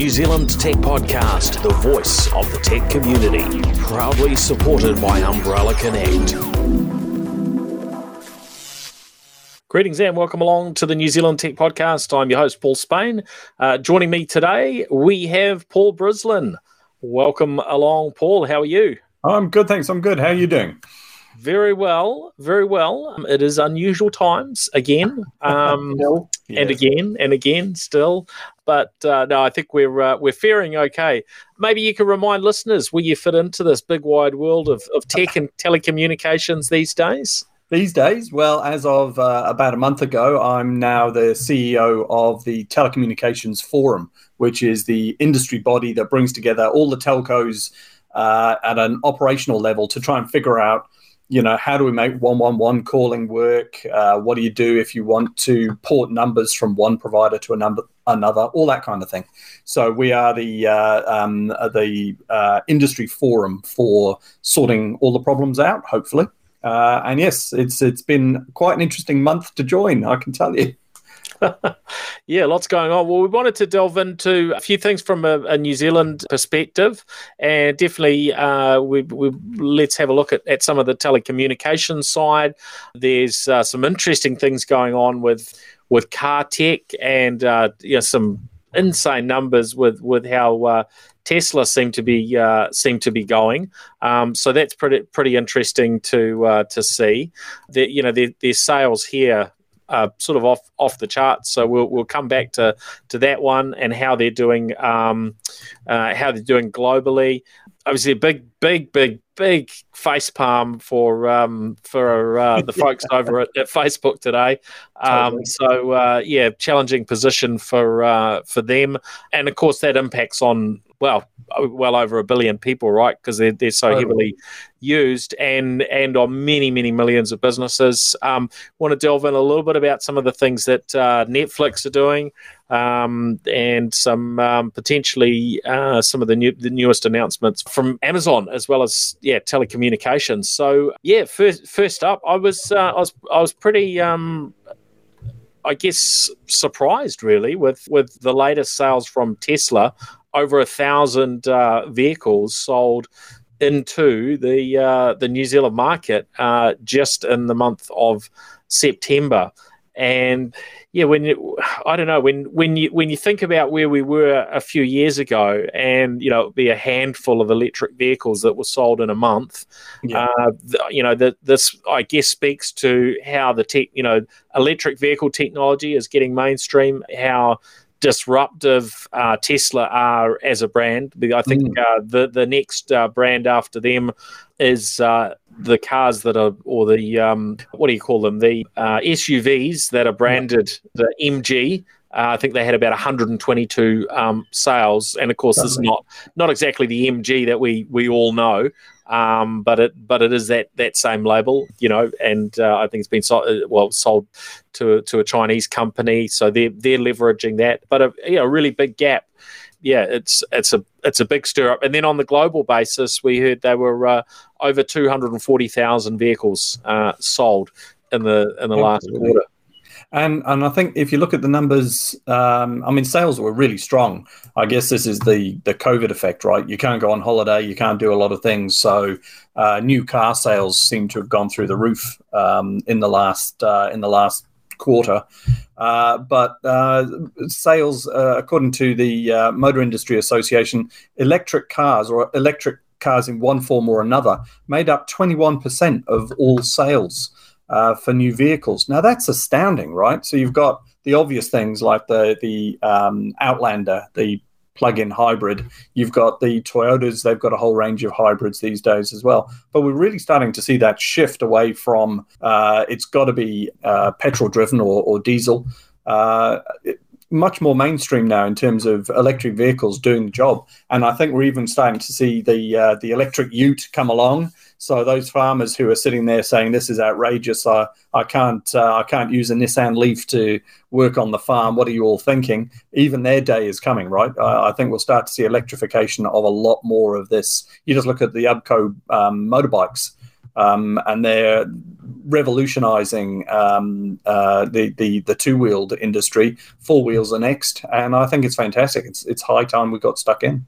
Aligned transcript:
New 0.00 0.08
Zealand 0.08 0.58
Tech 0.58 0.76
Podcast, 0.76 1.62
the 1.62 1.74
voice 1.74 2.32
of 2.32 2.50
the 2.52 2.58
tech 2.60 2.88
community, 2.88 3.60
proudly 3.82 4.34
supported 4.34 4.98
by 4.98 5.20
Umbrellar 5.20 5.74
Connect. 5.78 6.32
Greetings 9.68 10.00
and 10.00 10.16
welcome 10.16 10.40
along 10.40 10.72
to 10.72 10.86
the 10.86 10.94
New 10.94 11.08
Zealand 11.08 11.38
Tech 11.38 11.54
Podcast. 11.54 12.18
I'm 12.18 12.30
your 12.30 12.38
host, 12.38 12.62
Paul 12.62 12.76
Spain. 12.76 13.24
Uh, 13.58 13.76
joining 13.76 14.08
me 14.08 14.24
today, 14.24 14.86
we 14.90 15.26
have 15.26 15.68
Paul 15.68 15.94
Brislen. 15.94 16.54
Welcome 17.02 17.58
along, 17.58 18.12
Paul. 18.12 18.46
How 18.46 18.62
are 18.62 18.64
you? 18.64 18.96
I'm 19.22 19.50
good, 19.50 19.68
thanks. 19.68 19.90
I'm 19.90 20.00
good. 20.00 20.18
How 20.18 20.28
are 20.28 20.32
you 20.32 20.46
doing? 20.46 20.82
Very 21.38 21.72
well, 21.72 22.34
very 22.38 22.64
well. 22.64 23.14
Um, 23.16 23.26
it 23.26 23.40
is 23.40 23.58
unusual 23.58 24.10
times 24.10 24.68
again, 24.74 25.24
um, 25.40 25.94
yes. 25.98 26.58
and 26.58 26.70
again 26.70 27.16
and 27.18 27.32
again 27.32 27.74
still. 27.74 28.28
But 28.70 29.04
uh, 29.04 29.26
no, 29.28 29.42
I 29.42 29.50
think 29.50 29.74
we're 29.74 30.00
uh, 30.00 30.16
we're 30.18 30.32
faring 30.32 30.76
okay. 30.76 31.24
Maybe 31.58 31.80
you 31.80 31.92
can 31.92 32.06
remind 32.06 32.44
listeners 32.44 32.92
where 32.92 33.02
you 33.02 33.16
fit 33.16 33.34
into 33.34 33.64
this 33.64 33.80
big 33.80 34.02
wide 34.02 34.36
world 34.36 34.68
of, 34.68 34.80
of 34.94 35.08
tech 35.08 35.34
and 35.34 35.48
telecommunications 35.56 36.70
these 36.70 36.94
days. 36.94 37.44
These 37.70 37.92
days, 37.92 38.32
well, 38.32 38.62
as 38.62 38.86
of 38.86 39.18
uh, 39.18 39.42
about 39.44 39.74
a 39.74 39.76
month 39.76 40.02
ago, 40.02 40.40
I'm 40.40 40.78
now 40.78 41.10
the 41.10 41.32
CEO 41.32 42.06
of 42.10 42.44
the 42.44 42.64
Telecommunications 42.66 43.60
Forum, 43.60 44.08
which 44.36 44.62
is 44.62 44.84
the 44.84 45.16
industry 45.18 45.58
body 45.58 45.92
that 45.94 46.08
brings 46.08 46.32
together 46.32 46.68
all 46.68 46.88
the 46.88 46.96
telcos 46.96 47.72
uh, 48.14 48.54
at 48.62 48.78
an 48.78 49.00
operational 49.02 49.58
level 49.58 49.88
to 49.88 49.98
try 49.98 50.16
and 50.16 50.30
figure 50.30 50.60
out 50.60 50.86
you 51.30 51.40
know, 51.40 51.56
how 51.56 51.78
do 51.78 51.84
we 51.84 51.92
make 51.92 52.20
111 52.20 52.82
calling 52.84 53.28
work? 53.28 53.86
Uh, 53.92 54.18
what 54.18 54.34
do 54.34 54.42
you 54.42 54.50
do 54.50 54.78
if 54.78 54.96
you 54.96 55.04
want 55.04 55.36
to 55.36 55.76
port 55.76 56.10
numbers 56.10 56.52
from 56.52 56.74
one 56.74 56.98
provider 56.98 57.38
to 57.38 57.54
a 57.54 57.56
number, 57.56 57.84
another? 58.08 58.42
All 58.46 58.66
that 58.66 58.82
kind 58.82 59.00
of 59.00 59.08
thing. 59.08 59.24
So 59.64 59.92
we 59.92 60.10
are 60.10 60.34
the 60.34 60.66
uh, 60.66 61.02
um, 61.06 61.52
uh, 61.52 61.68
the 61.68 62.16
uh, 62.28 62.62
industry 62.66 63.06
forum 63.06 63.62
for 63.62 64.18
sorting 64.42 64.96
all 65.00 65.12
the 65.12 65.20
problems 65.20 65.60
out. 65.60 65.84
Hopefully, 65.86 66.26
uh, 66.64 67.00
and 67.04 67.20
yes, 67.20 67.52
it's 67.52 67.80
it's 67.80 68.02
been 68.02 68.44
quite 68.54 68.74
an 68.74 68.80
interesting 68.80 69.22
month 69.22 69.54
to 69.54 69.62
join. 69.62 70.04
I 70.04 70.16
can 70.16 70.32
tell 70.32 70.56
you. 70.56 70.74
yeah, 72.26 72.44
lots 72.44 72.66
going 72.66 72.90
on. 72.90 73.08
Well, 73.08 73.20
we 73.20 73.28
wanted 73.28 73.54
to 73.56 73.66
delve 73.66 73.96
into 73.96 74.52
a 74.54 74.60
few 74.60 74.76
things 74.76 75.02
from 75.02 75.24
a, 75.24 75.40
a 75.42 75.58
New 75.58 75.74
Zealand 75.74 76.24
perspective, 76.28 77.04
and 77.38 77.76
definitely 77.76 78.32
uh, 78.32 78.80
we, 78.80 79.02
we, 79.02 79.30
let's 79.56 79.96
have 79.96 80.08
a 80.08 80.12
look 80.12 80.32
at, 80.32 80.46
at 80.46 80.62
some 80.62 80.78
of 80.78 80.86
the 80.86 80.94
telecommunications 80.94 82.04
side. 82.04 82.54
There's 82.94 83.48
uh, 83.48 83.62
some 83.62 83.84
interesting 83.84 84.36
things 84.36 84.64
going 84.64 84.94
on 84.94 85.22
with 85.22 85.58
with 85.88 86.10
car 86.10 86.44
tech, 86.44 86.80
and 87.00 87.42
uh, 87.44 87.70
you 87.80 87.94
know, 87.94 88.00
some 88.00 88.48
insane 88.74 89.26
numbers 89.26 89.74
with 89.74 90.00
with 90.00 90.26
how 90.26 90.64
uh, 90.64 90.84
Tesla 91.24 91.66
seem 91.66 91.92
to 91.92 92.02
be 92.02 92.36
uh, 92.36 92.68
seem 92.72 92.98
to 93.00 93.10
be 93.10 93.24
going. 93.24 93.70
Um, 94.02 94.34
so 94.34 94.52
that's 94.52 94.74
pretty 94.74 95.02
pretty 95.02 95.36
interesting 95.36 96.00
to 96.00 96.44
uh, 96.46 96.64
to 96.64 96.82
see. 96.82 97.32
That 97.70 97.90
you 97.90 98.02
know 98.02 98.12
their, 98.12 98.28
their 98.40 98.54
sales 98.54 99.04
here 99.04 99.52
uh, 99.90 100.08
sort 100.18 100.38
of 100.38 100.44
off 100.44 100.70
off 100.78 100.98
the 100.98 101.06
charts. 101.06 101.50
So 101.50 101.66
we'll 101.66 101.90
we'll 101.90 102.04
come 102.04 102.28
back 102.28 102.52
to 102.52 102.76
to 103.08 103.18
that 103.18 103.42
one 103.42 103.74
and 103.74 103.92
how 103.92 104.16
they're 104.16 104.30
doing 104.30 104.72
um, 104.78 105.34
uh, 105.86 106.14
how 106.14 106.32
they're 106.32 106.42
doing 106.42 106.72
globally. 106.72 107.42
Obviously, 107.86 108.12
a 108.12 108.16
big 108.16 108.44
big 108.60 108.92
big 108.92 109.20
big 109.36 109.70
face 109.92 110.30
palm 110.30 110.78
for 110.78 111.28
um, 111.28 111.76
for 111.82 112.38
uh, 112.38 112.62
the 112.66 112.72
folks 112.72 113.04
over 113.10 113.40
at, 113.40 113.48
at, 113.56 113.66
Facebook 113.66 114.20
today. 114.20 114.58
Um, 115.00 115.32
totally. 115.32 115.44
So 115.46 115.90
uh, 115.90 116.22
yeah, 116.24 116.50
challenging 116.50 117.04
position 117.04 117.58
for 117.58 118.04
uh, 118.04 118.42
for 118.46 118.62
them, 118.62 118.96
and 119.32 119.48
of 119.48 119.56
course 119.56 119.80
that 119.80 119.96
impacts 119.96 120.40
on 120.40 120.80
well, 121.00 121.28
well 121.58 121.96
over 121.96 122.18
a 122.18 122.24
billion 122.24 122.58
people, 122.58 122.92
right? 122.92 123.16
Because 123.20 123.38
they're, 123.38 123.52
they're 123.52 123.70
so 123.70 123.88
totally. 123.88 124.02
heavily 124.02 124.36
used 124.80 125.34
and 125.38 125.82
and 125.82 126.16
on 126.16 126.44
many 126.44 126.70
many 126.70 126.92
millions 126.92 127.32
of 127.32 127.40
businesses. 127.40 128.14
Um, 128.22 128.50
want 128.78 128.92
to 128.92 128.96
delve 128.96 129.24
in 129.24 129.34
a 129.34 129.40
little 129.40 129.62
bit 129.62 129.76
about 129.76 130.02
some 130.02 130.18
of 130.18 130.24
the 130.24 130.32
things 130.32 130.66
that 130.66 130.94
uh, 130.94 131.24
Netflix 131.26 131.84
are 131.86 131.90
doing, 131.90 132.32
um, 132.68 133.40
and 133.50 133.92
some 133.94 134.38
um, 134.38 134.70
potentially 134.70 135.60
uh, 135.64 136.02
some 136.02 136.22
of 136.22 136.28
the 136.28 136.36
new 136.36 136.52
the 136.52 136.70
newest 136.70 137.06
announcements 137.06 137.62
from 137.62 137.98
Amazon 138.02 138.48
as 138.52 138.68
well 138.68 138.82
as 138.82 139.16
yeah 139.22 139.38
telecommunications. 139.38 140.46
So 140.46 140.92
yeah, 141.02 141.24
first 141.24 141.66
first 141.66 142.04
up, 142.04 142.20
I 142.26 142.36
was 142.36 142.70
uh, 142.72 142.76
I 142.76 143.00
was 143.00 143.14
I 143.32 143.40
was 143.40 143.52
pretty. 143.52 144.00
Um, 144.00 144.54
I 145.62 145.74
guess 145.74 146.30
surprised 146.46 147.22
really 147.22 147.54
with 147.54 147.86
with 147.90 148.18
the 148.22 148.32
latest 148.32 148.76
sales 148.76 149.06
from 149.06 149.36
Tesla 149.36 149.94
over 150.34 150.60
a 150.60 150.66
thousand 150.66 151.48
uh, 151.48 151.86
vehicles 151.90 152.54
sold 152.54 153.08
into 153.60 154.36
the 154.38 154.78
uh, 154.78 155.14
the 155.14 155.28
New 155.28 155.44
Zealand 155.44 155.76
market 155.76 156.28
uh, 156.38 156.74
just 156.82 157.24
in 157.24 157.46
the 157.46 157.54
month 157.54 157.90
of 157.94 158.30
September. 158.68 159.52
And 159.96 160.54
yeah, 160.92 161.04
when 161.04 161.24
you, 161.24 161.58
I 161.84 161.94
don't 161.96 162.06
know 162.06 162.20
when 162.20 162.44
when 162.44 162.76
you 162.76 162.88
when 162.90 163.10
you 163.10 163.16
think 163.16 163.42
about 163.42 163.70
where 163.70 163.88
we 163.88 164.02
were 164.02 164.46
a 164.50 164.60
few 164.60 164.82
years 164.82 165.18
ago, 165.18 165.66
and 165.74 166.22
you 166.22 166.30
know, 166.30 166.40
it'd 166.42 166.54
be 166.54 166.70
a 166.70 166.76
handful 166.76 167.40
of 167.42 167.50
electric 167.50 167.94
vehicles 167.96 168.40
that 168.42 168.56
were 168.56 168.64
sold 168.64 169.00
in 169.00 169.10
a 169.10 169.14
month. 169.14 169.66
Yeah. 170.02 170.26
Uh, 170.26 170.52
you 170.88 171.02
know, 171.02 171.14
that 171.16 171.36
this 171.42 171.76
I 171.88 172.02
guess 172.02 172.28
speaks 172.28 172.72
to 172.72 173.16
how 173.26 173.52
the 173.52 173.64
tech, 173.64 173.88
you 173.92 174.02
know, 174.02 174.24
electric 174.54 174.98
vehicle 174.98 175.30
technology 175.30 175.94
is 175.94 176.08
getting 176.08 176.34
mainstream. 176.34 177.04
How 177.18 177.58
disruptive 178.00 179.06
uh, 179.12 179.36
Tesla 179.36 179.86
are 179.86 180.38
as 180.42 180.62
a 180.62 180.68
brand. 180.68 181.12
I 181.34 181.42
think 181.42 181.62
mm. 181.62 181.78
uh, 181.78 182.00
the 182.04 182.28
the 182.28 182.46
next 182.46 182.90
uh, 182.90 183.08
brand 183.08 183.46
after 183.46 183.80
them 183.80 184.10
is 184.58 185.00
uh, 185.00 185.34
the 185.58 185.78
cars 185.78 186.22
that 186.22 186.36
are, 186.36 186.54
or 186.64 186.86
the 186.86 187.18
um, 187.18 187.58
what 187.72 187.88
do 187.88 187.94
you 187.94 188.00
call 188.00 188.20
them? 188.20 188.38
The 188.38 188.66
uh, 188.76 188.98
SUVs 189.00 189.90
that 189.90 190.06
are 190.06 190.12
branded 190.12 190.70
the 190.94 191.12
MG. 191.22 191.84
Uh, 192.12 192.34
I 192.34 192.36
think 192.36 192.54
they 192.54 192.64
had 192.64 192.74
about 192.74 192.90
122 192.90 194.08
um, 194.10 194.46
sales, 194.50 195.14
and 195.14 195.30
of 195.30 195.36
course, 195.36 195.56
this 195.56 195.72
is 195.72 195.78
not 195.78 196.04
not 196.34 196.50
exactly 196.50 196.86
the 196.86 197.08
MG 197.08 197.46
that 197.46 197.60
we 197.60 197.86
we 197.88 198.08
all 198.08 198.32
know, 198.32 198.68
um, 199.06 199.62
but 199.62 199.78
it 199.78 199.92
but 200.08 200.20
it 200.20 200.32
is 200.32 200.48
that 200.48 200.70
that 200.74 200.96
same 200.96 201.24
label, 201.24 201.68
you 201.78 201.88
know, 201.88 202.10
and 202.20 202.58
uh, 202.58 202.78
I 202.78 202.88
think 202.88 203.00
it's 203.00 203.08
been 203.08 203.22
sold, 203.22 203.46
uh, 203.48 203.68
well 203.68 203.92
sold 203.92 204.26
to 204.74 205.02
to 205.02 205.20
a 205.20 205.24
Chinese 205.24 205.68
company, 205.68 206.26
so 206.26 206.50
they're 206.50 206.70
they're 206.70 206.98
leveraging 206.98 207.58
that, 207.58 207.82
but 207.88 208.02
a 208.02 208.12
you 208.24 208.36
know, 208.36 208.44
really 208.44 208.70
big 208.70 208.96
gap. 208.96 209.26
Yeah, 209.80 210.02
it's 210.02 210.42
it's 210.50 210.72
a 210.72 210.84
it's 211.04 211.20
a 211.20 211.24
big 211.24 211.46
stir 211.46 211.70
up, 211.70 211.82
and 211.82 211.94
then 211.94 212.04
on 212.04 212.16
the 212.16 212.24
global 212.24 212.64
basis, 212.64 213.22
we 213.22 213.38
heard 213.38 213.62
there 213.62 213.78
were 213.78 214.06
uh, 214.06 214.22
over 214.60 214.82
two 214.82 215.08
hundred 215.08 215.32
and 215.32 215.42
forty 215.42 215.68
thousand 215.68 216.18
vehicles 216.18 216.80
uh, 216.84 217.12
sold 217.20 217.70
in 218.10 218.24
the 218.24 218.56
in 218.60 218.68
the 218.68 218.76
last 218.76 219.08
quarter. 219.16 219.42
And 220.12 220.42
and 220.44 220.64
I 220.64 220.70
think 220.70 220.96
if 220.96 221.12
you 221.12 221.18
look 221.18 221.34
at 221.34 221.40
the 221.40 221.48
numbers, 221.48 222.16
um, 222.26 222.82
I 222.84 222.90
mean, 222.90 223.04
sales 223.04 223.40
were 223.40 223.52
really 223.52 223.78
strong. 223.78 224.26
I 224.56 224.66
guess 224.66 224.88
this 224.88 225.06
is 225.06 225.20
the 225.20 225.60
the 225.64 225.74
COVID 225.74 226.10
effect, 226.10 226.42
right? 226.44 226.68
You 226.68 226.76
can't 226.76 227.00
go 227.00 227.12
on 227.12 227.20
holiday, 227.20 227.60
you 227.62 227.76
can't 227.76 228.00
do 228.00 228.12
a 228.12 228.16
lot 228.16 228.32
of 228.32 228.40
things, 228.40 228.76
so 228.76 229.16
uh, 229.54 229.80
new 229.80 230.04
car 230.04 230.34
sales 230.34 230.80
seem 230.80 231.06
to 231.08 231.20
have 231.20 231.28
gone 231.28 231.48
through 231.48 231.68
the 231.68 231.76
roof 231.76 232.20
um, 232.32 232.80
in 232.88 232.98
the 232.98 233.08
last 233.08 233.62
uh, 233.62 233.90
in 233.92 234.00
the 234.00 234.08
last 234.08 234.46
quarter. 234.78 235.22
Uh, 235.78 236.18
but 236.18 236.56
uh, 236.64 237.06
sales, 237.46 238.08
uh, 238.08 238.34
according 238.36 238.72
to 238.72 238.96
the 238.96 239.30
uh, 239.30 239.52
Motor 239.52 239.80
Industry 239.80 240.18
Association, 240.18 240.90
electric 241.18 241.68
cars 241.68 242.10
or 242.10 242.30
electric 242.34 242.78
cars 242.98 243.28
in 243.28 243.38
one 243.38 243.60
form 243.60 243.88
or 243.88 244.02
another 244.02 244.40
made 244.68 244.88
up 244.88 245.08
21% 245.08 246.06
of 246.06 246.32
all 246.32 246.58
sales 246.62 247.30
uh, 247.70 247.94
for 247.94 248.12
new 248.12 248.34
vehicles. 248.34 248.88
Now 248.88 249.00
that's 249.00 249.28
astounding, 249.28 249.94
right? 249.94 250.24
So 250.26 250.36
you've 250.36 250.52
got 250.52 250.82
the 251.04 251.14
obvious 251.14 251.48
things 251.48 251.80
like 251.80 252.06
the 252.08 252.36
the 252.42 252.78
um, 252.82 253.32
Outlander, 253.40 254.06
the 254.14 254.42
plug-in 254.74 255.10
hybrid. 255.10 255.66
You've 255.94 256.12
got 256.12 256.40
the 256.40 256.60
Toyotas; 256.62 257.22
they've 257.22 257.38
got 257.38 257.52
a 257.52 257.56
whole 257.56 257.74
range 257.74 258.04
of 258.04 258.12
hybrids 258.12 258.60
these 258.60 258.80
days 258.82 259.12
as 259.12 259.22
well. 259.22 259.50
But 259.72 259.82
we're 259.82 259.92
really 259.92 260.18
starting 260.18 260.52
to 260.52 260.62
see 260.62 260.76
that 260.78 261.00
shift 261.00 261.42
away 261.42 261.72
from 261.72 262.26
uh, 262.40 262.84
it's 262.88 263.04
got 263.04 263.26
to 263.26 263.32
be 263.32 263.70
uh, 263.84 264.12
petrol-driven 264.12 264.80
or, 264.80 265.02
or 265.02 265.20
diesel. 265.20 265.66
Uh, 266.06 266.58
it, 266.84 267.00
much 267.32 267.60
more 267.60 267.76
mainstream 267.76 268.26
now 268.26 268.44
in 268.44 268.56
terms 268.56 268.84
of 268.84 269.08
electric 269.10 269.54
vehicles 269.54 270.00
doing 270.00 270.24
the 270.24 270.32
job, 270.32 270.66
and 270.90 271.04
I 271.04 271.12
think 271.12 271.32
we're 271.32 271.44
even 271.44 271.68
starting 271.68 272.00
to 272.00 272.12
see 272.12 272.42
the 272.42 272.76
uh, 272.76 272.94
the 272.96 273.12
electric 273.12 273.52
Ute 273.52 273.88
come 273.92 274.10
along 274.10 274.52
so 274.80 275.04
those 275.04 275.28
farmers 275.28 275.76
who 275.76 275.90
are 275.90 275.94
sitting 275.94 276.24
there 276.24 276.42
saying 276.42 276.72
this 276.72 276.88
is 276.88 276.98
outrageous, 276.98 277.66
I, 277.66 277.86
I 278.14 278.24
can't 278.24 278.74
uh, 278.74 278.96
I 278.96 279.02
can't 279.02 279.30
use 279.30 279.50
a 279.50 279.54
Nissan 279.54 279.94
Leaf 279.94 280.26
to 280.28 280.58
work 280.90 281.18
on 281.18 281.32
the 281.32 281.38
farm. 281.38 281.76
What 281.76 281.86
are 281.86 281.92
you 281.92 282.04
all 282.04 282.18
thinking? 282.18 282.70
Even 282.94 283.22
their 283.22 283.42
day 283.42 283.68
is 283.68 283.78
coming, 283.78 284.08
right? 284.08 284.32
I 284.38 284.72
think 284.72 284.88
we'll 284.88 284.98
start 284.98 285.26
to 285.26 285.32
see 285.32 285.44
electrification 285.44 286.24
of 286.24 286.44
a 286.44 286.54
lot 286.66 286.80
more 286.82 287.14
of 287.20 287.28
this. 287.28 287.64
You 287.84 287.94
just 287.94 288.06
look 288.06 288.22
at 288.22 288.32
the 288.32 288.44
Ubco 288.44 288.96
um, 289.10 289.48
motorbikes. 289.48 290.12
um, 290.56 291.00
and 291.06 291.24
they're 291.24 291.66
revolutionizing 292.26 293.48
um, 293.48 294.18
uh, 294.26 294.64
the, 294.66 294.90
the 294.90 295.20
the 295.20 295.34
two 295.34 295.56
wheeled 295.56 295.92
industry. 296.00 296.56
Four 296.80 297.04
wheels 297.04 297.32
are 297.32 297.38
next, 297.38 297.84
and 297.92 298.14
I 298.14 298.26
think 298.26 298.44
it's 298.44 298.56
fantastic. 298.56 299.04
It's 299.04 299.24
it's 299.26 299.42
high 299.42 299.64
time 299.64 299.90
we 299.90 299.98
got 299.98 300.18
stuck 300.18 300.42
in. 300.42 300.66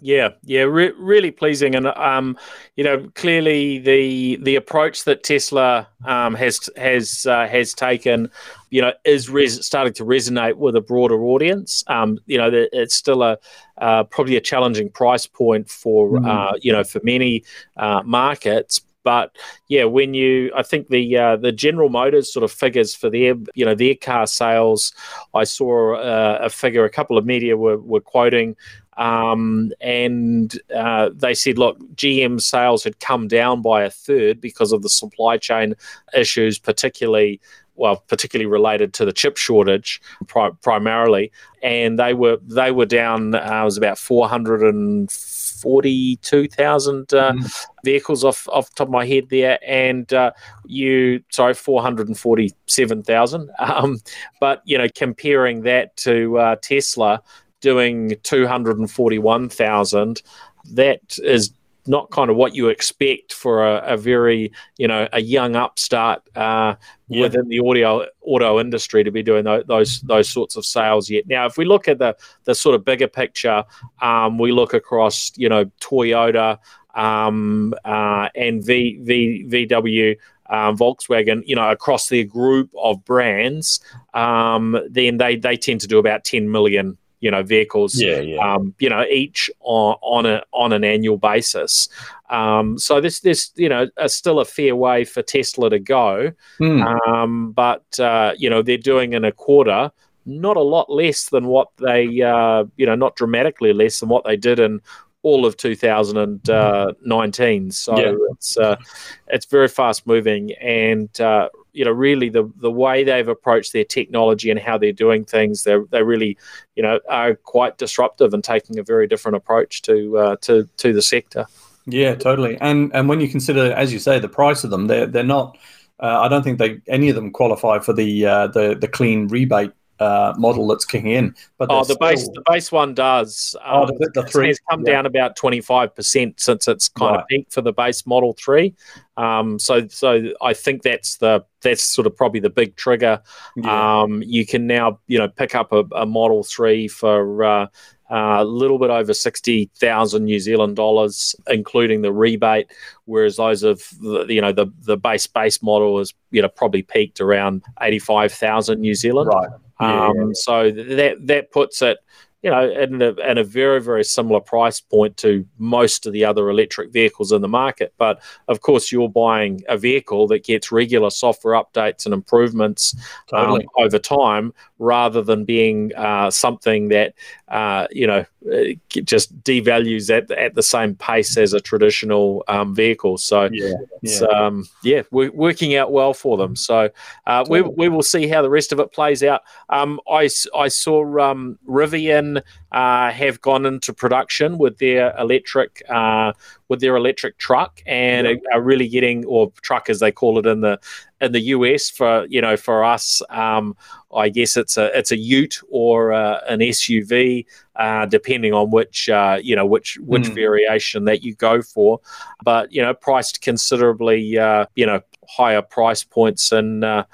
Yeah, 0.00 0.30
yeah, 0.44 0.62
re- 0.62 0.92
really 0.98 1.30
pleasing, 1.30 1.74
and 1.74 1.86
um, 1.86 2.36
you 2.76 2.84
know, 2.84 3.08
clearly 3.14 3.78
the 3.78 4.36
the 4.36 4.56
approach 4.56 5.04
that 5.04 5.22
Tesla 5.22 5.88
um, 6.04 6.34
has 6.34 6.68
has 6.76 7.26
uh, 7.26 7.46
has 7.46 7.74
taken, 7.74 8.30
you 8.70 8.80
know, 8.80 8.92
is 9.04 9.28
res- 9.28 9.64
starting 9.64 9.92
to 9.94 10.04
resonate 10.04 10.56
with 10.56 10.76
a 10.76 10.80
broader 10.80 11.22
audience. 11.22 11.84
Um, 11.86 12.18
you 12.26 12.38
know, 12.38 12.50
it's 12.52 12.94
still 12.94 13.22
a 13.22 13.38
uh, 13.78 14.04
probably 14.04 14.36
a 14.36 14.40
challenging 14.40 14.88
price 14.88 15.26
point 15.26 15.68
for 15.68 16.12
mm. 16.12 16.26
uh, 16.26 16.56
you 16.60 16.72
know 16.72 16.84
for 16.84 17.00
many 17.04 17.44
uh, 17.76 18.02
markets, 18.04 18.80
but 19.04 19.36
yeah, 19.68 19.84
when 19.84 20.14
you, 20.14 20.52
I 20.56 20.62
think 20.62 20.88
the 20.88 21.16
uh, 21.16 21.36
the 21.36 21.52
General 21.52 21.88
Motors 21.88 22.32
sort 22.32 22.44
of 22.44 22.52
figures 22.52 22.94
for 22.94 23.10
their 23.10 23.34
you 23.54 23.64
know 23.64 23.74
their 23.74 23.94
car 23.94 24.26
sales, 24.26 24.92
I 25.34 25.44
saw 25.44 25.96
uh, 25.96 26.38
a 26.42 26.50
figure 26.50 26.84
a 26.84 26.90
couple 26.90 27.18
of 27.18 27.26
media 27.26 27.56
were, 27.56 27.78
were 27.78 28.00
quoting 28.00 28.56
um, 28.96 29.72
and 29.80 30.58
uh, 30.74 31.10
they 31.14 31.34
said, 31.34 31.58
look, 31.58 31.78
GM 31.94 32.40
sales 32.40 32.84
had 32.84 33.00
come 33.00 33.28
down 33.28 33.62
by 33.62 33.82
a 33.82 33.90
third 33.90 34.40
because 34.40 34.72
of 34.72 34.82
the 34.82 34.90
supply 34.90 35.38
chain 35.38 35.74
issues, 36.14 36.58
particularly 36.58 37.40
well, 37.74 38.04
particularly 38.06 38.46
related 38.46 38.92
to 38.94 39.04
the 39.04 39.12
chip 39.12 39.36
shortage, 39.36 40.00
pri- 40.26 40.50
primarily, 40.62 41.32
and 41.62 41.98
they 41.98 42.14
were 42.14 42.38
they 42.46 42.70
were 42.70 42.86
down. 42.86 43.34
Uh, 43.34 43.60
it 43.62 43.64
was 43.64 43.78
about 43.78 43.98
four 43.98 44.28
hundred 44.28 44.62
and 44.62 45.10
forty-two 45.10 46.48
thousand 46.48 47.12
uh, 47.14 47.32
mm. 47.32 47.66
vehicles 47.84 48.24
off 48.24 48.46
off 48.48 48.68
the 48.68 48.74
top 48.76 48.88
of 48.88 48.92
my 48.92 49.06
head 49.06 49.28
there, 49.30 49.58
and 49.66 50.12
uh, 50.12 50.32
you 50.66 51.22
sorry, 51.30 51.54
four 51.54 51.80
hundred 51.80 52.08
and 52.08 52.18
forty-seven 52.18 53.02
thousand. 53.02 53.50
Um, 53.58 54.00
but 54.38 54.60
you 54.64 54.76
know, 54.76 54.88
comparing 54.94 55.62
that 55.62 55.96
to 55.98 56.36
uh, 56.36 56.56
Tesla, 56.62 57.22
doing 57.62 58.16
241,000, 58.22 60.22
that 60.72 61.18
is 61.22 61.52
not 61.86 62.10
kind 62.10 62.30
of 62.30 62.36
what 62.36 62.54
you 62.54 62.68
expect 62.68 63.32
for 63.32 63.66
a, 63.66 63.94
a 63.94 63.96
very, 63.96 64.52
you 64.76 64.86
know, 64.86 65.08
a 65.12 65.20
young 65.20 65.56
upstart 65.56 66.22
uh, 66.36 66.74
yeah. 67.08 67.22
within 67.22 67.48
the 67.48 67.58
audio 67.58 68.06
auto 68.22 68.60
industry 68.60 69.02
to 69.02 69.10
be 69.10 69.22
doing 69.22 69.44
those, 69.44 69.64
those, 69.66 70.00
those 70.02 70.28
sorts 70.28 70.56
of 70.56 70.64
sales 70.64 71.10
yet. 71.10 71.26
Now, 71.26 71.46
if 71.46 71.56
we 71.56 71.64
look 71.64 71.88
at 71.88 71.98
the 71.98 72.16
the 72.44 72.54
sort 72.54 72.74
of 72.74 72.84
bigger 72.84 73.08
picture, 73.08 73.64
um, 74.00 74.38
we 74.38 74.52
look 74.52 74.74
across, 74.74 75.32
you 75.36 75.48
know, 75.48 75.64
Toyota 75.80 76.58
um, 76.94 77.74
uh, 77.84 78.28
and 78.34 78.64
v, 78.64 78.98
v, 79.02 79.46
VW. 79.48 80.16
Um, 80.50 80.76
Volkswagen, 80.76 81.42
you 81.46 81.56
know, 81.56 81.70
across 81.70 82.10
their 82.10 82.24
group 82.24 82.68
of 82.76 83.02
brands, 83.06 83.80
um, 84.12 84.78
then 84.90 85.16
they 85.16 85.36
they 85.36 85.56
tend 85.56 85.80
to 85.80 85.86
do 85.86 85.98
about 85.98 86.24
10 86.24 86.50
million 86.50 86.98
you 87.22 87.30
know 87.30 87.42
vehicles 87.42 87.98
yeah, 87.98 88.20
yeah. 88.20 88.36
Um, 88.36 88.74
you 88.78 88.90
know 88.90 89.04
each 89.04 89.50
on, 89.60 89.96
on 90.02 90.26
a 90.26 90.42
on 90.52 90.72
an 90.74 90.84
annual 90.84 91.16
basis 91.16 91.88
um, 92.28 92.78
so 92.78 93.00
this 93.00 93.20
this 93.20 93.50
you 93.54 93.68
know 93.68 93.86
is 93.98 94.14
still 94.14 94.40
a 94.40 94.44
fair 94.44 94.76
way 94.76 95.04
for 95.04 95.22
Tesla 95.22 95.70
to 95.70 95.78
go 95.78 96.32
mm. 96.60 97.06
um, 97.06 97.52
but 97.52 97.98
uh, 97.98 98.34
you 98.36 98.50
know 98.50 98.60
they're 98.60 98.76
doing 98.76 99.14
in 99.14 99.24
a 99.24 99.32
quarter 99.32 99.90
not 100.26 100.56
a 100.56 100.62
lot 100.62 100.90
less 100.90 101.30
than 101.30 101.46
what 101.46 101.68
they 101.78 102.20
uh, 102.20 102.64
you 102.76 102.84
know 102.84 102.96
not 102.96 103.16
dramatically 103.16 103.72
less 103.72 104.00
than 104.00 104.08
what 104.08 104.24
they 104.24 104.36
did 104.36 104.58
in 104.58 104.80
all 105.22 105.46
of 105.46 105.56
2019 105.56 107.70
so 107.70 107.98
yeah. 107.98 108.12
it's 108.32 108.56
uh, 108.56 108.76
it's 109.28 109.46
very 109.46 109.68
fast 109.68 110.04
moving 110.06 110.52
and 110.54 111.20
uh, 111.20 111.48
you 111.72 111.84
know 111.84 111.90
really 111.90 112.28
the 112.28 112.50
the 112.56 112.70
way 112.70 113.04
they've 113.04 113.28
approached 113.28 113.72
their 113.72 113.84
technology 113.84 114.50
and 114.50 114.60
how 114.60 114.76
they're 114.76 114.92
doing 114.92 115.24
things 115.24 115.64
they 115.64 115.76
they 115.90 116.02
really 116.02 116.36
you 116.76 116.82
know 116.82 117.00
are 117.08 117.34
quite 117.34 117.78
disruptive 117.78 118.34
and 118.34 118.44
taking 118.44 118.78
a 118.78 118.82
very 118.82 119.06
different 119.06 119.36
approach 119.36 119.82
to 119.82 120.18
uh, 120.18 120.36
to 120.36 120.68
to 120.76 120.92
the 120.92 121.02
sector. 121.02 121.46
Yeah 121.86 122.14
totally. 122.14 122.58
And 122.60 122.90
and 122.94 123.08
when 123.08 123.20
you 123.20 123.28
consider 123.28 123.72
as 123.72 123.92
you 123.92 123.98
say 123.98 124.18
the 124.18 124.28
price 124.28 124.64
of 124.64 124.70
them 124.70 124.86
they're 124.86 125.06
they're 125.06 125.24
not 125.24 125.56
uh, 126.00 126.20
I 126.20 126.28
don't 126.28 126.42
think 126.42 126.58
they 126.58 126.80
any 126.88 127.08
of 127.08 127.14
them 127.14 127.30
qualify 127.30 127.78
for 127.78 127.92
the 127.92 128.26
uh, 128.26 128.46
the 128.48 128.76
the 128.78 128.88
clean 128.88 129.28
rebate 129.28 129.72
uh, 130.02 130.34
model 130.36 130.66
that's 130.66 130.84
kicking 130.84 131.10
in. 131.10 131.34
But 131.58 131.70
oh, 131.70 131.78
the 131.78 131.94
still... 131.94 131.96
base 131.98 132.28
the 132.28 132.42
base 132.46 132.72
one 132.72 132.94
does. 132.94 133.56
Um, 133.64 133.82
oh, 133.82 133.86
the, 133.86 134.10
the 134.14 134.22
three 134.24 134.48
has 134.48 134.58
come 134.70 134.82
yeah. 134.84 134.92
down 134.92 135.06
about 135.06 135.36
twenty 135.36 135.60
five 135.60 135.94
percent 135.94 136.40
since 136.40 136.68
it's 136.68 136.88
kind 136.88 137.16
right. 137.16 137.20
of 137.22 137.28
peaked 137.28 137.52
for 137.52 137.62
the 137.62 137.72
base 137.72 138.06
Model 138.06 138.34
Three. 138.34 138.74
Um, 139.16 139.58
so 139.58 139.86
so 139.88 140.32
I 140.40 140.54
think 140.54 140.82
that's 140.82 141.18
the 141.18 141.44
that's 141.60 141.84
sort 141.84 142.06
of 142.06 142.16
probably 142.16 142.40
the 142.40 142.50
big 142.50 142.76
trigger. 142.76 143.20
Yeah. 143.56 144.00
Um, 144.02 144.22
you 144.24 144.46
can 144.46 144.66
now 144.66 145.00
you 145.06 145.18
know 145.18 145.28
pick 145.28 145.54
up 145.54 145.72
a, 145.72 145.84
a 145.94 146.06
Model 146.06 146.42
Three 146.42 146.88
for. 146.88 147.44
Uh, 147.44 147.66
a 148.14 148.44
little 148.44 148.78
bit 148.78 148.90
over 148.90 149.14
60,000 149.14 150.24
New 150.24 150.38
Zealand 150.38 150.76
dollars, 150.76 151.34
including 151.48 152.02
the 152.02 152.12
rebate, 152.12 152.70
whereas 153.06 153.36
those 153.36 153.62
of 153.62 153.88
the, 154.02 154.26
you 154.28 154.40
know 154.40 154.52
the 154.52 154.66
the 154.82 154.98
base 154.98 155.26
base 155.26 155.62
model 155.62 155.98
is 155.98 156.12
you 156.30 156.42
know 156.42 156.48
probably 156.48 156.82
peaked 156.82 157.20
around 157.20 157.62
85,000 157.80 158.80
New 158.80 158.94
Zealand. 158.94 159.30
Right. 159.32 159.48
Um, 159.82 160.34
so 160.34 160.70
that 160.70 161.26
that 161.26 161.50
puts 161.50 161.82
it, 161.82 161.98
you 162.42 162.50
know, 162.50 162.70
in 162.70 163.00
a, 163.00 163.12
in 163.30 163.38
a 163.38 163.44
very 163.44 163.80
very 163.80 164.04
similar 164.04 164.40
price 164.40 164.80
point 164.80 165.16
to 165.18 165.46
most 165.58 166.06
of 166.06 166.12
the 166.12 166.24
other 166.24 166.50
electric 166.50 166.92
vehicles 166.92 167.32
in 167.32 167.42
the 167.42 167.48
market. 167.48 167.94
But 167.98 168.22
of 168.48 168.60
course, 168.60 168.90
you're 168.90 169.08
buying 169.08 169.62
a 169.68 169.76
vehicle 169.76 170.26
that 170.28 170.44
gets 170.44 170.72
regular 170.72 171.10
software 171.10 171.54
updates 171.54 172.04
and 172.04 172.12
improvements 172.12 172.94
um, 173.32 173.46
totally. 173.46 173.64
um, 173.64 173.84
over 173.84 173.98
time, 173.98 174.52
rather 174.82 175.22
than 175.22 175.44
being 175.44 175.94
uh, 175.94 176.28
something 176.30 176.88
that 176.88 177.14
uh, 177.48 177.86
you 177.90 178.06
know 178.06 178.24
just 178.88 179.38
devalues 179.42 180.10
at 180.10 180.30
at 180.32 180.54
the 180.54 180.62
same 180.62 180.94
pace 180.96 181.36
as 181.36 181.52
a 181.52 181.60
traditional 181.60 182.44
um, 182.48 182.74
vehicle. 182.74 183.16
So 183.16 183.48
yeah, 183.52 183.74
yeah. 184.02 184.20
Um, 184.26 184.64
yeah, 184.82 185.02
we're 185.10 185.30
working 185.32 185.76
out 185.76 185.92
well 185.92 186.12
for 186.12 186.36
them. 186.36 186.56
So 186.56 186.90
uh, 187.26 187.44
we 187.48 187.62
we 187.62 187.88
will 187.88 188.02
see 188.02 188.26
how 188.26 188.42
the 188.42 188.50
rest 188.50 188.72
of 188.72 188.80
it 188.80 188.92
plays 188.92 189.22
out. 189.22 189.42
Um, 189.68 190.00
I 190.10 190.28
I 190.54 190.68
saw 190.68 191.18
um, 191.20 191.58
Rivian 191.66 192.42
uh, 192.72 193.10
have 193.10 193.40
gone 193.42 193.66
into 193.66 193.92
production 193.92 194.56
with 194.56 194.78
their 194.78 195.14
electric 195.18 195.82
uh, 195.90 196.32
with 196.68 196.80
their 196.80 196.96
electric 196.96 197.36
truck 197.36 197.82
and 197.86 198.26
yeah. 198.26 198.34
are, 198.54 198.62
really 198.62 198.88
getting 198.88 199.24
or 199.26 199.52
truck 199.60 199.90
as 199.90 200.00
they 200.00 200.10
call 200.10 200.38
it 200.38 200.46
in 200.46 200.62
the 200.62 200.80
in 201.20 201.32
the 201.32 201.40
US 201.40 201.90
for 201.90 202.26
you 202.30 202.40
know 202.40 202.56
for 202.56 202.82
us 202.82 203.20
um, 203.28 203.76
I 204.14 204.30
guess 204.30 204.56
it's 204.56 204.78
a 204.78 204.96
it's 204.98 205.12
a 205.12 205.18
Ute 205.18 205.60
or 205.70 206.12
uh, 206.12 206.40
an 206.48 206.60
SUV 206.60 207.44
uh, 207.76 208.06
depending 208.06 208.54
on 208.54 208.70
which 208.70 209.08
uh, 209.10 209.38
you 209.42 209.54
know 209.54 209.66
which 209.66 209.98
which 210.00 210.24
mm. 210.24 210.34
variation 210.34 211.04
that 211.04 211.22
you 211.22 211.34
go 211.34 211.60
for 211.60 212.00
but 212.42 212.72
you 212.72 212.80
know 212.80 212.94
priced 212.94 213.42
considerably 213.42 214.38
uh, 214.38 214.64
you 214.74 214.86
know 214.86 215.02
higher 215.28 215.62
price 215.62 216.04
points 216.04 216.52
and 216.52 216.84
uh, 216.84 217.04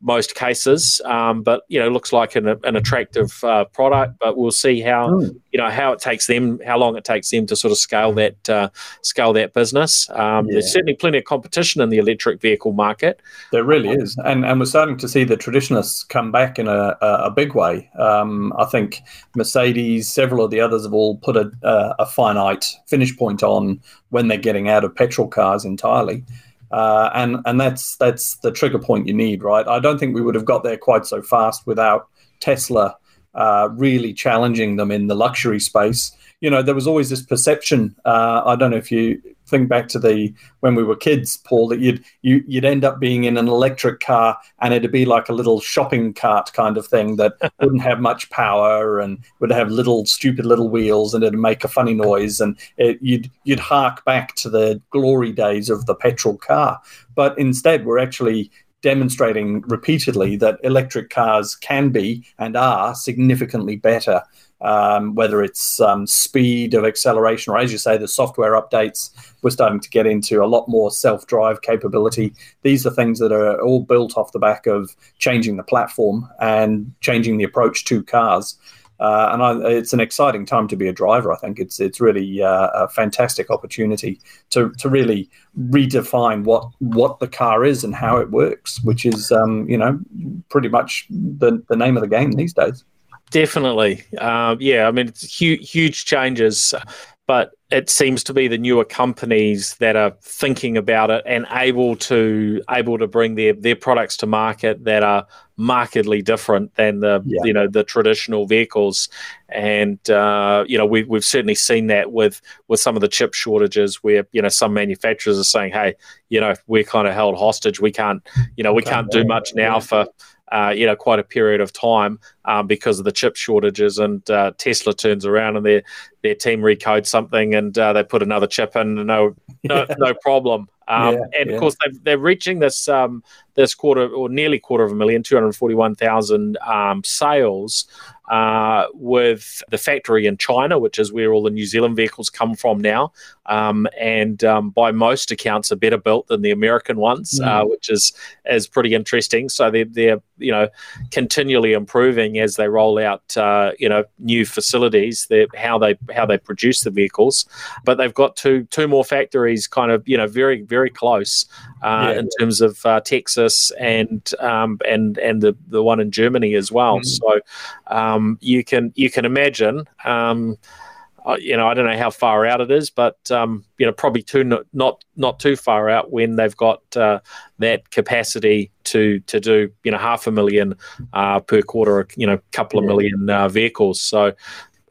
most 0.00 0.34
cases. 0.34 1.00
Um, 1.04 1.42
but 1.42 1.62
you 1.68 1.78
know, 1.78 1.88
looks 1.88 2.12
like 2.12 2.36
an, 2.36 2.48
an 2.64 2.76
attractive 2.76 3.42
uh, 3.42 3.64
product. 3.66 4.18
But 4.18 4.36
we'll 4.36 4.50
see 4.50 4.80
how 4.80 5.08
mm. 5.08 5.40
you 5.52 5.58
know 5.58 5.70
how 5.70 5.92
it 5.92 6.00
takes 6.00 6.26
them, 6.26 6.60
how 6.66 6.78
long 6.78 6.96
it 6.96 7.04
takes 7.04 7.30
them 7.30 7.46
to 7.46 7.56
sort 7.56 7.72
of 7.72 7.78
scale 7.78 8.12
that 8.14 8.48
uh, 8.48 8.68
scale 9.02 9.32
that 9.34 9.54
business. 9.54 10.08
Um, 10.10 10.46
yeah. 10.46 10.54
There's 10.54 10.72
certainly 10.72 10.94
plenty 10.94 11.18
of 11.18 11.24
competition 11.24 11.80
in 11.80 11.88
the 11.88 11.98
electric 11.98 12.40
vehicle 12.40 12.72
market. 12.72 13.20
There 13.52 13.64
really 13.64 13.90
um, 13.90 14.00
is, 14.00 14.16
and 14.24 14.44
and 14.44 14.60
we're 14.60 14.66
starting 14.66 14.96
to 14.98 15.08
see 15.08 15.24
the 15.24 15.36
traditionalists 15.36 16.04
come 16.04 16.30
back 16.30 16.58
in 16.58 16.68
a, 16.68 16.96
a, 17.00 17.30
big 17.30 17.54
way. 17.54 17.90
Um, 17.98 18.52
I 18.58 18.64
think 18.64 19.02
Mercedes, 19.34 20.08
several 20.08 20.44
of 20.44 20.50
the 20.50 20.60
others 20.60 20.84
have 20.84 20.94
all 20.94 21.16
put 21.18 21.36
a, 21.36 21.50
a 21.62 22.06
finite 22.06 22.66
finish 22.86 23.16
point 23.16 23.42
on 23.42 23.80
when 24.10 24.28
they're 24.28 24.38
getting 24.38 24.68
out 24.68 24.84
of 24.84 24.94
petrol 24.94 25.28
cars 25.28 25.64
entirely. 25.64 26.24
Uh, 26.70 27.10
and 27.14 27.38
and 27.46 27.60
that's 27.60 27.96
that's 27.96 28.36
the 28.38 28.50
trigger 28.50 28.78
point 28.78 29.06
you 29.06 29.14
need, 29.14 29.42
right? 29.42 29.66
I 29.68 29.78
don't 29.78 29.98
think 29.98 30.14
we 30.14 30.22
would 30.22 30.34
have 30.34 30.44
got 30.44 30.64
there 30.64 30.76
quite 30.76 31.06
so 31.06 31.22
fast 31.22 31.66
without 31.66 32.08
Tesla 32.40 32.96
uh, 33.34 33.68
really 33.72 34.12
challenging 34.12 34.76
them 34.76 34.90
in 34.90 35.06
the 35.06 35.14
luxury 35.14 35.60
space. 35.60 36.12
You 36.40 36.50
know, 36.50 36.62
there 36.62 36.74
was 36.74 36.86
always 36.86 37.10
this 37.10 37.22
perception. 37.22 37.94
Uh, 38.04 38.42
I 38.44 38.56
don't 38.56 38.70
know 38.70 38.76
if 38.76 38.90
you 38.90 39.22
think 39.46 39.68
back 39.68 39.88
to 39.88 39.98
the 39.98 40.32
when 40.60 40.74
we 40.74 40.82
were 40.82 40.96
kids, 40.96 41.36
Paul, 41.36 41.68
that 41.68 41.80
you'd 41.80 42.04
you, 42.22 42.36
would 42.36 42.44
you 42.46 42.56
would 42.58 42.64
end 42.64 42.84
up 42.84 43.00
being 43.00 43.24
in 43.24 43.36
an 43.36 43.48
electric 43.48 44.00
car 44.00 44.36
and 44.60 44.74
it'd 44.74 44.92
be 44.92 45.04
like 45.04 45.28
a 45.28 45.34
little 45.34 45.60
shopping 45.60 46.12
cart 46.12 46.52
kind 46.52 46.76
of 46.76 46.86
thing 46.86 47.16
that 47.16 47.34
wouldn't 47.60 47.82
have 47.82 48.00
much 48.00 48.28
power 48.30 48.98
and 48.98 49.18
would 49.40 49.50
have 49.50 49.70
little 49.70 50.06
stupid 50.06 50.46
little 50.46 50.68
wheels 50.68 51.14
and 51.14 51.24
it'd 51.24 51.38
make 51.38 51.64
a 51.64 51.68
funny 51.68 51.94
noise 51.94 52.40
and 52.40 52.56
it, 52.76 52.98
you'd 53.00 53.30
you'd 53.44 53.60
hark 53.60 54.04
back 54.04 54.34
to 54.36 54.50
the 54.50 54.80
glory 54.90 55.32
days 55.32 55.70
of 55.70 55.86
the 55.86 55.94
petrol 55.94 56.36
car. 56.36 56.80
But 57.14 57.38
instead, 57.38 57.86
we're 57.86 57.98
actually 57.98 58.50
demonstrating 58.82 59.62
repeatedly 59.62 60.36
that 60.36 60.60
electric 60.62 61.10
cars 61.10 61.56
can 61.56 61.90
be 61.90 62.24
and 62.38 62.56
are 62.56 62.94
significantly 62.94 63.74
better. 63.74 64.22
Um, 64.62 65.14
whether 65.14 65.42
it's 65.42 65.80
um, 65.80 66.06
speed 66.06 66.72
of 66.72 66.86
acceleration 66.86 67.52
or, 67.52 67.58
as 67.58 67.70
you 67.70 67.76
say, 67.76 67.98
the 67.98 68.08
software 68.08 68.52
updates, 68.52 69.10
we're 69.42 69.50
starting 69.50 69.80
to 69.80 69.90
get 69.90 70.06
into 70.06 70.42
a 70.42 70.46
lot 70.46 70.66
more 70.66 70.90
self 70.90 71.26
drive 71.26 71.60
capability. 71.60 72.32
These 72.62 72.86
are 72.86 72.90
things 72.90 73.18
that 73.18 73.32
are 73.32 73.60
all 73.60 73.82
built 73.82 74.16
off 74.16 74.32
the 74.32 74.38
back 74.38 74.66
of 74.66 74.96
changing 75.18 75.56
the 75.56 75.62
platform 75.62 76.26
and 76.40 76.90
changing 77.00 77.36
the 77.36 77.44
approach 77.44 77.84
to 77.84 78.02
cars. 78.02 78.56
Uh, 78.98 79.28
and 79.32 79.42
I, 79.42 79.70
it's 79.70 79.92
an 79.92 80.00
exciting 80.00 80.46
time 80.46 80.68
to 80.68 80.76
be 80.76 80.88
a 80.88 80.92
driver. 80.92 81.32
I 81.32 81.36
think 81.36 81.58
it's 81.58 81.80
it's 81.80 82.00
really 82.00 82.42
uh, 82.42 82.68
a 82.68 82.88
fantastic 82.88 83.50
opportunity 83.50 84.20
to 84.50 84.70
to 84.78 84.88
really 84.88 85.28
redefine 85.68 86.44
what 86.44 86.70
what 86.78 87.18
the 87.18 87.28
car 87.28 87.64
is 87.64 87.84
and 87.84 87.94
how 87.94 88.16
it 88.16 88.30
works, 88.30 88.82
which 88.84 89.04
is 89.04 89.30
um, 89.30 89.68
you 89.68 89.76
know 89.76 90.00
pretty 90.48 90.68
much 90.68 91.06
the 91.10 91.62
the 91.68 91.76
name 91.76 91.96
of 91.96 92.00
the 92.00 92.08
game 92.08 92.32
these 92.32 92.54
days. 92.54 92.84
Definitely, 93.30 94.04
uh, 94.18 94.56
yeah. 94.58 94.86
I 94.86 94.90
mean, 94.90 95.08
it's 95.08 95.22
huge 95.22 95.70
huge 95.70 96.04
changes 96.04 96.74
but 97.26 97.52
it 97.72 97.90
seems 97.90 98.22
to 98.22 98.32
be 98.32 98.46
the 98.46 98.58
newer 98.58 98.84
companies 98.84 99.74
that 99.76 99.96
are 99.96 100.16
thinking 100.22 100.76
about 100.76 101.10
it 101.10 101.24
and 101.26 101.44
able 101.50 101.96
to 101.96 102.62
able 102.70 102.96
to 102.98 103.08
bring 103.08 103.34
their 103.34 103.52
their 103.52 103.74
products 103.74 104.16
to 104.16 104.26
market 104.26 104.84
that 104.84 105.02
are 105.02 105.26
markedly 105.56 106.22
different 106.22 106.72
than 106.76 107.00
the 107.00 107.20
yeah. 107.26 107.40
you 107.42 107.52
know 107.52 107.66
the 107.66 107.82
traditional 107.82 108.46
vehicles 108.46 109.08
and 109.48 110.08
uh, 110.10 110.64
you 110.68 110.78
know 110.78 110.86
we, 110.86 111.02
we've 111.04 111.24
certainly 111.24 111.54
seen 111.54 111.88
that 111.88 112.12
with 112.12 112.40
with 112.68 112.78
some 112.78 112.94
of 112.94 113.00
the 113.00 113.08
chip 113.08 113.34
shortages 113.34 113.96
where 113.96 114.26
you 114.30 114.40
know 114.40 114.48
some 114.48 114.72
manufacturers 114.72 115.38
are 115.38 115.44
saying 115.44 115.72
hey 115.72 115.94
you 116.28 116.40
know 116.40 116.54
we're 116.68 116.84
kind 116.84 117.08
of 117.08 117.14
held 117.14 117.36
hostage 117.36 117.80
we 117.80 117.90
can't 117.90 118.24
you 118.56 118.62
know 118.62 118.72
we 118.72 118.82
can't 118.82 119.10
do 119.10 119.24
much 119.24 119.52
now 119.54 119.80
for 119.80 120.06
uh, 120.52 120.72
you 120.74 120.86
know, 120.86 120.96
quite 120.96 121.18
a 121.18 121.24
period 121.24 121.60
of 121.60 121.72
time 121.72 122.18
um, 122.44 122.66
because 122.66 122.98
of 122.98 123.04
the 123.04 123.12
chip 123.12 123.36
shortages. 123.36 123.98
And 123.98 124.28
uh, 124.30 124.52
Tesla 124.58 124.94
turns 124.94 125.26
around 125.26 125.56
and 125.56 125.66
their 125.66 125.82
their 126.22 126.34
team 126.34 126.60
recodes 126.60 127.06
something 127.06 127.54
and 127.54 127.76
uh, 127.78 127.92
they 127.92 128.02
put 128.02 128.22
another 128.22 128.46
chip 128.46 128.76
in, 128.76 129.06
no 129.06 129.34
no, 129.64 129.86
no 129.98 130.14
problem. 130.14 130.68
Um, 130.88 131.14
yeah, 131.14 131.40
and 131.40 131.50
of 131.50 131.58
course, 131.58 131.76
they're, 131.80 131.92
they're 132.02 132.18
reaching 132.18 132.60
this 132.60 132.88
um, 132.88 133.24
this 133.54 133.74
quarter 133.74 134.08
or 134.08 134.28
nearly 134.28 134.58
quarter 134.58 134.84
of 134.84 134.92
a 134.92 134.94
million, 134.94 135.22
two 135.22 135.34
hundred 135.34 135.52
forty 135.54 135.74
one 135.74 135.96
thousand 135.96 136.58
um, 136.58 137.02
sales 137.02 137.86
uh, 138.30 138.86
with 138.94 139.62
the 139.70 139.78
factory 139.78 140.26
in 140.26 140.36
China, 140.36 140.78
which 140.78 140.98
is 140.98 141.12
where 141.12 141.32
all 141.32 141.42
the 141.42 141.50
New 141.50 141.66
Zealand 141.66 141.96
vehicles 141.96 142.30
come 142.30 142.54
from 142.54 142.80
now, 142.80 143.12
um, 143.46 143.86
and 143.98 144.42
um, 144.44 144.70
by 144.70 144.92
most 144.92 145.30
accounts 145.30 145.70
are 145.72 145.76
better 145.76 145.98
built 145.98 146.28
than 146.28 146.42
the 146.42 146.50
American 146.50 146.98
ones, 146.98 147.38
mm. 147.40 147.46
uh, 147.46 147.64
which 147.66 147.88
is 147.88 148.12
is 148.46 148.66
pretty 148.66 148.94
interesting. 148.94 149.48
So 149.48 149.70
they're 149.70 149.84
they're 149.84 150.20
you 150.38 150.52
know 150.52 150.68
continually 151.10 151.72
improving 151.72 152.38
as 152.38 152.56
they 152.56 152.68
roll 152.68 152.98
out 152.98 153.36
uh, 153.36 153.72
you 153.78 153.88
know 153.88 154.04
new 154.18 154.44
facilities, 154.44 155.28
how 155.56 155.78
they 155.78 155.96
how 156.14 156.26
they 156.26 156.38
produce 156.38 156.82
the 156.82 156.90
vehicles, 156.90 157.46
but 157.84 157.98
they've 157.98 158.14
got 158.14 158.36
two 158.36 158.64
two 158.64 158.88
more 158.88 159.04
factories, 159.04 159.66
kind 159.66 159.90
of 159.90 160.06
you 160.08 160.16
know 160.16 160.26
very 160.26 160.62
very 160.62 160.90
close 160.90 161.46
uh, 161.82 162.12
yeah. 162.12 162.20
in 162.20 162.28
terms 162.38 162.60
of 162.60 162.84
uh, 162.84 163.00
Texas 163.00 163.70
and 163.78 164.32
um, 164.40 164.78
and 164.86 165.18
and 165.18 165.42
the 165.42 165.56
the 165.68 165.82
one 165.82 166.00
in 166.00 166.10
Germany 166.10 166.54
as 166.54 166.72
well. 166.72 166.98
Mm. 166.98 167.06
So 167.06 167.40
um, 167.86 168.38
you 168.40 168.64
can 168.64 168.92
you 168.96 169.10
can 169.10 169.24
imagine. 169.24 169.88
Um, 170.04 170.56
uh, 171.26 171.36
you 171.40 171.56
know, 171.56 171.66
I 171.66 171.74
don't 171.74 171.86
know 171.86 171.98
how 171.98 172.10
far 172.10 172.46
out 172.46 172.60
it 172.60 172.70
is, 172.70 172.88
but 172.88 173.18
um, 173.30 173.64
you 173.78 173.86
know, 173.86 173.92
probably 173.92 174.22
too 174.22 174.44
not 174.44 174.62
not, 174.72 175.04
not 175.16 175.40
too 175.40 175.56
far 175.56 175.90
out 175.90 176.12
when 176.12 176.36
they've 176.36 176.56
got 176.56 176.82
uh, 176.96 177.18
that 177.58 177.90
capacity 177.90 178.70
to 178.84 179.18
to 179.20 179.40
do 179.40 179.70
you 179.82 179.90
know 179.90 179.98
half 179.98 180.26
a 180.26 180.30
million 180.30 180.74
uh, 181.12 181.40
per 181.40 181.62
quarter, 181.62 182.06
you 182.16 182.26
know, 182.26 182.38
couple 182.52 182.78
of 182.78 182.84
yeah. 182.84 182.88
million 182.88 183.30
uh, 183.30 183.48
vehicles. 183.48 184.00
So 184.00 184.34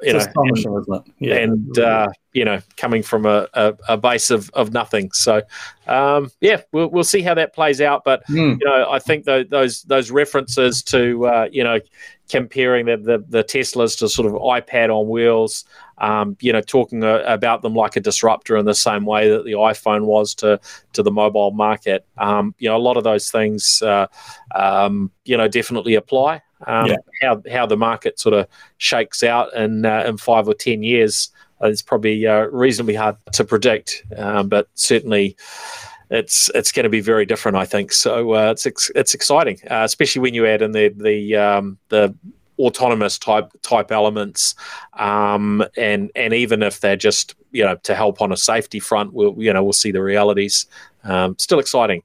you 0.01 0.13
know, 0.13 0.19
and, 0.35 1.05
yeah. 1.19 1.35
and 1.35 1.79
uh, 1.79 2.07
you 2.33 2.43
know, 2.43 2.59
coming 2.75 3.01
from 3.01 3.25
a, 3.25 3.47
a, 3.53 3.73
a, 3.87 3.97
base 3.97 4.29
of, 4.29 4.49
of 4.53 4.73
nothing. 4.73 5.09
So, 5.13 5.41
um, 5.87 6.29
yeah, 6.41 6.61
we'll, 6.73 6.89
we'll 6.89 7.05
see 7.05 7.21
how 7.21 7.33
that 7.35 7.53
plays 7.53 7.79
out. 7.79 8.03
But 8.03 8.27
mm. 8.27 8.59
you 8.59 8.65
know, 8.65 8.89
I 8.91 8.99
think 8.99 9.23
the, 9.23 9.47
those 9.49 9.83
those 9.83 10.11
references 10.11 10.83
to 10.83 11.25
uh, 11.25 11.47
you 11.51 11.63
know 11.63 11.79
comparing 12.29 12.85
the, 12.85 12.97
the, 12.97 13.23
the 13.27 13.43
Teslas 13.43 13.97
to 13.99 14.09
sort 14.09 14.27
of 14.27 14.33
iPad 14.41 14.89
on 14.89 15.07
wheels, 15.07 15.63
um, 15.99 16.35
you 16.41 16.51
know, 16.51 16.61
talking 16.61 17.03
uh, 17.03 17.23
about 17.25 17.61
them 17.61 17.75
like 17.75 17.95
a 17.95 17.99
disruptor 17.99 18.57
in 18.57 18.65
the 18.65 18.75
same 18.75 19.05
way 19.05 19.29
that 19.29 19.45
the 19.45 19.53
iPhone 19.53 20.05
was 20.05 20.33
to 20.35 20.59
to 20.93 21.03
the 21.03 21.11
mobile 21.11 21.51
market. 21.51 22.05
Um, 22.17 22.55
you 22.57 22.69
know, 22.69 22.75
a 22.75 22.79
lot 22.79 22.97
of 22.97 23.03
those 23.03 23.29
things, 23.31 23.81
uh, 23.81 24.07
um, 24.55 25.11
you 25.25 25.37
know, 25.37 25.47
definitely 25.47 25.95
apply. 25.95 26.41
Um, 26.67 26.87
yeah. 26.87 26.95
How 27.21 27.41
how 27.51 27.65
the 27.65 27.77
market 27.77 28.19
sort 28.19 28.33
of 28.33 28.47
shakes 28.77 29.23
out 29.23 29.53
in 29.53 29.85
uh, 29.85 30.03
in 30.07 30.17
five 30.17 30.47
or 30.47 30.53
ten 30.53 30.83
years 30.83 31.29
is 31.61 31.81
probably 31.81 32.25
uh, 32.25 32.45
reasonably 32.45 32.95
hard 32.95 33.17
to 33.33 33.43
predict, 33.43 34.03
um, 34.17 34.49
but 34.49 34.67
certainly 34.75 35.35
it's 36.09 36.49
it's 36.53 36.71
going 36.71 36.83
to 36.83 36.89
be 36.89 37.01
very 37.01 37.25
different, 37.25 37.57
I 37.57 37.65
think. 37.65 37.91
So 37.91 38.33
uh, 38.33 38.51
it's 38.51 38.65
ex- 38.65 38.91
it's 38.95 39.13
exciting, 39.13 39.59
uh, 39.69 39.83
especially 39.83 40.21
when 40.21 40.33
you 40.33 40.45
add 40.45 40.61
in 40.61 40.71
the 40.71 40.89
the 40.89 41.35
um, 41.35 41.77
the 41.89 42.15
autonomous 42.59 43.17
type 43.19 43.51
type 43.61 43.91
elements, 43.91 44.55
um, 44.93 45.63
and 45.77 46.11
and 46.15 46.33
even 46.33 46.63
if 46.63 46.79
they're 46.79 46.95
just 46.95 47.35
you 47.51 47.63
know 47.63 47.75
to 47.83 47.95
help 47.95 48.21
on 48.21 48.31
a 48.31 48.37
safety 48.37 48.79
front, 48.79 49.13
we'll 49.13 49.35
you 49.37 49.51
know 49.51 49.63
we'll 49.63 49.73
see 49.73 49.91
the 49.91 50.01
realities. 50.01 50.65
Um, 51.05 51.37
still 51.37 51.59
exciting. 51.59 52.01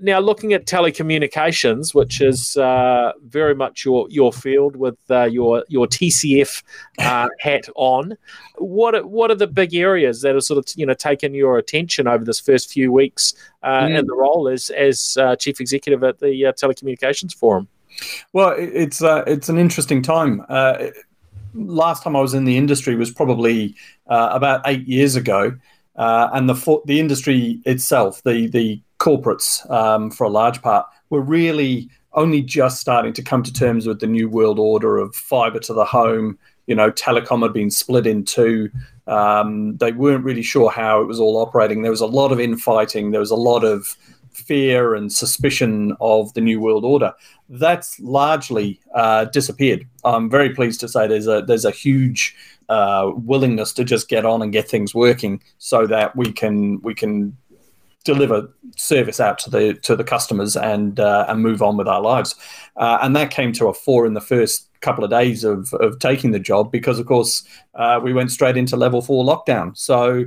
Now, 0.00 0.18
looking 0.18 0.52
at 0.52 0.66
telecommunications, 0.66 1.94
which 1.94 2.20
is 2.20 2.56
uh, 2.56 3.12
very 3.24 3.54
much 3.54 3.84
your 3.84 4.06
your 4.10 4.32
field 4.32 4.76
with 4.76 4.98
uh, 5.08 5.24
your 5.24 5.64
your 5.68 5.86
TCF 5.86 6.62
uh, 6.98 7.28
hat 7.38 7.68
on, 7.76 8.16
what 8.58 8.94
are, 8.94 9.06
what 9.06 9.30
are 9.30 9.36
the 9.36 9.46
big 9.46 9.74
areas 9.74 10.22
that 10.22 10.34
have 10.34 10.42
sort 10.42 10.58
of 10.58 10.64
you 10.76 10.84
know 10.84 10.94
taken 10.94 11.32
your 11.32 11.58
attention 11.58 12.08
over 12.08 12.24
this 12.24 12.40
first 12.40 12.72
few 12.72 12.92
weeks 12.92 13.34
uh, 13.62 13.82
mm. 13.82 13.98
in 13.98 14.06
the 14.06 14.14
role 14.14 14.48
as 14.48 14.70
as 14.70 15.16
uh, 15.20 15.36
chief 15.36 15.60
executive 15.60 16.02
at 16.02 16.18
the 16.18 16.46
uh, 16.46 16.52
Telecommunications 16.52 17.34
Forum? 17.34 17.68
Well, 18.32 18.54
it's 18.56 19.02
uh, 19.02 19.24
it's 19.26 19.48
an 19.48 19.58
interesting 19.58 20.02
time. 20.02 20.44
Uh, 20.48 20.88
last 21.54 22.02
time 22.02 22.16
I 22.16 22.20
was 22.20 22.34
in 22.34 22.44
the 22.44 22.56
industry 22.56 22.94
was 22.94 23.10
probably 23.10 23.74
uh, 24.06 24.30
about 24.32 24.62
eight 24.66 24.86
years 24.86 25.16
ago, 25.16 25.52
uh, 25.96 26.30
and 26.32 26.48
the 26.48 26.80
the 26.86 27.00
industry 27.00 27.60
itself, 27.64 28.22
the 28.22 28.48
the 28.48 28.80
corporates, 28.98 29.68
um, 29.70 30.10
for 30.10 30.24
a 30.24 30.30
large 30.30 30.62
part, 30.62 30.86
were 31.10 31.20
really 31.20 31.88
only 32.12 32.42
just 32.42 32.80
starting 32.80 33.12
to 33.12 33.22
come 33.22 33.42
to 33.42 33.52
terms 33.52 33.86
with 33.86 34.00
the 34.00 34.06
new 34.06 34.28
world 34.28 34.58
order 34.58 34.98
of 34.98 35.14
fiber 35.14 35.58
to 35.60 35.72
the 35.72 35.84
home. 35.84 36.38
You 36.66 36.74
know, 36.74 36.90
telecom 36.90 37.42
had 37.42 37.52
been 37.52 37.70
split 37.70 38.06
in 38.06 38.24
two. 38.24 38.70
Um, 39.06 39.76
they 39.78 39.92
weren't 39.92 40.24
really 40.24 40.42
sure 40.42 40.70
how 40.70 41.00
it 41.00 41.06
was 41.06 41.18
all 41.18 41.36
operating. 41.36 41.82
There 41.82 41.90
was 41.90 42.00
a 42.00 42.06
lot 42.06 42.30
of 42.30 42.38
infighting. 42.38 43.10
There 43.10 43.20
was 43.20 43.32
a 43.32 43.36
lot 43.36 43.64
of 43.64 43.96
fear 44.32 44.94
and 44.94 45.12
suspicion 45.12 45.96
of 46.00 46.32
the 46.34 46.40
new 46.40 46.60
world 46.60 46.84
order. 46.84 47.12
That's 47.48 47.98
largely 48.00 48.80
uh, 48.94 49.26
disappeared. 49.26 49.86
I'm 50.04 50.30
very 50.30 50.54
pleased 50.54 50.80
to 50.80 50.88
say 50.88 51.06
there's 51.06 51.26
a 51.26 51.42
there's 51.42 51.64
a 51.64 51.70
huge 51.70 52.36
uh, 52.68 53.10
willingness 53.14 53.72
to 53.74 53.84
just 53.84 54.08
get 54.08 54.24
on 54.24 54.42
and 54.42 54.52
get 54.52 54.68
things 54.68 54.94
working 54.94 55.42
so 55.58 55.86
that 55.86 56.14
we 56.16 56.32
can 56.32 56.80
we 56.82 56.94
can 56.94 57.36
deliver 58.04 58.48
service 58.76 59.20
out 59.20 59.38
to 59.38 59.50
the 59.50 59.74
to 59.74 59.94
the 59.94 60.04
customers 60.04 60.56
and 60.56 61.00
uh, 61.00 61.26
and 61.28 61.42
move 61.42 61.62
on 61.62 61.76
with 61.76 61.88
our 61.88 62.00
lives. 62.00 62.34
Uh, 62.76 62.98
and 63.02 63.14
that 63.16 63.30
came 63.30 63.52
to 63.52 63.68
a 63.68 63.74
fore 63.74 64.06
in 64.06 64.14
the 64.14 64.20
first 64.20 64.68
couple 64.80 65.04
of 65.04 65.10
days 65.10 65.44
of 65.44 65.72
of 65.74 65.98
taking 65.98 66.30
the 66.30 66.38
job 66.38 66.72
because 66.72 66.98
of 66.98 67.06
course 67.06 67.44
uh, 67.74 68.00
we 68.02 68.12
went 68.12 68.30
straight 68.30 68.56
into 68.56 68.76
level 68.76 69.02
4 69.02 69.24
lockdown. 69.24 69.76
So 69.76 70.24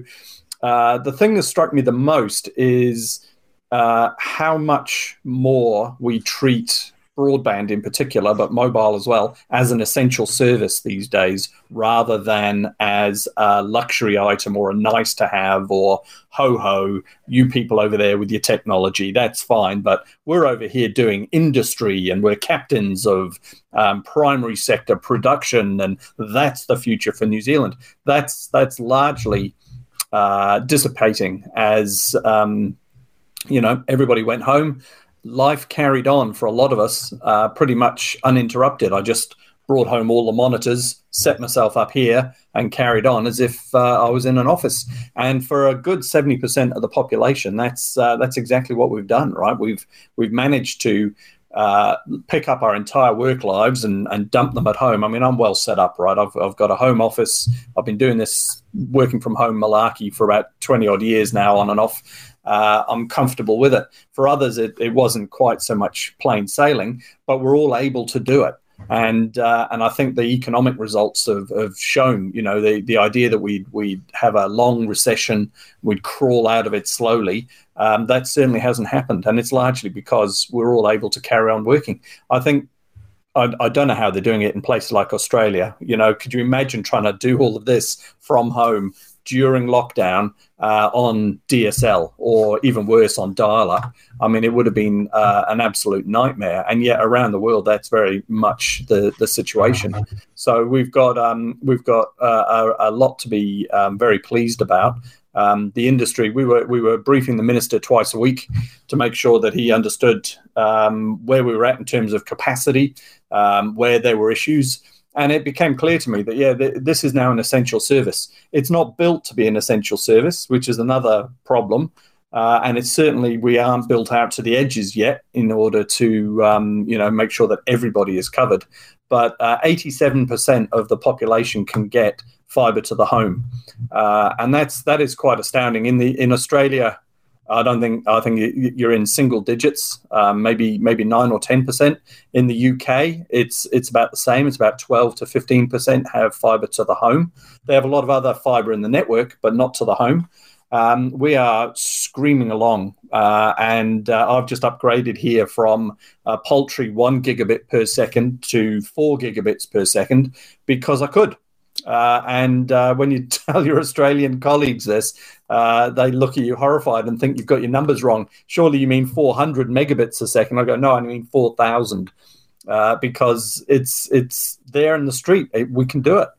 uh, 0.61 0.97
the 0.99 1.11
thing 1.11 1.33
that 1.35 1.43
struck 1.43 1.73
me 1.73 1.81
the 1.81 1.91
most 1.91 2.49
is 2.55 3.25
uh, 3.73 4.13
how 4.19 4.55
much 4.55 5.17
more 5.23 5.97
we 5.99 6.19
treat 6.19 6.91
broadband 7.17 7.71
in 7.71 7.81
particular, 7.81 8.35
but 8.35 8.51
mobile 8.51 8.93
as 8.93 9.07
well, 9.07 9.35
as 9.49 9.71
an 9.71 9.81
essential 9.81 10.27
service 10.27 10.81
these 10.81 11.07
days 11.07 11.49
rather 11.71 12.19
than 12.19 12.73
as 12.79 13.27
a 13.37 13.63
luxury 13.63 14.15
item 14.15 14.55
or 14.55 14.69
a 14.69 14.75
nice 14.75 15.15
to 15.15 15.27
have 15.27 15.71
or 15.71 16.03
ho 16.29 16.55
ho, 16.55 17.01
you 17.27 17.49
people 17.49 17.79
over 17.79 17.97
there 17.97 18.19
with 18.19 18.29
your 18.29 18.41
technology, 18.41 19.11
that's 19.11 19.41
fine. 19.41 19.81
But 19.81 20.05
we're 20.25 20.45
over 20.45 20.67
here 20.67 20.89
doing 20.89 21.27
industry 21.31 22.11
and 22.11 22.21
we're 22.21 22.35
captains 22.35 23.07
of 23.07 23.39
um, 23.73 24.03
primary 24.03 24.55
sector 24.55 24.95
production, 24.95 25.81
and 25.81 25.97
that's 26.19 26.67
the 26.67 26.77
future 26.77 27.11
for 27.11 27.25
New 27.25 27.41
Zealand. 27.41 27.75
That's, 28.05 28.47
that's 28.47 28.79
largely. 28.79 29.55
Uh, 30.11 30.59
dissipating 30.59 31.43
as 31.55 32.15
um, 32.23 32.77
you 33.47 33.61
know, 33.61 33.83
everybody 33.87 34.23
went 34.23 34.43
home. 34.43 34.81
Life 35.23 35.69
carried 35.69 36.07
on 36.07 36.33
for 36.33 36.45
a 36.45 36.51
lot 36.51 36.73
of 36.73 36.79
us 36.79 37.13
uh, 37.21 37.49
pretty 37.49 37.75
much 37.75 38.17
uninterrupted. 38.23 38.91
I 38.91 39.01
just 39.01 39.35
brought 39.67 39.87
home 39.87 40.11
all 40.11 40.25
the 40.25 40.33
monitors, 40.33 41.01
set 41.11 41.39
myself 41.39 41.77
up 41.77 41.91
here 41.91 42.33
and 42.53 42.71
carried 42.71 43.05
on 43.05 43.25
as 43.25 43.39
if 43.39 43.73
uh, 43.73 44.05
I 44.05 44.09
was 44.09 44.25
in 44.25 44.37
an 44.37 44.47
office. 44.47 44.85
And 45.15 45.45
for 45.45 45.67
a 45.67 45.75
good 45.75 46.03
seventy 46.03 46.37
percent 46.37 46.73
of 46.73 46.81
the 46.81 46.89
population, 46.89 47.55
that's 47.55 47.97
uh, 47.97 48.17
that's 48.17 48.37
exactly 48.37 48.75
what 48.75 48.89
we've 48.89 49.07
done. 49.07 49.31
Right? 49.33 49.57
We've 49.57 49.85
we've 50.17 50.33
managed 50.33 50.81
to 50.81 51.13
uh, 51.53 51.97
pick 52.27 52.49
up 52.49 52.63
our 52.63 52.75
entire 52.75 53.13
work 53.13 53.43
lives 53.43 53.83
and, 53.83 54.07
and 54.09 54.31
dump 54.31 54.55
them 54.55 54.65
at 54.67 54.75
home. 54.75 55.03
I 55.03 55.07
mean, 55.07 55.21
I'm 55.21 55.37
well 55.37 55.53
set 55.53 55.77
up, 55.77 55.99
right? 55.99 56.17
I've, 56.17 56.35
I've 56.35 56.55
got 56.55 56.71
a 56.71 56.75
home 56.75 56.99
office. 56.99 57.47
I've 57.77 57.85
been 57.85 57.97
doing 57.97 58.17
this 58.17 58.63
working 58.89 59.19
from 59.19 59.35
home 59.35 59.61
malarkey 59.61 60.13
for 60.13 60.25
about 60.25 60.59
20 60.61 60.87
odd 60.87 61.01
years 61.03 61.31
now, 61.31 61.57
on 61.57 61.69
and 61.69 61.79
off. 61.79 62.01
Uh, 62.45 62.83
I'm 62.87 63.07
comfortable 63.07 63.57
with 63.57 63.73
it. 63.73 63.85
For 64.11 64.27
others, 64.27 64.57
it, 64.57 64.75
it 64.79 64.93
wasn't 64.93 65.29
quite 65.29 65.61
so 65.61 65.75
much 65.75 66.15
plain 66.19 66.47
sailing, 66.47 67.01
but 67.25 67.39
we're 67.39 67.55
all 67.55 67.75
able 67.75 68.05
to 68.07 68.19
do 68.19 68.43
it 68.43 68.55
and 68.89 69.37
uh, 69.37 69.67
and 69.71 69.83
I 69.83 69.89
think 69.89 70.15
the 70.15 70.23
economic 70.23 70.77
results 70.77 71.25
have, 71.27 71.49
have 71.49 71.77
shown, 71.77 72.31
you 72.33 72.41
know, 72.41 72.61
the, 72.61 72.81
the 72.81 72.97
idea 72.97 73.29
that 73.29 73.39
we 73.39 73.65
we'd 73.71 74.01
have 74.13 74.35
a 74.35 74.47
long 74.47 74.87
recession, 74.87 75.51
we'd 75.81 76.03
crawl 76.03 76.47
out 76.47 76.67
of 76.67 76.73
it 76.73 76.87
slowly. 76.87 77.47
Um, 77.75 78.07
that 78.07 78.27
certainly 78.27 78.59
hasn't 78.59 78.87
happened, 78.87 79.25
and 79.25 79.39
it's 79.39 79.51
largely 79.51 79.89
because 79.89 80.47
we're 80.51 80.75
all 80.75 80.89
able 80.89 81.09
to 81.11 81.21
carry 81.21 81.51
on 81.51 81.63
working. 81.63 82.01
I 82.29 82.39
think 82.39 82.67
I, 83.35 83.53
I, 83.59 83.69
don't 83.69 83.87
know 83.87 83.95
how 83.95 84.11
they're 84.11 84.21
doing 84.21 84.43
it 84.43 84.53
in 84.53 84.61
places 84.61 84.91
like 84.91 85.13
Australia. 85.13 85.75
You 85.79 85.97
know, 85.97 86.13
could 86.13 86.33
you 86.33 86.41
imagine 86.41 86.83
trying 86.83 87.03
to 87.03 87.13
do 87.13 87.39
all 87.39 87.57
of 87.57 87.65
this 87.65 88.13
from 88.19 88.51
home 88.51 88.93
during 89.25 89.67
lockdown 89.67 90.33
uh, 90.59 90.89
on 90.93 91.39
DSL 91.47 92.13
or 92.17 92.59
even 92.63 92.85
worse 92.85 93.17
on 93.17 93.33
dial 93.33 93.71
up. 93.71 93.93
I 94.21 94.27
mean, 94.27 94.43
it 94.43 94.53
would 94.53 94.65
have 94.65 94.75
been 94.75 95.09
uh, 95.13 95.45
an 95.47 95.61
absolute 95.61 96.05
nightmare. 96.07 96.65
And 96.69 96.83
yet, 96.83 96.99
around 97.01 97.31
the 97.31 97.39
world, 97.39 97.65
that's 97.65 97.89
very 97.89 98.23
much 98.27 98.85
the, 98.87 99.13
the 99.19 99.27
situation. 99.27 99.93
So 100.35 100.65
we've 100.65 100.91
got 100.91 101.17
um, 101.17 101.57
we've 101.61 101.83
got 101.83 102.09
uh, 102.21 102.73
a, 102.79 102.89
a, 102.89 102.91
lot 102.91 103.19
to 103.19 103.29
be 103.29 103.69
um, 103.71 103.97
very 103.97 104.19
pleased 104.19 104.61
about. 104.61 104.97
Um, 105.35 105.71
the 105.73 105.87
industry, 105.87 106.29
we 106.29 106.45
were 106.45 106.65
we 106.67 106.79
were 106.79 106.97
briefing 106.97 107.37
the 107.37 107.43
minister 107.43 107.79
twice 107.79 108.13
a 108.13 108.19
week 108.19 108.47
to 108.87 108.95
make 108.95 109.15
sure 109.15 109.39
that 109.39 109.53
he 109.53 109.71
understood 109.71 110.29
um, 110.55 111.25
where 111.25 111.43
we 111.43 111.55
were 111.55 111.65
at 111.65 111.79
in 111.79 111.85
terms 111.85 112.13
of 112.13 112.25
capacity, 112.25 112.95
um, 113.31 113.75
where 113.75 113.97
there 113.97 114.17
were 114.17 114.31
issues 114.31 114.83
and 115.15 115.31
it 115.31 115.43
became 115.43 115.75
clear 115.75 115.99
to 115.99 116.09
me 116.09 116.21
that 116.23 116.35
yeah 116.35 116.53
th- 116.53 116.75
this 116.81 117.03
is 117.03 117.13
now 117.13 117.31
an 117.31 117.39
essential 117.39 117.79
service. 117.79 118.29
It's 118.51 118.69
not 118.69 118.97
built 118.97 119.23
to 119.25 119.33
be 119.33 119.47
an 119.47 119.55
essential 119.55 119.97
service 119.97 120.49
which 120.49 120.67
is 120.67 120.79
another 120.79 121.29
problem. 121.45 121.91
Uh, 122.31 122.59
and 122.63 122.79
it's 122.79 122.91
certainly 122.91 123.37
we 123.37 123.59
aren't 123.59 123.87
built 123.87 124.11
out 124.11 124.31
to 124.31 124.41
the 124.41 124.57
edges 124.57 124.95
yet 124.95 125.23
in 125.35 125.51
order 125.51 125.83
to 125.83 126.43
um, 126.43 126.83
you 126.87 126.97
know 126.97 127.11
make 127.11 127.31
sure 127.31 127.47
that 127.47 127.59
everybody 127.67 128.17
is 128.17 128.29
covered. 128.29 128.65
But 129.09 129.35
uh, 129.39 129.59
87% 129.63 130.69
of 130.71 130.87
the 130.87 130.97
population 130.97 131.65
can 131.65 131.87
get 131.87 132.23
fiber 132.47 132.81
to 132.81 132.95
the 132.95 133.05
home. 133.05 133.45
Uh, 133.91 134.33
and 134.39 134.53
that's 134.53 134.83
that 134.83 135.01
is 135.01 135.13
quite 135.13 135.39
astounding. 135.39 135.85
In 135.85 135.97
the 135.97 136.19
in 136.19 136.31
australia 136.31 136.99
I 137.49 137.61
don't 137.61 137.81
think 137.81 138.07
I 138.07 138.19
think 138.21 138.53
you're 138.55 138.93
in 138.93 139.05
single 139.05 139.41
digits, 139.41 139.99
um, 140.11 140.41
maybe 140.41 140.77
maybe 140.77 141.03
nine 141.03 141.31
or 141.31 141.39
ten 141.39 141.65
percent. 141.65 141.99
In 142.33 142.47
the 142.47 142.69
UK, 142.69 143.25
it's 143.29 143.65
it's 143.71 143.89
about 143.89 144.11
the 144.11 144.17
same. 144.17 144.47
It's 144.47 144.55
about 144.55 144.79
twelve 144.79 145.15
to 145.15 145.25
fifteen 145.25 145.67
percent 145.67 146.07
have 146.13 146.33
fibre 146.33 146.67
to 146.67 146.83
the 146.83 146.95
home. 146.95 147.31
They 147.65 147.73
have 147.73 147.85
a 147.85 147.89
lot 147.89 148.03
of 148.03 148.09
other 148.09 148.33
fibre 148.33 148.71
in 148.71 148.81
the 148.81 148.89
network, 148.89 149.37
but 149.41 149.55
not 149.55 149.73
to 149.75 149.85
the 149.85 149.95
home. 149.95 150.29
Um, 150.71 151.11
we 151.11 151.35
are 151.35 151.71
screaming 151.75 152.49
along, 152.49 152.95
uh, 153.11 153.53
and 153.59 154.09
uh, 154.09 154.25
I've 154.27 154.47
just 154.47 154.63
upgraded 154.63 155.17
here 155.17 155.45
from 155.45 155.97
a 156.25 156.37
paltry 156.37 156.89
one 156.89 157.21
gigabit 157.21 157.67
per 157.67 157.85
second 157.85 158.41
to 158.49 158.81
four 158.81 159.19
gigabits 159.19 159.69
per 159.69 159.85
second 159.85 160.33
because 160.65 161.01
I 161.01 161.07
could. 161.07 161.37
Uh, 161.85 162.21
and 162.27 162.71
uh, 162.71 162.95
when 162.95 163.11
you 163.11 163.25
tell 163.29 163.65
your 163.65 163.79
Australian 163.79 164.39
colleagues 164.39 164.85
this, 164.85 165.13
uh, 165.53 165.91
they 165.91 166.09
look 166.09 166.35
at 166.35 166.43
you 166.43 166.55
horrified 166.55 167.05
and 167.05 167.19
think 167.19 167.37
you've 167.37 167.45
got 167.45 167.61
your 167.61 167.69
numbers 167.69 168.01
wrong. 168.01 168.27
Surely 168.47 168.79
you 168.79 168.87
mean 168.87 169.05
400 169.05 169.69
megabits 169.69 170.19
a 170.19 170.27
second? 170.27 170.57
I 170.57 170.63
go, 170.63 170.75
no, 170.75 170.93
I 170.93 171.01
mean 171.01 171.25
4,000, 171.25 172.11
uh, 172.67 172.95
because 172.95 173.63
it's 173.67 174.11
it's 174.11 174.57
there 174.65 174.95
in 174.95 175.05
the 175.05 175.11
street. 175.11 175.49
It, 175.53 175.69
we 175.69 175.85
can 175.85 176.01
do 176.01 176.17
it, 176.17 176.29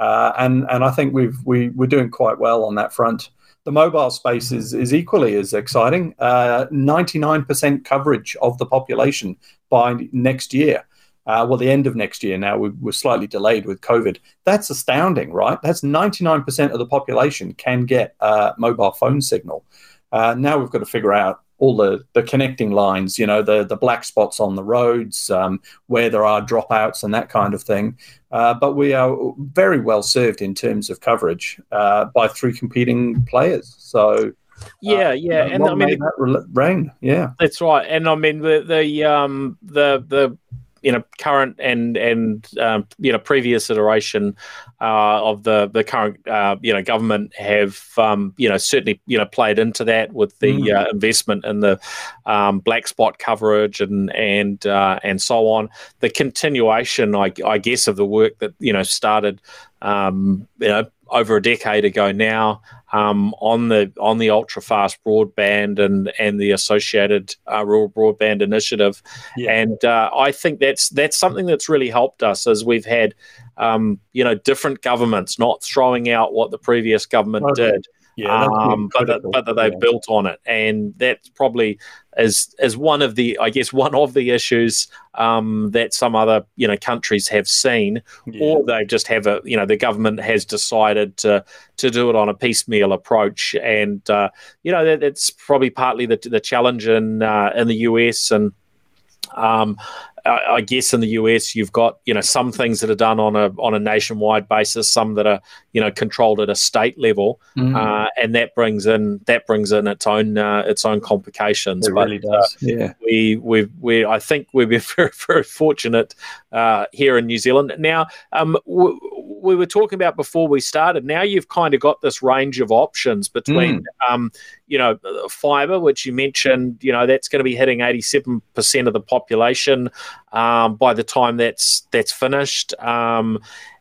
uh, 0.00 0.32
and 0.38 0.66
and 0.68 0.82
I 0.82 0.90
think 0.90 1.14
we've 1.14 1.38
we 1.44 1.68
we're 1.68 1.86
doing 1.86 2.10
quite 2.10 2.40
well 2.40 2.64
on 2.64 2.74
that 2.74 2.92
front. 2.92 3.30
The 3.62 3.70
mobile 3.70 4.10
space 4.10 4.50
is 4.50 4.74
is 4.74 4.92
equally 4.92 5.36
as 5.36 5.54
exciting. 5.54 6.14
99% 6.20 7.76
uh, 7.76 7.78
coverage 7.84 8.36
of 8.42 8.58
the 8.58 8.66
population 8.66 9.36
by 9.70 10.08
next 10.10 10.52
year 10.52 10.84
uh, 11.26 11.46
well, 11.48 11.56
the 11.56 11.70
end 11.70 11.86
of 11.86 11.96
next 11.96 12.22
year 12.22 12.36
now, 12.36 12.58
we, 12.58 12.88
are 12.88 12.92
slightly 12.92 13.26
delayed 13.26 13.66
with 13.66 13.80
COVID. 13.80 14.18
That's 14.44 14.70
astounding, 14.70 15.32
right? 15.32 15.58
That's 15.62 15.80
99% 15.80 16.70
of 16.70 16.78
the 16.78 16.86
population 16.86 17.54
can 17.54 17.86
get 17.86 18.14
a 18.20 18.54
mobile 18.58 18.92
phone 18.92 19.20
signal. 19.20 19.64
Uh, 20.12 20.34
now 20.36 20.58
we've 20.58 20.70
got 20.70 20.78
to 20.78 20.86
figure 20.86 21.12
out 21.12 21.40
all 21.58 21.76
the, 21.76 22.04
the 22.12 22.22
connecting 22.22 22.72
lines, 22.72 23.18
you 23.18 23.26
know, 23.26 23.40
the, 23.42 23.64
the 23.64 23.76
black 23.76 24.04
spots 24.04 24.38
on 24.38 24.54
the 24.54 24.62
roads, 24.62 25.30
um, 25.30 25.60
where 25.86 26.10
there 26.10 26.24
are 26.24 26.44
dropouts 26.44 27.04
and 27.04 27.14
that 27.14 27.28
kind 27.28 27.54
of 27.54 27.62
thing. 27.62 27.96
Uh, 28.30 28.52
but 28.52 28.74
we 28.74 28.92
are 28.92 29.16
very 29.38 29.80
well 29.80 30.02
served 30.02 30.42
in 30.42 30.54
terms 30.54 30.90
of 30.90 31.00
coverage 31.00 31.60
uh, 31.72 32.06
by 32.06 32.28
three 32.28 32.52
competing 32.52 33.24
players. 33.24 33.74
So, 33.78 34.32
yeah, 34.80 35.10
uh, 35.10 35.12
yeah, 35.12 35.44
and 35.44 35.64
I 35.64 35.74
mean, 35.74 35.98
that 35.98 36.46
rain. 36.52 36.90
Yeah, 37.00 37.32
that's 37.38 37.60
right. 37.60 37.86
And 37.88 38.08
I 38.08 38.14
mean, 38.14 38.38
the 38.38 38.64
the 38.66 39.04
um 39.04 39.58
the 39.62 40.04
the 40.06 40.38
you 40.84 40.92
know 40.92 41.02
current 41.18 41.56
and 41.58 41.96
and 41.96 42.46
um, 42.60 42.86
you 42.98 43.10
know 43.10 43.18
previous 43.18 43.70
iteration 43.70 44.36
uh, 44.80 45.24
of 45.24 45.42
the 45.42 45.68
the 45.72 45.82
current 45.82 46.26
uh, 46.28 46.56
you 46.62 46.72
know 46.72 46.82
government 46.82 47.34
have 47.36 47.82
um, 47.96 48.34
you 48.36 48.48
know 48.48 48.58
certainly 48.58 49.00
you 49.06 49.16
know 49.16 49.24
played 49.24 49.58
into 49.58 49.82
that 49.84 50.12
with 50.12 50.38
the 50.40 50.52
mm. 50.52 50.76
uh, 50.76 50.88
investment 50.90 51.44
in 51.46 51.60
the 51.60 51.80
um, 52.26 52.60
black 52.60 52.86
spot 52.86 53.18
coverage 53.18 53.80
and 53.80 54.14
and 54.14 54.66
uh, 54.66 55.00
and 55.02 55.20
so 55.22 55.48
on. 55.48 55.70
The 56.00 56.10
continuation, 56.10 57.14
I, 57.14 57.32
I, 57.44 57.58
guess, 57.58 57.88
of 57.88 57.96
the 57.96 58.06
work 58.06 58.38
that 58.38 58.52
you 58.58 58.72
know 58.72 58.82
started 58.82 59.40
um, 59.80 60.46
you 60.58 60.68
know 60.68 60.84
over 61.08 61.36
a 61.36 61.42
decade 61.42 61.84
ago 61.84 62.12
now 62.12 62.60
um, 62.94 63.34
on 63.40 63.68
the 63.68 63.92
on 63.98 64.18
the 64.18 64.30
ultra 64.30 64.62
fast 64.62 65.02
broadband 65.04 65.80
and 65.80 66.12
and 66.20 66.40
the 66.40 66.52
associated 66.52 67.34
uh, 67.50 67.66
rural 67.66 67.90
broadband 67.90 68.40
initiative, 68.40 69.02
yeah. 69.36 69.50
and 69.50 69.84
uh, 69.84 70.10
I 70.16 70.30
think 70.30 70.60
that's 70.60 70.90
that's 70.90 71.16
something 71.16 71.44
that's 71.44 71.68
really 71.68 71.90
helped 71.90 72.22
us 72.22 72.46
as 72.46 72.64
we've 72.64 72.84
had 72.84 73.16
um, 73.56 73.98
you 74.12 74.22
know 74.22 74.36
different 74.36 74.80
governments 74.82 75.40
not 75.40 75.60
throwing 75.60 76.08
out 76.08 76.34
what 76.34 76.52
the 76.52 76.58
previous 76.58 77.04
government 77.04 77.44
okay. 77.46 77.72
did. 77.72 77.86
Yeah, 78.16 78.44
um, 78.44 78.90
but 78.96 79.08
that, 79.08 79.22
but 79.32 79.44
that 79.46 79.56
they've 79.56 79.72
yeah. 79.72 79.78
built 79.80 80.04
on 80.06 80.26
it, 80.26 80.38
and 80.46 80.94
that's 80.96 81.28
probably 81.30 81.80
as 82.16 82.54
as 82.58 82.76
one 82.76 83.02
of 83.02 83.14
the 83.14 83.38
I 83.38 83.50
guess 83.50 83.72
one 83.72 83.94
of 83.94 84.14
the 84.14 84.30
issues 84.30 84.88
um, 85.14 85.70
that 85.72 85.94
some 85.94 86.14
other 86.14 86.44
you 86.56 86.66
know 86.66 86.76
countries 86.76 87.28
have 87.28 87.48
seen, 87.48 88.02
yeah. 88.26 88.42
or 88.42 88.64
they 88.64 88.84
just 88.84 89.06
have 89.08 89.26
a 89.26 89.40
you 89.44 89.56
know 89.56 89.66
the 89.66 89.76
government 89.76 90.20
has 90.20 90.44
decided 90.44 91.16
to 91.18 91.44
to 91.78 91.90
do 91.90 92.10
it 92.10 92.16
on 92.16 92.28
a 92.28 92.34
piecemeal 92.34 92.92
approach, 92.92 93.54
and 93.62 94.08
uh, 94.10 94.30
you 94.62 94.72
know 94.72 94.84
that, 94.84 95.00
that's 95.00 95.30
probably 95.30 95.70
partly 95.70 96.06
the 96.06 96.18
the 96.22 96.40
challenge 96.40 96.86
in 96.86 97.22
uh, 97.22 97.50
in 97.54 97.68
the 97.68 97.76
US 97.76 98.30
and. 98.30 98.52
Um, 99.34 99.76
I 100.26 100.62
guess 100.62 100.94
in 100.94 101.00
the 101.00 101.08
US, 101.08 101.54
you've 101.54 101.72
got 101.72 101.98
you 102.06 102.14
know 102.14 102.22
some 102.22 102.50
things 102.50 102.80
that 102.80 102.88
are 102.88 102.94
done 102.94 103.20
on 103.20 103.36
a 103.36 103.48
on 103.58 103.74
a 103.74 103.78
nationwide 103.78 104.48
basis, 104.48 104.90
some 104.90 105.14
that 105.14 105.26
are 105.26 105.40
you 105.72 105.82
know 105.82 105.90
controlled 105.90 106.40
at 106.40 106.48
a 106.48 106.54
state 106.54 106.98
level, 106.98 107.40
mm. 107.56 107.76
uh, 107.76 108.08
and 108.16 108.34
that 108.34 108.54
brings 108.54 108.86
in 108.86 109.20
that 109.26 109.46
brings 109.46 109.70
in 109.70 109.86
its 109.86 110.06
own 110.06 110.38
uh, 110.38 110.62
its 110.66 110.86
own 110.86 111.02
complications. 111.02 111.86
It 111.86 111.94
but, 111.94 112.04
really 112.04 112.20
does. 112.20 112.56
Uh, 112.56 112.58
yeah, 112.62 112.92
we 113.04 113.36
we 113.36 113.68
we 113.80 114.06
I 114.06 114.18
think 114.18 114.48
we've 114.54 114.68
been 114.68 114.80
very 114.96 115.10
very 115.26 115.42
fortunate 115.42 116.14
uh, 116.52 116.86
here 116.92 117.18
in 117.18 117.26
New 117.26 117.38
Zealand. 117.38 117.74
Now, 117.78 118.06
um, 118.32 118.56
w- 118.66 118.98
we 119.44 119.54
were 119.54 119.66
talking 119.66 119.96
about 119.96 120.16
before 120.16 120.48
we 120.48 120.60
started. 120.60 121.04
Now 121.04 121.22
you've 121.22 121.48
kind 121.48 121.74
of 121.74 121.80
got 121.80 122.00
this 122.00 122.22
range 122.22 122.60
of 122.60 122.72
options 122.72 123.28
between, 123.28 123.80
mm. 123.80 124.12
um, 124.12 124.32
you 124.66 124.78
know, 124.78 124.98
fibre, 125.28 125.78
which 125.78 126.06
you 126.06 126.12
mentioned. 126.12 126.82
You 126.82 126.92
know, 126.92 127.06
that's 127.06 127.28
going 127.28 127.40
to 127.40 127.44
be 127.44 127.54
hitting 127.54 127.82
eighty-seven 127.82 128.42
percent 128.54 128.88
of 128.88 128.94
the 128.94 129.00
population 129.00 129.90
um, 130.32 130.76
by 130.76 130.94
the 130.94 131.04
time 131.04 131.36
that's 131.36 131.86
that's 131.90 132.10
finished, 132.10 132.74
um, 132.80 133.38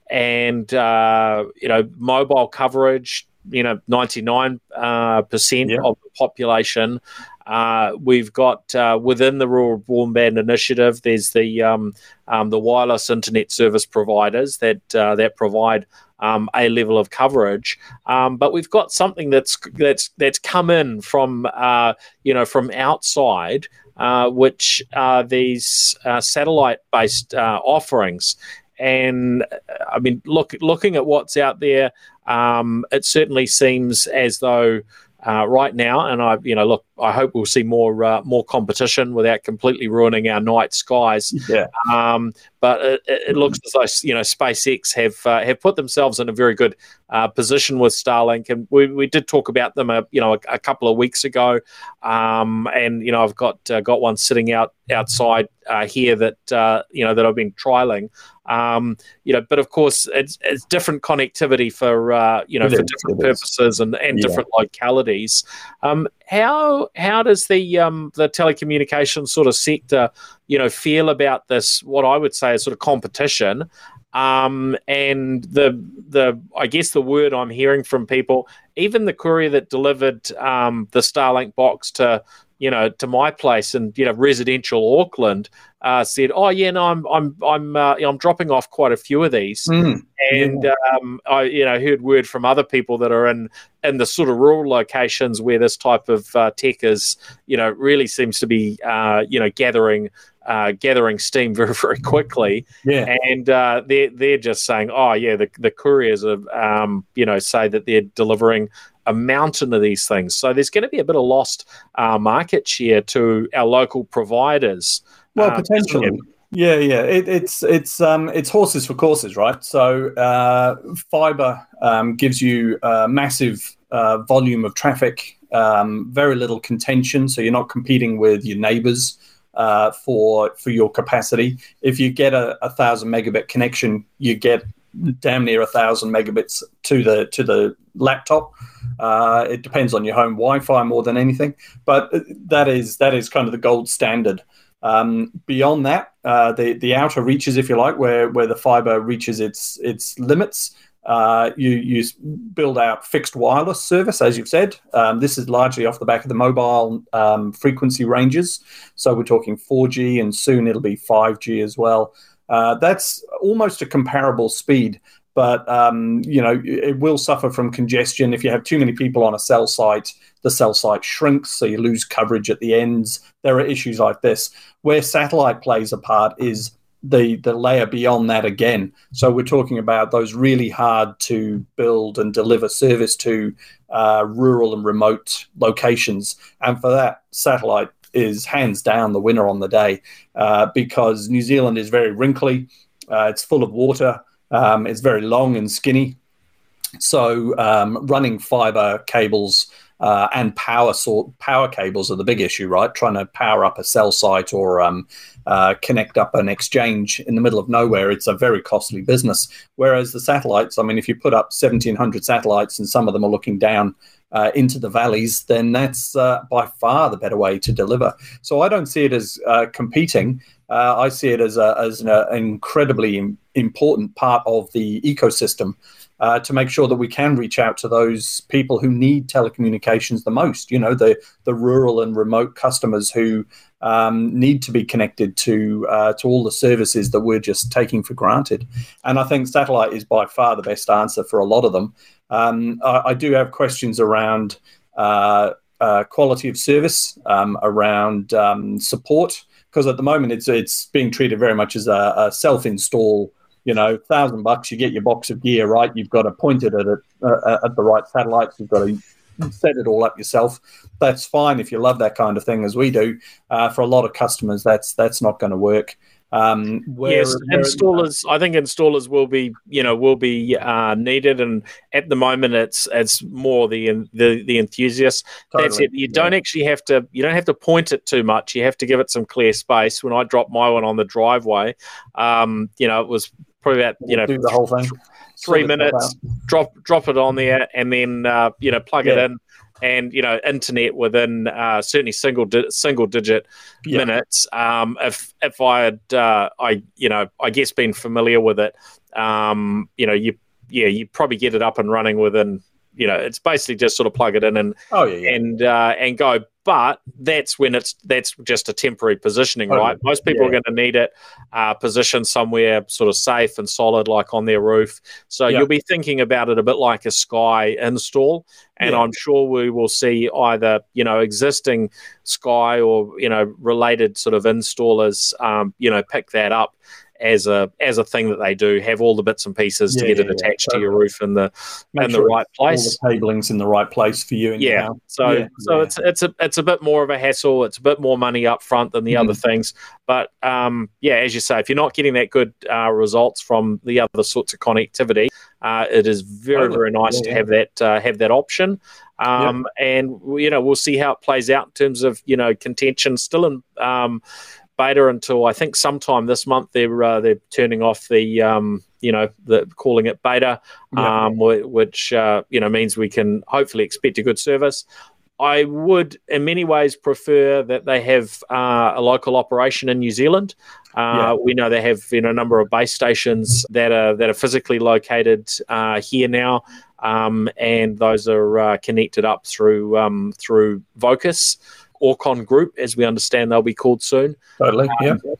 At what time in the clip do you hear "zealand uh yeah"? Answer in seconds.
370.12-371.34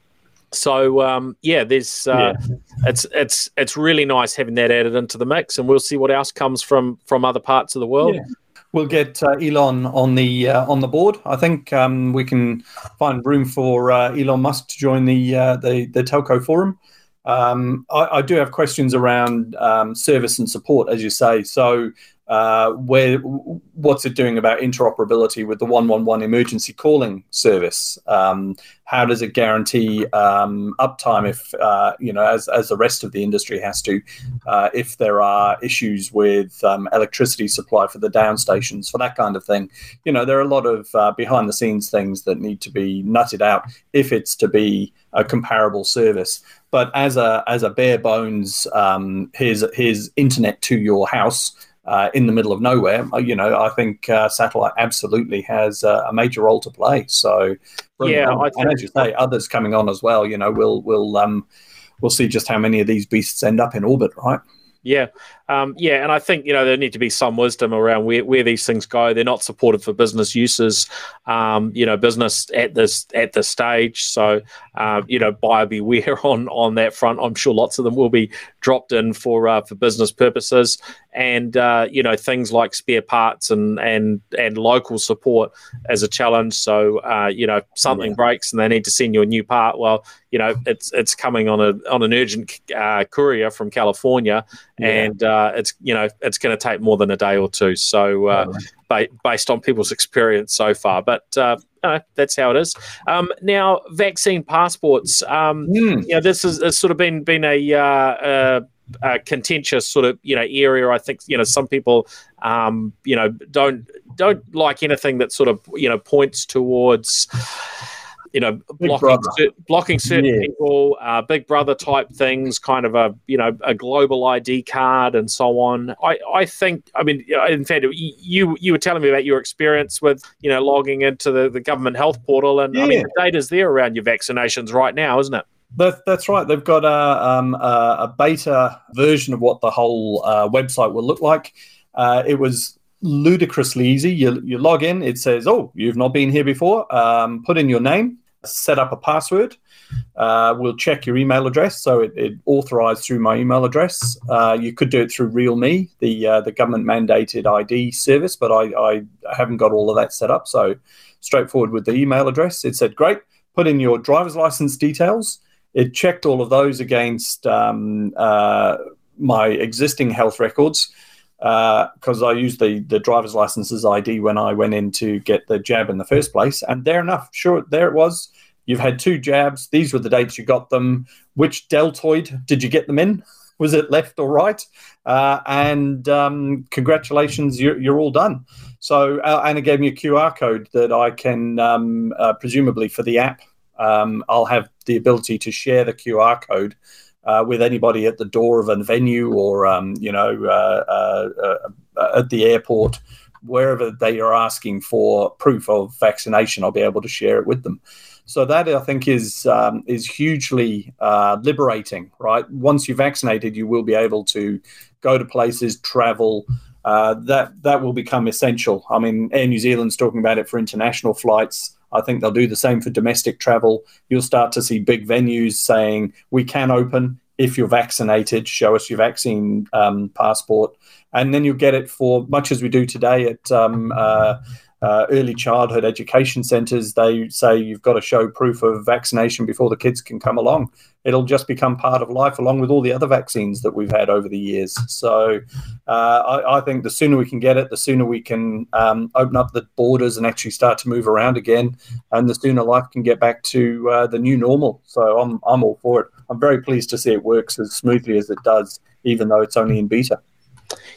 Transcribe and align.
So 0.54 1.02
um, 1.02 1.36
yeah, 1.42 1.64
there's 1.64 2.08
uh, 2.08 2.34
yeah. 2.40 2.56
it's 2.86 3.06
it's 3.12 3.50
it's 3.58 3.76
really 3.76 4.06
nice 4.06 4.36
having 4.36 4.56
that 4.56 4.72
added 4.72 4.96
into 4.96 5.18
the 5.18 5.26
mix, 5.26 5.58
and 5.58 5.68
we'll 5.68 5.80
see 5.80 5.98
what 5.98 6.12
else 6.12 6.32
comes 6.32 6.62
from 6.62 7.00
from 7.06 7.26
other 7.26 7.40
parts 7.40 7.76
of 7.76 7.80
the 7.80 7.88
world. 7.88 8.16
Yeah. 8.16 8.24
We'll 8.72 8.88
get 8.88 9.22
uh, 9.22 9.34
Elon 9.34 9.86
on 9.86 10.16
the 10.16 10.50
uh, 10.50 10.72
on 10.72 10.80
the 10.80 10.88
board. 10.88 11.18
I 11.26 11.36
think 11.36 11.72
um, 11.74 12.12
we 12.12 12.24
can 12.24 12.62
find 12.98 13.24
room 13.24 13.46
for 13.46 13.92
uh, 13.92 14.16
Elon 14.16 14.42
Musk 14.42 14.70
to 14.70 14.78
join 14.78 15.06
the 15.06 15.36
uh, 15.36 15.58
the, 15.58 15.86
the 15.88 16.04
telco 16.04 16.44
forum. 16.44 16.80
Um, 17.26 17.86
I, 17.90 18.18
I, 18.18 18.22
do 18.22 18.36
have 18.36 18.52
questions 18.52 18.94
around 18.94 19.56
um, 19.56 19.96
service 19.96 20.40
and 20.40 20.50
support, 20.50 20.90
as 20.90 21.02
you 21.02 21.10
say. 21.10 21.44
So 21.44 21.92
uh, 22.28 22.72
where 22.72 23.18
what's 23.18 24.06
it 24.06 24.16
doing 24.16 24.38
about 24.38 24.60
interoperability 24.60 25.46
with 25.46 25.60
the 25.60 25.66
111 25.66 26.24
emergency 26.24 26.72
calling 26.72 27.24
service? 27.32 27.98
Um, 28.08 28.56
how 28.86 29.06
does 29.06 29.22
it 29.22 29.34
guarantee 29.34 30.06
um, 30.08 30.74
uptime 30.80 31.28
if 31.28 31.54
uh, 31.56 31.94
you 32.00 32.14
know 32.14 32.26
as, 32.26 32.48
as 32.48 32.70
the 32.70 32.78
rest 32.78 33.04
of 33.04 33.12
the 33.12 33.24
industry 33.24 33.60
has 33.60 33.82
to 33.82 34.02
uh, 34.48 34.70
if 34.74 34.98
there 34.98 35.22
are 35.22 35.58
issues 35.62 36.14
with 36.14 36.64
um, 36.64 36.88
electricity 36.94 37.48
supply 37.48 37.88
for 37.88 38.00
the 38.00 38.10
down 38.10 38.38
stations 38.38 38.90
for 38.90 38.98
that 39.00 39.16
kind 39.16 39.36
of 39.36 39.44
thing? 39.44 39.70
You 40.06 40.14
know 40.14 40.24
there 40.24 40.38
are 40.38 40.42
a 40.42 40.48
lot 40.48 40.66
of 40.66 40.94
uh, 40.96 41.12
behind 41.12 41.50
the 41.50 41.54
scenes 41.54 41.90
things 41.90 42.24
that 42.24 42.40
need 42.40 42.62
to 42.62 42.72
be 42.72 43.04
nutted 43.04 43.42
out 43.42 43.66
if 43.92 44.14
it's 44.14 44.36
to 44.38 44.48
be 44.48 44.94
a 45.12 45.26
comparable 45.26 45.84
service. 45.84 46.42
But 46.72 46.90
as 46.96 47.18
a 47.18 47.44
as 47.48 47.64
a 47.64 47.70
bare 47.70 48.00
bones, 48.00 48.66
um, 48.74 49.30
here's 49.34 49.64
here's 49.76 50.10
internet 50.16 50.62
to 50.64 50.78
your 50.78 51.08
house 51.08 51.52
uh, 51.86 52.10
in 52.14 52.28
the 52.28 52.34
middle 52.34 52.52
of 52.52 52.62
nowhere, 52.62 53.08
uh, 53.14 53.18
you 53.18 53.36
know, 53.36 53.62
I 53.62 53.70
think 53.70 54.10
uh, 54.10 54.30
satellite 54.30 54.74
absolutely 54.78 55.42
has 55.42 55.84
uh, 55.84 56.06
a 56.08 56.14
major 56.14 56.44
role 56.44 56.60
to 56.62 56.70
play. 56.70 57.06
So, 57.08 57.56
yeah, 58.02 58.30
and, 58.30 58.52
and 58.56 58.72
as 58.72 58.82
you 58.82 58.88
say, 58.90 59.14
others 59.14 59.48
coming 59.48 59.74
on 59.74 59.90
as 59.90 60.02
well. 60.02 60.26
You 60.26 60.38
know, 60.38 60.52
we'll 60.52 60.82
we'll 60.82 61.16
um, 61.18 61.46
we'll 62.02 62.10
see 62.10 62.28
just 62.28 62.48
how 62.48 62.58
many 62.58 62.80
of 62.80 62.88
these 62.88 63.06
beasts 63.06 63.44
end 63.44 63.60
up 63.60 63.76
in 63.76 63.84
orbit, 63.84 64.12
right? 64.18 64.40
Yeah, 64.86 65.08
um, 65.48 65.76
yeah, 65.78 66.04
and 66.04 66.12
I 66.12 66.20
think 66.20 66.46
you 66.46 66.52
know 66.52 66.66
there 66.66 66.76
need 66.76 66.92
to 66.92 67.00
be 67.00 67.10
some 67.10 67.38
wisdom 67.38 67.74
around 67.74 68.04
where, 68.04 68.26
where 68.26 68.44
these 68.44 68.66
things 68.66 68.86
go. 68.86 69.14
They're 69.14 69.24
not 69.24 69.42
supported 69.42 69.82
for 69.82 69.94
business 69.94 70.36
uses, 70.36 70.90
um, 71.26 71.72
you 71.74 71.86
know, 71.86 71.96
business 71.96 72.52
at 72.54 72.76
this 72.76 73.08
at 73.16 73.32
this 73.32 73.48
stage. 73.48 74.04
So, 74.04 74.42
uh, 74.76 75.02
you 75.08 75.20
know, 75.20 75.32
buyer 75.32 75.66
beware 75.66 76.20
on 76.28 76.50
on 76.50 76.76
that 76.76 76.94
front. 76.94 77.20
I'm 77.22 77.34
sure 77.34 77.54
lots 77.54 77.80
of 77.80 77.86
them 77.86 77.96
will 77.96 78.10
be 78.10 78.30
dropped 78.60 78.92
in 78.92 79.14
for 79.14 79.48
uh, 79.48 79.62
for 79.62 79.76
business 79.76 80.12
purposes, 80.12 80.78
and 81.14 81.56
uh, 81.58 81.88
you 81.90 82.04
know 82.04 82.16
things 82.16 82.52
like 82.52 82.74
spare 82.74 83.02
parts 83.02 83.50
and 83.52 83.80
and 83.80 84.22
and 84.38 84.58
local 84.58 85.00
support 85.00 85.52
as 85.90 86.04
a 86.04 86.08
challenge. 86.08 86.54
So, 86.54 87.00
uh, 87.00 87.28
you 87.34 87.48
know, 87.48 87.62
something 87.76 88.12
yeah. 88.12 88.16
breaks 88.16 88.52
and 88.52 88.60
they 88.60 88.68
need 88.68 88.86
to 88.86 88.92
send 88.92 89.14
you 89.14 89.22
a 89.22 89.26
new 89.26 89.44
part. 89.44 89.80
Well, 89.80 90.06
you 90.32 90.40
know, 90.40 90.56
it's 90.66 90.92
it's 90.94 91.16
coming 91.16 91.50
on 91.50 91.60
a 91.60 91.74
on 91.90 92.04
an 92.04 92.14
urgent 92.14 92.60
uh, 92.76 93.06
courier 93.06 93.52
from 93.52 93.70
California 93.70 94.46
yeah. 94.80 94.88
and 94.88 95.24
uh, 95.24 95.52
it's 95.56 95.74
you 95.82 95.94
know 95.94 96.08
it's 96.22 96.38
going 96.38 96.56
to 96.56 96.62
take 96.62 96.82
more 96.82 96.98
than 96.98 97.12
a 97.12 97.18
day 97.18 97.38
or 97.38 97.50
two. 97.50 97.76
So 97.76 98.28
uh, 98.28 98.54
ba- 98.90 99.08
based 99.24 99.50
on 99.50 99.62
people's 99.62 99.92
experience 99.92 100.54
so 100.54 100.74
far, 100.74 101.02
but 101.02 101.26
uh, 101.38 101.58
that's 102.16 102.36
how 102.36 102.52
it 102.52 102.58
is. 102.58 102.76
Um, 103.08 103.30
now, 103.42 103.82
vaccine 103.92 104.44
passports. 104.44 105.22
Um, 105.24 105.68
mm. 105.68 106.04
You 106.04 106.16
know, 106.16 106.22
this 106.22 106.44
has 106.44 106.78
sort 106.78 106.92
of 106.92 106.98
been 106.98 107.24
been 107.24 107.44
a, 107.44 108.62
uh, 109.02 109.16
a, 109.16 109.20
contentious 109.20 109.88
sort 109.88 110.06
of 110.06 110.20
you 110.24 110.36
know 110.36 110.46
area. 110.50 110.90
I 110.90 110.98
think 110.98 111.22
you 111.28 111.38
know 111.38 111.44
some 111.44 111.68
people 111.68 112.08
um, 112.42 112.94
you 113.04 113.16
know 113.16 113.30
don't 113.52 113.88
don't 114.16 114.56
like 114.56 114.84
anything 114.84 115.18
that 115.20 115.32
sort 115.32 115.50
of 115.50 115.60
you 115.74 115.90
know 115.90 115.98
points 115.98 116.46
towards 116.46 117.28
you 118.34 118.40
know, 118.40 118.60
blocking, 118.80 119.20
cer- 119.38 119.52
blocking 119.68 120.00
certain 120.00 120.26
yeah. 120.26 120.40
people, 120.42 120.98
uh, 121.00 121.22
Big 121.22 121.46
Brother 121.46 121.76
type 121.76 122.10
things, 122.10 122.58
kind 122.58 122.84
of 122.84 122.96
a 122.96 123.16
you 123.28 123.38
know 123.38 123.56
a 123.64 123.76
global 123.76 124.26
ID 124.26 124.64
card 124.64 125.14
and 125.14 125.30
so 125.30 125.60
on. 125.60 125.96
I, 126.04 126.18
I 126.34 126.46
think, 126.46 126.90
I 126.96 127.04
mean, 127.04 127.24
in 127.48 127.64
fact, 127.64 127.86
you 127.92 128.58
you 128.60 128.72
were 128.72 128.80
telling 128.80 129.04
me 129.04 129.10
about 129.10 129.24
your 129.24 129.40
experience 129.40 130.02
with 130.02 130.24
you 130.42 130.50
know 130.50 130.62
logging 130.64 131.04
into 131.04 131.32
the, 131.32 131.48
the 131.48 131.62
government 131.62 131.96
health 131.96 132.24
portal, 132.26 132.60
and 132.60 132.74
yeah. 132.74 132.84
I 132.84 132.88
mean 132.88 133.04
the 133.04 133.24
data's 133.24 133.50
there 133.50 133.70
around 133.70 133.96
your 133.96 134.04
vaccinations 134.04 134.74
right 134.74 134.96
now, 134.96 135.20
isn't 135.20 135.36
it? 135.36 135.46
That, 135.78 136.06
that's 136.06 136.30
right. 136.30 136.48
They've 136.48 136.64
got 136.64 136.86
a, 136.86 137.28
um, 137.28 137.56
a, 137.56 138.14
beta 138.18 138.82
version 138.94 139.34
of 139.34 139.40
what 139.40 139.62
the 139.62 139.72
whole 139.72 140.24
uh, 140.24 140.48
website 140.50 140.94
will 140.94 141.06
look 141.06 141.22
like. 141.22 141.54
Uh, 141.96 142.24
it 142.26 142.36
was 142.36 142.78
ludicrously 143.02 143.88
easy. 143.88 144.12
You, 144.12 144.42
you 144.44 144.58
log 144.58 144.84
in, 144.84 145.02
it 145.02 145.18
says, 145.18 145.48
Oh, 145.48 145.72
you've 145.76 145.98
not 145.98 146.14
been 146.14 146.32
here 146.32 146.44
before. 146.44 146.94
Um, 146.96 147.44
put 147.44 147.58
in 147.58 147.70
your 147.70 147.80
name, 147.80 148.20
set 148.46 148.80
up 148.80 148.92
a 148.92 148.98
password. 148.98 149.58
Uh, 150.16 150.56
we'll 150.58 150.76
check 150.76 151.06
your 151.06 151.18
email 151.18 151.48
address, 151.48 151.82
so 151.82 152.02
it, 152.02 152.14
it 152.16 152.34
authorized 152.46 153.04
through 153.04 153.20
my 153.20 153.36
email 153.36 153.66
address. 153.66 154.18
Uh, 154.30 154.58
you 154.60 154.74
could 154.74 154.90
do 154.90 155.02
it 155.02 155.12
through 155.12 155.32
RealMe, 155.32 155.90
the 156.00 156.28
uh, 156.28 156.42
the 156.42 156.52
government 156.52 156.86
mandated 156.86 157.46
ID 157.46 157.92
service, 157.92 158.36
but 158.36 158.52
I, 158.52 158.74
I 158.80 159.04
haven't 159.36 159.58
got 159.58 159.72
all 159.72 159.90
of 159.90 159.96
that 159.98 160.14
set 160.14 160.32
up. 160.32 160.48
So 160.48 160.76
straightforward 161.20 161.72
with 161.72 161.86
the 161.86 161.94
email 161.94 162.28
address. 162.28 162.66
It 162.66 162.76
said, 162.76 162.96
"Great, 162.96 163.20
put 163.56 163.68
in 163.68 163.80
your 163.80 163.98
driver's 163.98 164.36
license 164.36 164.78
details." 164.78 165.40
It 165.74 165.94
checked 165.94 166.26
all 166.26 166.42
of 166.42 166.50
those 166.50 166.80
against 166.80 167.48
um, 167.48 168.14
uh, 168.16 168.78
my 169.18 169.48
existing 169.48 170.12
health 170.12 170.40
records 170.40 170.92
because 171.38 172.22
uh, 172.22 172.28
I 172.28 172.34
used 172.34 172.62
the 172.62 172.80
the 172.80 173.00
driver's 173.00 173.36
license 173.36 173.72
as 173.72 173.84
ID 173.84 174.22
when 174.22 174.38
I 174.38 174.54
went 174.54 174.74
in 174.74 174.92
to 174.92 175.20
get 175.20 175.48
the 175.48 175.60
jab 175.60 175.90
in 175.90 175.98
the 175.98 176.06
first 176.06 176.32
place. 176.32 176.64
And 176.64 176.86
there 176.86 177.02
enough, 177.02 177.30
sure, 177.34 177.66
there 177.70 177.90
it 177.90 177.94
was. 177.94 178.30
You've 178.66 178.80
had 178.80 178.98
two 178.98 179.18
jabs. 179.18 179.68
These 179.68 179.92
were 179.92 180.00
the 180.00 180.10
dates 180.10 180.38
you 180.38 180.46
got 180.46 180.70
them. 180.70 181.06
Which 181.36 181.68
deltoid 181.68 182.46
did 182.46 182.64
you 182.64 182.70
get 182.70 182.88
them 182.88 183.00
in? 183.00 183.24
Was 183.60 183.74
it 183.74 183.92
left 183.92 184.20
or 184.20 184.32
right? 184.32 184.66
Uh, 185.06 185.42
and 185.46 186.08
um, 186.08 186.66
congratulations, 186.72 187.60
you're, 187.60 187.80
you're, 187.80 188.00
all 188.00 188.12
done. 188.12 188.46
So, 188.80 189.20
uh, 189.20 189.54
it 189.56 189.62
gave 189.62 189.80
me 189.80 189.88
a 189.88 189.96
QR 189.96 190.36
code 190.36 190.70
that 190.74 190.92
I 190.92 191.12
can, 191.12 191.60
um, 191.60 192.14
uh, 192.18 192.34
presumably 192.34 192.88
for 192.88 193.04
the 193.04 193.20
app, 193.20 193.42
um, 193.78 194.24
I'll 194.30 194.46
have 194.46 194.70
the 194.86 194.96
ability 194.98 195.38
to 195.40 195.52
share 195.52 195.84
the 195.84 195.94
QR 195.94 196.42
code 196.42 196.76
uh, 197.26 197.44
with 197.48 197.62
anybody 197.62 198.06
at 198.06 198.18
the 198.18 198.26
door 198.26 198.60
of 198.60 198.70
a 198.70 198.84
venue 198.84 199.34
or 199.34 199.66
um, 199.66 199.96
you 200.00 200.12
know 200.12 200.46
uh, 200.46 200.84
uh, 200.88 201.58
uh, 201.98 202.20
at 202.20 202.30
the 202.30 202.46
airport, 202.46 203.00
wherever 203.44 203.92
they 203.92 204.20
are 204.20 204.34
asking 204.34 204.82
for 204.82 205.32
proof 205.32 205.70
of 205.70 205.96
vaccination, 206.00 206.64
I'll 206.64 206.72
be 206.72 206.82
able 206.82 207.02
to 207.02 207.08
share 207.08 207.40
it 207.40 207.48
with 207.48 207.64
them. 207.64 207.80
So 208.26 208.46
that 208.46 208.70
I 208.70 208.80
think 208.80 209.08
is 209.08 209.46
um, 209.46 209.84
is 209.86 210.08
hugely 210.08 210.94
uh, 211.00 211.38
liberating, 211.42 212.12
right? 212.20 212.50
Once 212.50 212.88
you're 212.88 212.98
vaccinated, 212.98 213.56
you 213.56 213.68
will 213.68 213.84
be 213.84 213.96
able 213.96 214.24
to 214.26 214.60
go 215.02 215.18
to 215.18 215.26
places, 215.26 215.80
travel. 215.80 216.46
Uh, 216.86 217.14
that 217.14 217.54
that 217.64 217.82
will 217.82 217.94
become 217.94 218.28
essential. 218.28 218.86
I 218.90 219.00
mean, 219.00 219.30
Air 219.32 219.48
New 219.48 219.60
Zealand's 219.60 219.96
talking 219.96 220.20
about 220.20 220.38
it 220.38 220.50
for 220.50 220.60
international 220.60 221.14
flights. 221.14 221.73
I 221.94 222.02
think 222.02 222.22
they'll 222.22 222.32
do 222.32 222.48
the 222.48 222.56
same 222.56 222.82
for 222.82 222.90
domestic 222.90 223.40
travel. 223.40 223.84
You'll 224.10 224.22
start 224.22 224.52
to 224.54 224.62
see 224.62 224.80
big 224.80 225.08
venues 225.08 225.54
saying 225.54 226.14
we 226.32 226.44
can 226.44 226.72
open 226.72 227.20
if 227.38 227.58
you're 227.58 227.68
vaccinated. 227.68 228.48
Show 228.48 228.76
us 228.76 228.90
your 228.90 228.98
vaccine 228.98 229.68
um, 229.74 230.10
passport, 230.10 230.76
and 231.14 231.34
then 231.34 231.44
you'll 231.44 231.56
get 231.56 231.74
it 231.74 231.90
for 231.90 232.26
much 232.28 232.52
as 232.52 232.62
we 232.62 232.70
do 232.70 232.86
today 232.86 233.26
at 233.28 233.52
um, 233.52 233.92
uh, 233.96 234.36
uh, 234.84 235.06
early 235.10 235.34
childhood 235.34 235.86
education 235.86 236.44
centres, 236.44 236.94
they 236.94 237.30
say 237.30 237.58
you've 237.58 237.82
got 237.82 237.94
to 237.94 238.02
show 238.02 238.28
proof 238.28 238.62
of 238.64 238.86
vaccination 238.86 239.46
before 239.46 239.70
the 239.70 239.78
kids 239.78 240.02
can 240.02 240.20
come 240.20 240.38
along. 240.38 240.70
It'll 241.06 241.24
just 241.24 241.48
become 241.48 241.78
part 241.78 242.02
of 242.02 242.10
life 242.10 242.38
along 242.38 242.60
with 242.60 242.70
all 242.70 242.82
the 242.82 242.92
other 242.92 243.08
vaccines 243.08 243.62
that 243.62 243.76
we've 243.76 243.92
had 243.92 244.10
over 244.10 244.28
the 244.28 244.38
years. 244.38 244.78
So 244.92 245.40
uh, 245.88 245.92
I, 245.92 246.58
I, 246.58 246.62
think 246.62 246.84
the 246.84 246.90
sooner 246.90 247.16
we 247.16 247.26
can 247.26 247.40
get 247.40 247.56
it, 247.58 247.70
the 247.70 247.78
sooner 247.78 248.06
we 248.06 248.22
can 248.22 248.68
um, 248.74 249.10
open 249.16 249.38
up 249.38 249.54
the 249.54 249.66
borders 249.78 250.18
and 250.18 250.28
actually 250.28 250.52
start 250.52 250.78
to 250.80 250.90
move 250.90 251.08
around 251.08 251.38
again, 251.38 251.78
and 252.12 252.30
the 252.30 252.36
sooner 252.36 252.64
life 252.64 252.86
can 252.92 253.04
get 253.04 253.20
back 253.20 253.42
to 253.44 253.90
uh, 253.90 254.08
the 254.08 254.20
new 254.20 254.38
normal. 254.38 254.82
So 254.86 255.20
I'm, 255.20 255.40
I'm 255.48 255.64
all 255.64 255.80
for 255.82 256.02
it. 256.02 256.08
I'm 256.30 256.40
very 256.40 256.62
pleased 256.62 256.90
to 256.92 256.98
see 256.98 257.14
it 257.14 257.24
works 257.24 257.58
as 257.58 257.74
smoothly 257.74 258.18
as 258.18 258.30
it 258.30 258.40
does, 258.44 258.80
even 259.06 259.30
though 259.30 259.42
it's 259.42 259.56
only 259.58 259.80
in 259.80 259.88
beta. 259.88 260.20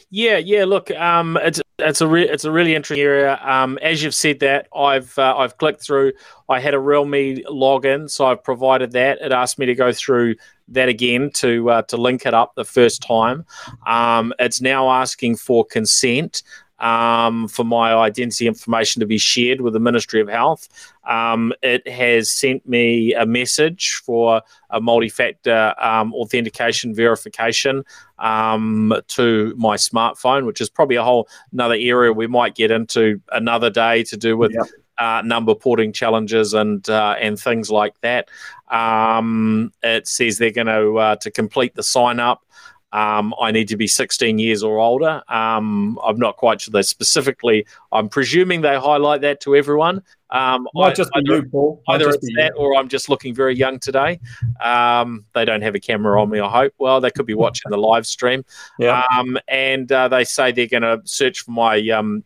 Yeah, 0.09 0.37
yeah. 0.37 0.65
Look, 0.65 0.91
um, 0.91 1.37
it's 1.41 1.61
it's 1.79 2.01
a 2.01 2.07
re- 2.07 2.27
it's 2.27 2.45
a 2.45 2.51
really 2.51 2.75
interesting 2.75 3.03
area. 3.03 3.39
Um, 3.43 3.77
as 3.81 4.01
you've 4.01 4.15
said 4.15 4.39
that, 4.39 4.67
I've 4.75 5.17
uh, 5.17 5.37
I've 5.37 5.57
clicked 5.57 5.81
through. 5.81 6.13
I 6.49 6.59
had 6.59 6.73
a 6.73 6.79
Realme 6.79 7.43
login, 7.49 8.09
so 8.09 8.25
I've 8.25 8.43
provided 8.43 8.91
that. 8.93 9.19
It 9.21 9.31
asked 9.31 9.59
me 9.59 9.65
to 9.67 9.75
go 9.75 9.91
through 9.93 10.35
that 10.69 10.89
again 10.89 11.29
to 11.35 11.69
uh, 11.69 11.81
to 11.83 11.97
link 11.97 12.25
it 12.25 12.33
up 12.33 12.55
the 12.55 12.65
first 12.65 13.01
time. 13.01 13.45
Um, 13.85 14.33
it's 14.39 14.59
now 14.59 14.89
asking 14.89 15.37
for 15.37 15.65
consent 15.65 16.41
um, 16.79 17.47
for 17.47 17.63
my 17.63 17.93
identity 17.93 18.47
information 18.47 18.99
to 18.99 19.05
be 19.05 19.17
shared 19.17 19.61
with 19.61 19.73
the 19.73 19.79
Ministry 19.79 20.21
of 20.21 20.27
Health. 20.27 20.67
Um, 21.07 21.53
it 21.61 21.87
has 21.87 22.29
sent 22.29 22.67
me 22.67 23.13
a 23.13 23.25
message 23.25 24.01
for 24.05 24.41
a 24.69 24.81
multi 24.81 25.09
factor 25.09 25.73
um, 25.79 26.13
authentication 26.13 26.93
verification 26.93 27.83
um, 28.19 28.93
to 29.09 29.53
my 29.57 29.75
smartphone, 29.75 30.45
which 30.45 30.61
is 30.61 30.69
probably 30.69 30.97
a 30.97 31.03
whole 31.03 31.27
another 31.51 31.77
area 31.79 32.11
we 32.11 32.27
might 32.27 32.55
get 32.55 32.71
into 32.71 33.21
another 33.31 33.69
day 33.69 34.03
to 34.03 34.17
do 34.17 34.37
with. 34.37 34.55
Uh, 34.99 35.21
number 35.23 35.53
porting 35.53 35.93
challenges 35.93 36.55
and 36.55 36.89
uh, 36.89 37.15
and 37.19 37.39
things 37.39 37.69
like 37.69 37.93
that. 38.01 38.29
Um, 38.69 39.71
it 39.83 40.07
says 40.07 40.39
they're 40.39 40.49
going 40.49 40.65
to 40.65 40.97
uh, 40.97 41.15
to 41.17 41.29
complete 41.29 41.75
the 41.75 41.83
sign 41.83 42.19
up 42.19 42.46
um, 42.93 43.33
I 43.39 43.51
need 43.51 43.67
to 43.69 43.77
be 43.77 43.87
16 43.87 44.39
years 44.39 44.63
or 44.63 44.79
older. 44.79 45.21
Um, 45.27 45.99
I'm 46.03 46.17
not 46.17 46.37
quite 46.37 46.61
sure 46.61 46.71
they 46.71 46.83
specifically. 46.83 47.65
I'm 47.91 48.07
presuming 48.07 48.61
they 48.61 48.77
highlight 48.77 49.21
that 49.21 49.41
to 49.41 49.55
everyone. 49.55 50.03
Um, 50.29 50.67
Might 50.73 50.91
I, 50.91 50.93
just 50.93 51.11
be 51.13 51.19
either, 51.19 51.47
you, 51.51 51.81
either 51.89 52.09
it's 52.09 52.27
that, 52.37 52.53
you. 52.55 52.61
or 52.61 52.75
I'm 52.75 52.87
just 52.87 53.09
looking 53.09 53.33
very 53.33 53.55
young 53.55 53.79
today. 53.79 54.19
Um, 54.61 55.25
they 55.33 55.45
don't 55.45 55.61
have 55.61 55.75
a 55.75 55.79
camera 55.79 56.21
on 56.21 56.29
me. 56.29 56.39
I 56.39 56.49
hope. 56.49 56.73
Well, 56.77 57.01
they 57.01 57.11
could 57.11 57.25
be 57.25 57.33
watching 57.33 57.69
the 57.69 57.77
live 57.77 58.05
stream. 58.05 58.43
Yeah. 58.79 59.03
Um, 59.17 59.37
and 59.47 59.91
uh, 59.91 60.07
they 60.07 60.23
say 60.23 60.51
they're 60.51 60.67
going 60.67 60.83
to 60.83 61.01
search 61.05 61.41
for 61.41 61.51
my, 61.51 61.77
um, 61.89 62.23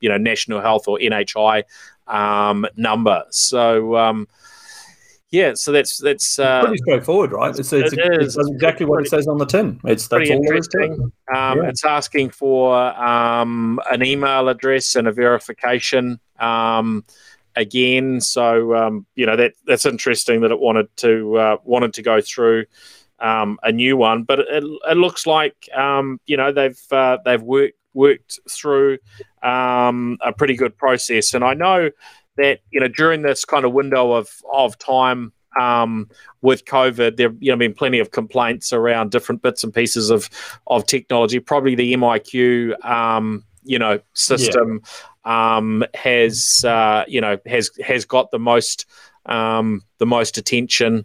you 0.00 0.08
know, 0.08 0.18
national 0.18 0.60
health 0.60 0.86
or 0.86 0.98
NHI 0.98 1.64
number. 2.76 3.24
So 3.30 3.96
yeah, 5.30 5.54
so 5.54 5.72
that's 5.72 5.98
that's 5.98 6.38
uh, 6.38 6.60
pretty 6.62 6.78
straightforward, 6.78 7.32
right? 7.32 7.50
It's, 7.50 7.72
it's, 7.72 7.92
it 7.92 8.20
is. 8.20 8.36
It's 8.36 8.48
exactly 8.48 8.86
what 8.86 9.04
it 9.04 9.08
says 9.08 9.26
on 9.26 9.38
the 9.38 9.44
tin. 9.44 9.80
It's 9.84 10.06
that's 10.06 10.28
pretty 10.28 10.32
interesting. 10.32 11.12
Um, 11.34 11.58
yeah. 11.58 11.68
It's 11.68 11.84
asking 11.84 12.30
for 12.30 12.76
um, 12.76 13.80
an 13.90 14.04
email 14.04 14.48
address 14.48 14.94
and 14.94 15.08
a 15.08 15.12
verification 15.12 16.20
um, 16.38 17.04
again. 17.56 18.20
So 18.20 18.76
um, 18.76 19.06
you 19.16 19.26
know 19.26 19.34
that 19.34 19.54
that's 19.66 19.84
interesting 19.84 20.42
that 20.42 20.52
it 20.52 20.60
wanted 20.60 20.96
to 20.98 21.36
uh, 21.36 21.56
wanted 21.64 21.92
to 21.94 22.02
go 22.02 22.20
through 22.20 22.66
um, 23.18 23.58
a 23.64 23.72
new 23.72 23.96
one, 23.96 24.22
but 24.22 24.38
it, 24.38 24.62
it 24.62 24.96
looks 24.96 25.26
like 25.26 25.68
um, 25.74 26.20
you 26.26 26.36
know 26.36 26.52
they've 26.52 26.80
uh, 26.92 27.18
they've 27.24 27.42
worked 27.42 27.74
worked 27.94 28.38
through 28.48 28.98
a 29.42 30.32
pretty 30.36 30.54
good 30.54 30.76
process, 30.76 31.34
and 31.34 31.42
I 31.42 31.54
know 31.54 31.90
that 32.36 32.60
you 32.70 32.80
know 32.80 32.88
during 32.88 33.22
this 33.22 33.44
kind 33.44 33.64
of 33.64 33.72
window 33.72 34.12
of 34.12 34.28
of 34.52 34.78
time 34.78 35.32
um, 35.58 36.08
with 36.42 36.64
COVID, 36.64 37.16
there 37.16 37.32
you 37.38 37.50
know 37.50 37.56
been 37.56 37.74
plenty 37.74 37.98
of 37.98 38.10
complaints 38.10 38.72
around 38.72 39.10
different 39.10 39.42
bits 39.42 39.64
and 39.64 39.72
pieces 39.72 40.10
of 40.10 40.28
of 40.66 40.86
technology. 40.86 41.40
Probably 41.40 41.74
the 41.74 41.94
MIQ 41.94 42.84
um, 42.84 43.44
you 43.64 43.78
know 43.78 44.00
system 44.14 44.82
yeah. 45.24 45.56
um, 45.56 45.84
has 45.94 46.64
uh, 46.66 47.04
you 47.08 47.20
know 47.20 47.38
has 47.46 47.70
has 47.84 48.04
got 48.04 48.30
the 48.30 48.38
most 48.38 48.86
um, 49.26 49.82
the 49.98 50.06
most 50.06 50.38
attention 50.38 51.04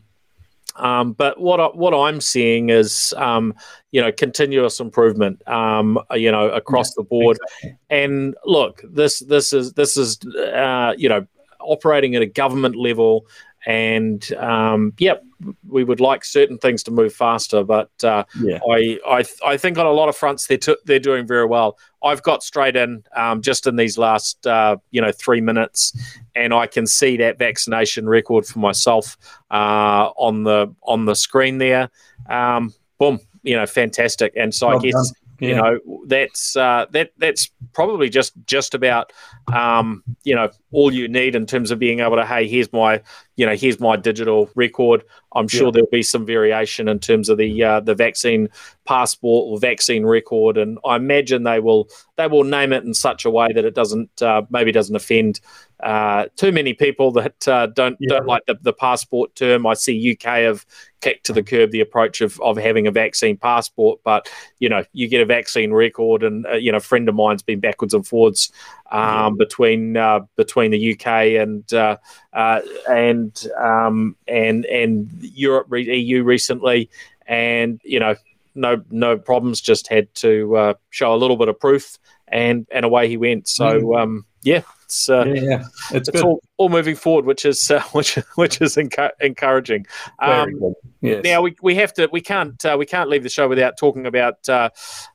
um, 0.75 1.13
but 1.13 1.39
what 1.39 1.59
I, 1.59 1.65
what 1.67 1.93
I'm 1.93 2.21
seeing 2.21 2.69
is, 2.69 3.13
um, 3.17 3.53
you 3.91 4.01
know, 4.01 4.11
continuous 4.11 4.79
improvement, 4.79 5.45
um, 5.47 5.99
you 6.11 6.31
know, 6.31 6.49
across 6.49 6.89
yeah, 6.89 6.93
the 6.97 7.03
board. 7.03 7.37
Exactly. 7.43 7.77
And 7.89 8.35
look, 8.45 8.81
this 8.83 9.19
this 9.19 9.53
is 9.53 9.73
this 9.73 9.97
is, 9.97 10.19
uh, 10.25 10.93
you 10.97 11.09
know, 11.09 11.25
operating 11.59 12.15
at 12.15 12.21
a 12.21 12.27
government 12.27 12.75
level 12.75 13.25
and 13.65 14.31
um, 14.33 14.93
yep, 14.97 15.23
we 15.67 15.83
would 15.83 15.99
like 15.99 16.25
certain 16.25 16.57
things 16.57 16.83
to 16.83 16.91
move 16.91 17.13
faster, 17.13 17.63
but 17.63 17.91
uh, 18.03 18.23
yeah. 18.41 18.59
I, 18.69 18.99
I 19.07 19.25
I 19.45 19.57
think 19.57 19.77
on 19.77 19.85
a 19.85 19.91
lot 19.91 20.09
of 20.09 20.15
fronts 20.15 20.47
they're 20.47 20.57
t- 20.57 20.77
they're 20.85 20.99
doing 20.99 21.27
very 21.27 21.45
well. 21.45 21.77
I've 22.03 22.23
got 22.23 22.43
straight 22.43 22.75
in 22.75 23.03
um, 23.15 23.41
just 23.41 23.67
in 23.67 23.75
these 23.75 23.97
last 23.97 24.45
uh, 24.47 24.77
you 24.91 25.01
know 25.01 25.11
three 25.11 25.41
minutes, 25.41 25.95
and 26.35 26.53
I 26.53 26.67
can 26.67 26.87
see 26.87 27.17
that 27.17 27.37
vaccination 27.37 28.07
record 28.07 28.45
for 28.45 28.59
myself 28.59 29.17
uh, 29.51 30.09
on 30.17 30.43
the 30.43 30.73
on 30.83 31.05
the 31.05 31.15
screen 31.15 31.57
there. 31.57 31.89
Um, 32.29 32.73
boom, 32.97 33.19
you 33.43 33.55
know, 33.55 33.65
fantastic. 33.65 34.33
And 34.35 34.53
so 34.53 34.67
well 34.67 34.79
I 34.79 34.81
guess 34.81 34.93
done. 34.93 35.05
Yeah. 35.39 35.49
You 35.49 35.55
know, 35.55 35.79
that's 36.05 36.55
uh, 36.55 36.85
that 36.91 37.11
that's 37.17 37.49
probably 37.73 38.09
just 38.09 38.33
just 38.45 38.75
about 38.75 39.11
um, 39.51 40.03
you 40.23 40.35
know 40.35 40.49
all 40.71 40.93
you 40.93 41.07
need 41.07 41.35
in 41.35 41.45
terms 41.45 41.71
of 41.71 41.79
being 41.79 41.99
able 41.99 42.15
to 42.15 42.25
hey 42.25 42.47
here's 42.47 42.71
my 42.71 43.01
you 43.35 43.45
know 43.45 43.55
here's 43.55 43.79
my 43.79 43.95
digital 43.95 44.49
record. 44.55 45.03
I'm 45.33 45.47
sure 45.47 45.67
yeah. 45.67 45.71
there'll 45.71 45.87
be 45.91 46.03
some 46.03 46.25
variation 46.25 46.87
in 46.87 46.99
terms 46.99 47.29
of 47.29 47.37
the 47.37 47.63
uh, 47.63 47.79
the 47.79 47.95
vaccine 47.95 48.49
passport 48.85 49.47
or 49.47 49.59
vaccine 49.59 50.05
record, 50.05 50.57
and 50.57 50.77
I 50.85 50.97
imagine 50.97 51.43
they 51.43 51.59
will 51.59 51.89
they 52.17 52.27
will 52.27 52.43
name 52.43 52.73
it 52.73 52.83
in 52.83 52.93
such 52.93 53.25
a 53.25 53.31
way 53.31 53.51
that 53.53 53.65
it 53.65 53.73
doesn't 53.73 54.21
uh, 54.21 54.43
maybe 54.49 54.71
doesn't 54.71 54.95
offend 54.95 55.39
uh, 55.81 56.27
too 56.35 56.51
many 56.51 56.73
people 56.73 57.11
that 57.13 57.47
uh, 57.47 57.65
don't 57.67 57.97
yeah. 57.99 58.09
don't 58.09 58.27
like 58.27 58.45
the, 58.45 58.57
the 58.61 58.73
passport 58.73 59.33
term. 59.35 59.65
I 59.65 59.73
see 59.73 60.11
UK 60.11 60.25
have 60.25 60.65
kicked 61.01 61.25
to 61.25 61.33
the 61.33 61.41
curb 61.41 61.71
the 61.71 61.81
approach 61.81 62.21
of, 62.21 62.39
of 62.41 62.57
having 62.57 62.85
a 62.85 62.91
vaccine 62.91 63.37
passport, 63.37 63.99
but 64.03 64.29
you 64.59 64.69
know 64.69 64.83
you 64.93 65.07
get 65.07 65.21
a 65.21 65.25
vaccine 65.25 65.71
record, 65.71 66.21
and 66.21 66.45
uh, 66.45 66.53
you 66.53 66.71
know 66.71 66.77
a 66.77 66.81
friend 66.81 67.09
of 67.09 67.15
mine's 67.15 67.41
been 67.41 67.59
backwards 67.59 67.93
and 67.93 68.05
forwards 68.05 68.51
um, 68.91 69.01
yeah. 69.01 69.29
between 69.39 69.97
uh, 69.97 70.19
between 70.61 70.71
the 70.71 70.93
UK 70.93 71.41
and 71.41 71.73
uh, 71.73 71.97
uh, 72.33 72.61
and 72.89 73.47
um, 73.57 74.15
and 74.27 74.65
and 74.65 75.09
Europe 75.21 75.67
EU 75.71 76.23
recently, 76.23 76.89
and 77.25 77.81
you 77.83 77.99
know 77.99 78.15
no 78.55 78.83
no 78.91 79.17
problems, 79.17 79.61
just 79.61 79.87
had 79.87 80.13
to 80.15 80.75
show 80.89 81.13
a 81.13 81.17
little 81.17 81.37
bit 81.37 81.49
of 81.49 81.59
proof, 81.59 81.97
and 82.27 82.67
and 82.71 82.85
away 82.85 83.07
he 83.07 83.17
went. 83.17 83.47
So 83.47 83.65
mm. 83.65 84.01
um, 84.01 84.25
yeah 84.43 84.61
it's 84.91 85.07
uh, 85.07 85.23
yeah, 85.25 85.41
yeah, 85.41 85.63
it's, 85.91 86.09
it's 86.09 86.21
all, 86.21 86.41
all, 86.57 86.67
moving 86.67 86.95
forward, 86.95 87.23
which 87.23 87.45
is 87.45 87.71
uh, 87.71 87.81
which 87.93 88.15
which 88.35 88.59
is 88.59 88.75
encu- 88.75 89.11
encouraging. 89.21 89.85
Um, 90.19 90.75
yes. 90.99 91.23
Now 91.23 91.41
we, 91.41 91.55
we 91.61 91.75
have 91.75 91.93
to 91.93 92.09
we 92.11 92.19
can't 92.19 92.63
uh, 92.65 92.75
we 92.77 92.85
can't 92.85 93.09
leave 93.09 93.23
the 93.23 93.29
show 93.29 93.47
without 93.47 93.77
talking 93.77 94.05
about 94.05 94.49
uh, 94.49 94.69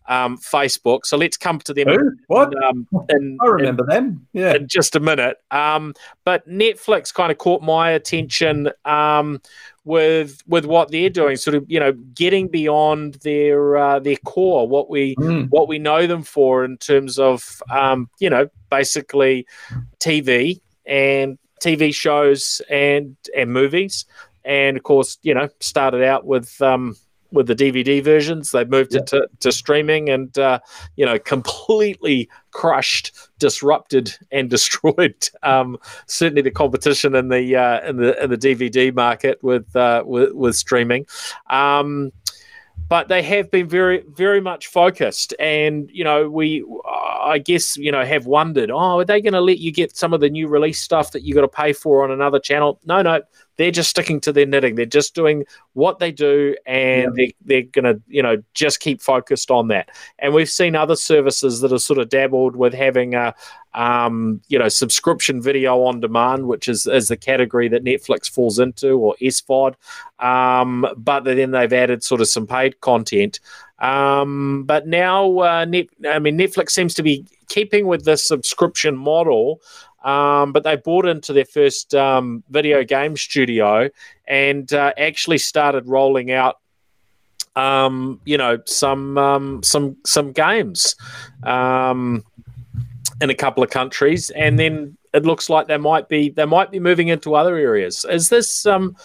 um, 0.08 0.38
Facebook. 0.38 1.00
So 1.04 1.18
let's 1.18 1.36
come 1.36 1.58
to 1.60 1.74
them. 1.74 1.88
In, 1.88 2.18
what? 2.28 2.54
Um, 2.64 2.88
in, 3.10 3.36
I 3.42 3.46
remember 3.46 3.84
in, 3.84 3.88
them. 3.90 4.26
Yeah, 4.32 4.54
in 4.54 4.66
just 4.66 4.96
a 4.96 5.00
minute. 5.00 5.36
Um, 5.50 5.92
but 6.24 6.48
Netflix 6.48 7.12
kind 7.12 7.30
of 7.30 7.36
caught 7.36 7.60
my 7.60 7.90
attention 7.90 8.70
um, 8.86 9.42
with 9.86 10.42
with 10.48 10.66
what 10.66 10.90
they're 10.90 11.08
doing, 11.08 11.36
sort 11.36 11.54
of 11.54 11.64
you 11.68 11.80
know 11.80 11.92
getting 11.92 12.48
beyond 12.48 13.14
their 13.22 13.78
uh, 13.78 13.98
their 14.00 14.16
core, 14.16 14.68
what 14.68 14.90
we 14.90 15.14
mm. 15.16 15.48
what 15.48 15.68
we 15.68 15.78
know 15.78 16.06
them 16.06 16.24
for 16.24 16.64
in 16.64 16.76
terms 16.76 17.18
of 17.18 17.62
um, 17.70 18.10
you 18.18 18.28
know 18.28 18.48
basically 18.68 19.46
TV 20.00 20.60
and 20.84 21.38
TV 21.62 21.94
shows 21.94 22.60
and 22.68 23.16
and 23.34 23.52
movies, 23.52 24.04
and 24.44 24.76
of 24.76 24.82
course 24.82 25.18
you 25.22 25.32
know 25.32 25.48
started 25.60 26.02
out 26.02 26.26
with 26.26 26.60
um, 26.60 26.96
with 27.32 27.46
the 27.46 27.54
DVD 27.54 28.02
versions. 28.02 28.50
They've 28.50 28.68
moved 28.68 28.94
yeah. 28.94 29.00
it 29.00 29.06
to, 29.08 29.28
to 29.40 29.52
streaming 29.52 30.08
and, 30.08 30.36
uh, 30.38 30.60
you 30.96 31.04
know, 31.04 31.18
completely 31.18 32.28
crushed, 32.50 33.12
disrupted, 33.38 34.16
and 34.30 34.48
destroyed 34.56 35.28
um, 35.42 35.78
certainly 36.06 36.42
the 36.42 36.50
competition 36.50 37.14
in 37.14 37.28
the 37.28 37.56
uh, 37.56 37.88
in 37.88 37.96
the 37.96 38.22
in 38.22 38.30
the 38.30 38.38
DVD 38.38 38.94
market 38.94 39.42
with 39.42 39.74
uh, 39.76 40.02
with, 40.06 40.32
with 40.32 40.56
streaming. 40.56 41.06
Um, 41.50 42.12
but 42.88 43.08
they 43.08 43.22
have 43.22 43.50
been 43.50 43.68
very 43.68 44.04
very 44.08 44.40
much 44.40 44.66
focused 44.68 45.34
and 45.38 45.90
you 45.92 46.04
know 46.04 46.28
we 46.28 46.64
i 46.86 47.38
guess 47.38 47.76
you 47.76 47.90
know 47.90 48.04
have 48.04 48.26
wondered 48.26 48.70
oh 48.70 48.98
are 48.98 49.04
they 49.04 49.20
going 49.20 49.32
to 49.32 49.40
let 49.40 49.58
you 49.58 49.72
get 49.72 49.96
some 49.96 50.12
of 50.12 50.20
the 50.20 50.28
new 50.28 50.46
release 50.46 50.80
stuff 50.80 51.12
that 51.12 51.22
you 51.22 51.34
got 51.34 51.40
to 51.40 51.48
pay 51.48 51.72
for 51.72 52.04
on 52.04 52.10
another 52.10 52.38
channel 52.38 52.78
no 52.84 53.02
no 53.02 53.20
they're 53.56 53.70
just 53.70 53.90
sticking 53.90 54.20
to 54.20 54.32
their 54.32 54.46
knitting. 54.46 54.74
They're 54.74 54.86
just 54.86 55.14
doing 55.14 55.44
what 55.72 55.98
they 55.98 56.12
do, 56.12 56.56
and 56.66 57.16
yeah. 57.16 57.26
they, 57.26 57.34
they're 57.44 57.70
going 57.70 57.84
to, 57.84 58.02
you 58.06 58.22
know, 58.22 58.42
just 58.54 58.80
keep 58.80 59.00
focused 59.00 59.50
on 59.50 59.68
that. 59.68 59.90
And 60.18 60.34
we've 60.34 60.50
seen 60.50 60.76
other 60.76 60.96
services 60.96 61.60
that 61.60 61.70
have 61.70 61.82
sort 61.82 61.98
of 61.98 62.08
dabbled 62.08 62.56
with 62.56 62.74
having 62.74 63.14
a, 63.14 63.34
um, 63.74 64.40
you 64.48 64.58
know, 64.58 64.68
subscription 64.68 65.42
video 65.42 65.82
on 65.82 66.00
demand, 66.00 66.46
which 66.46 66.68
is, 66.68 66.86
is 66.86 67.08
the 67.08 67.16
category 67.16 67.68
that 67.68 67.84
Netflix 67.84 68.30
falls 68.30 68.58
into, 68.58 68.98
or 68.98 69.16
SVOD. 69.20 69.74
Um, 70.18 70.86
but 70.96 71.24
then 71.24 71.50
they've 71.50 71.72
added 71.72 72.02
sort 72.02 72.20
of 72.20 72.28
some 72.28 72.46
paid 72.46 72.80
content. 72.80 73.40
Um, 73.78 74.64
but 74.64 74.86
now, 74.86 75.38
uh, 75.40 75.64
Net, 75.66 75.88
I 76.08 76.18
mean, 76.18 76.38
Netflix 76.38 76.70
seems 76.70 76.94
to 76.94 77.02
be 77.02 77.26
keeping 77.48 77.86
with 77.86 78.04
this 78.04 78.26
subscription 78.26 78.96
model. 78.96 79.60
Um, 80.06 80.52
but 80.52 80.62
they 80.62 80.76
bought 80.76 81.04
into 81.04 81.32
their 81.32 81.44
first 81.44 81.92
um, 81.94 82.44
video 82.48 82.84
game 82.84 83.16
studio 83.16 83.90
and 84.28 84.72
uh, 84.72 84.92
actually 84.96 85.38
started 85.38 85.86
rolling 85.88 86.30
out 86.30 86.58
um, 87.56 88.20
you 88.24 88.36
know, 88.36 88.58
some 88.66 89.18
um, 89.18 89.62
some 89.62 89.96
some 90.04 90.32
games 90.32 90.94
um, 91.42 92.22
in 93.20 93.30
a 93.30 93.34
couple 93.34 93.62
of 93.64 93.70
countries, 93.70 94.30
and 94.30 94.58
then 94.58 94.95
it 95.12 95.24
looks 95.24 95.48
like 95.48 95.66
they 95.66 95.76
might 95.76 96.08
be 96.08 96.30
they 96.30 96.44
might 96.44 96.70
be 96.70 96.80
moving 96.80 97.08
into 97.08 97.34
other 97.34 97.56
areas. 97.56 98.04
Is 98.08 98.28
this 98.28 98.66
um, 98.66 98.96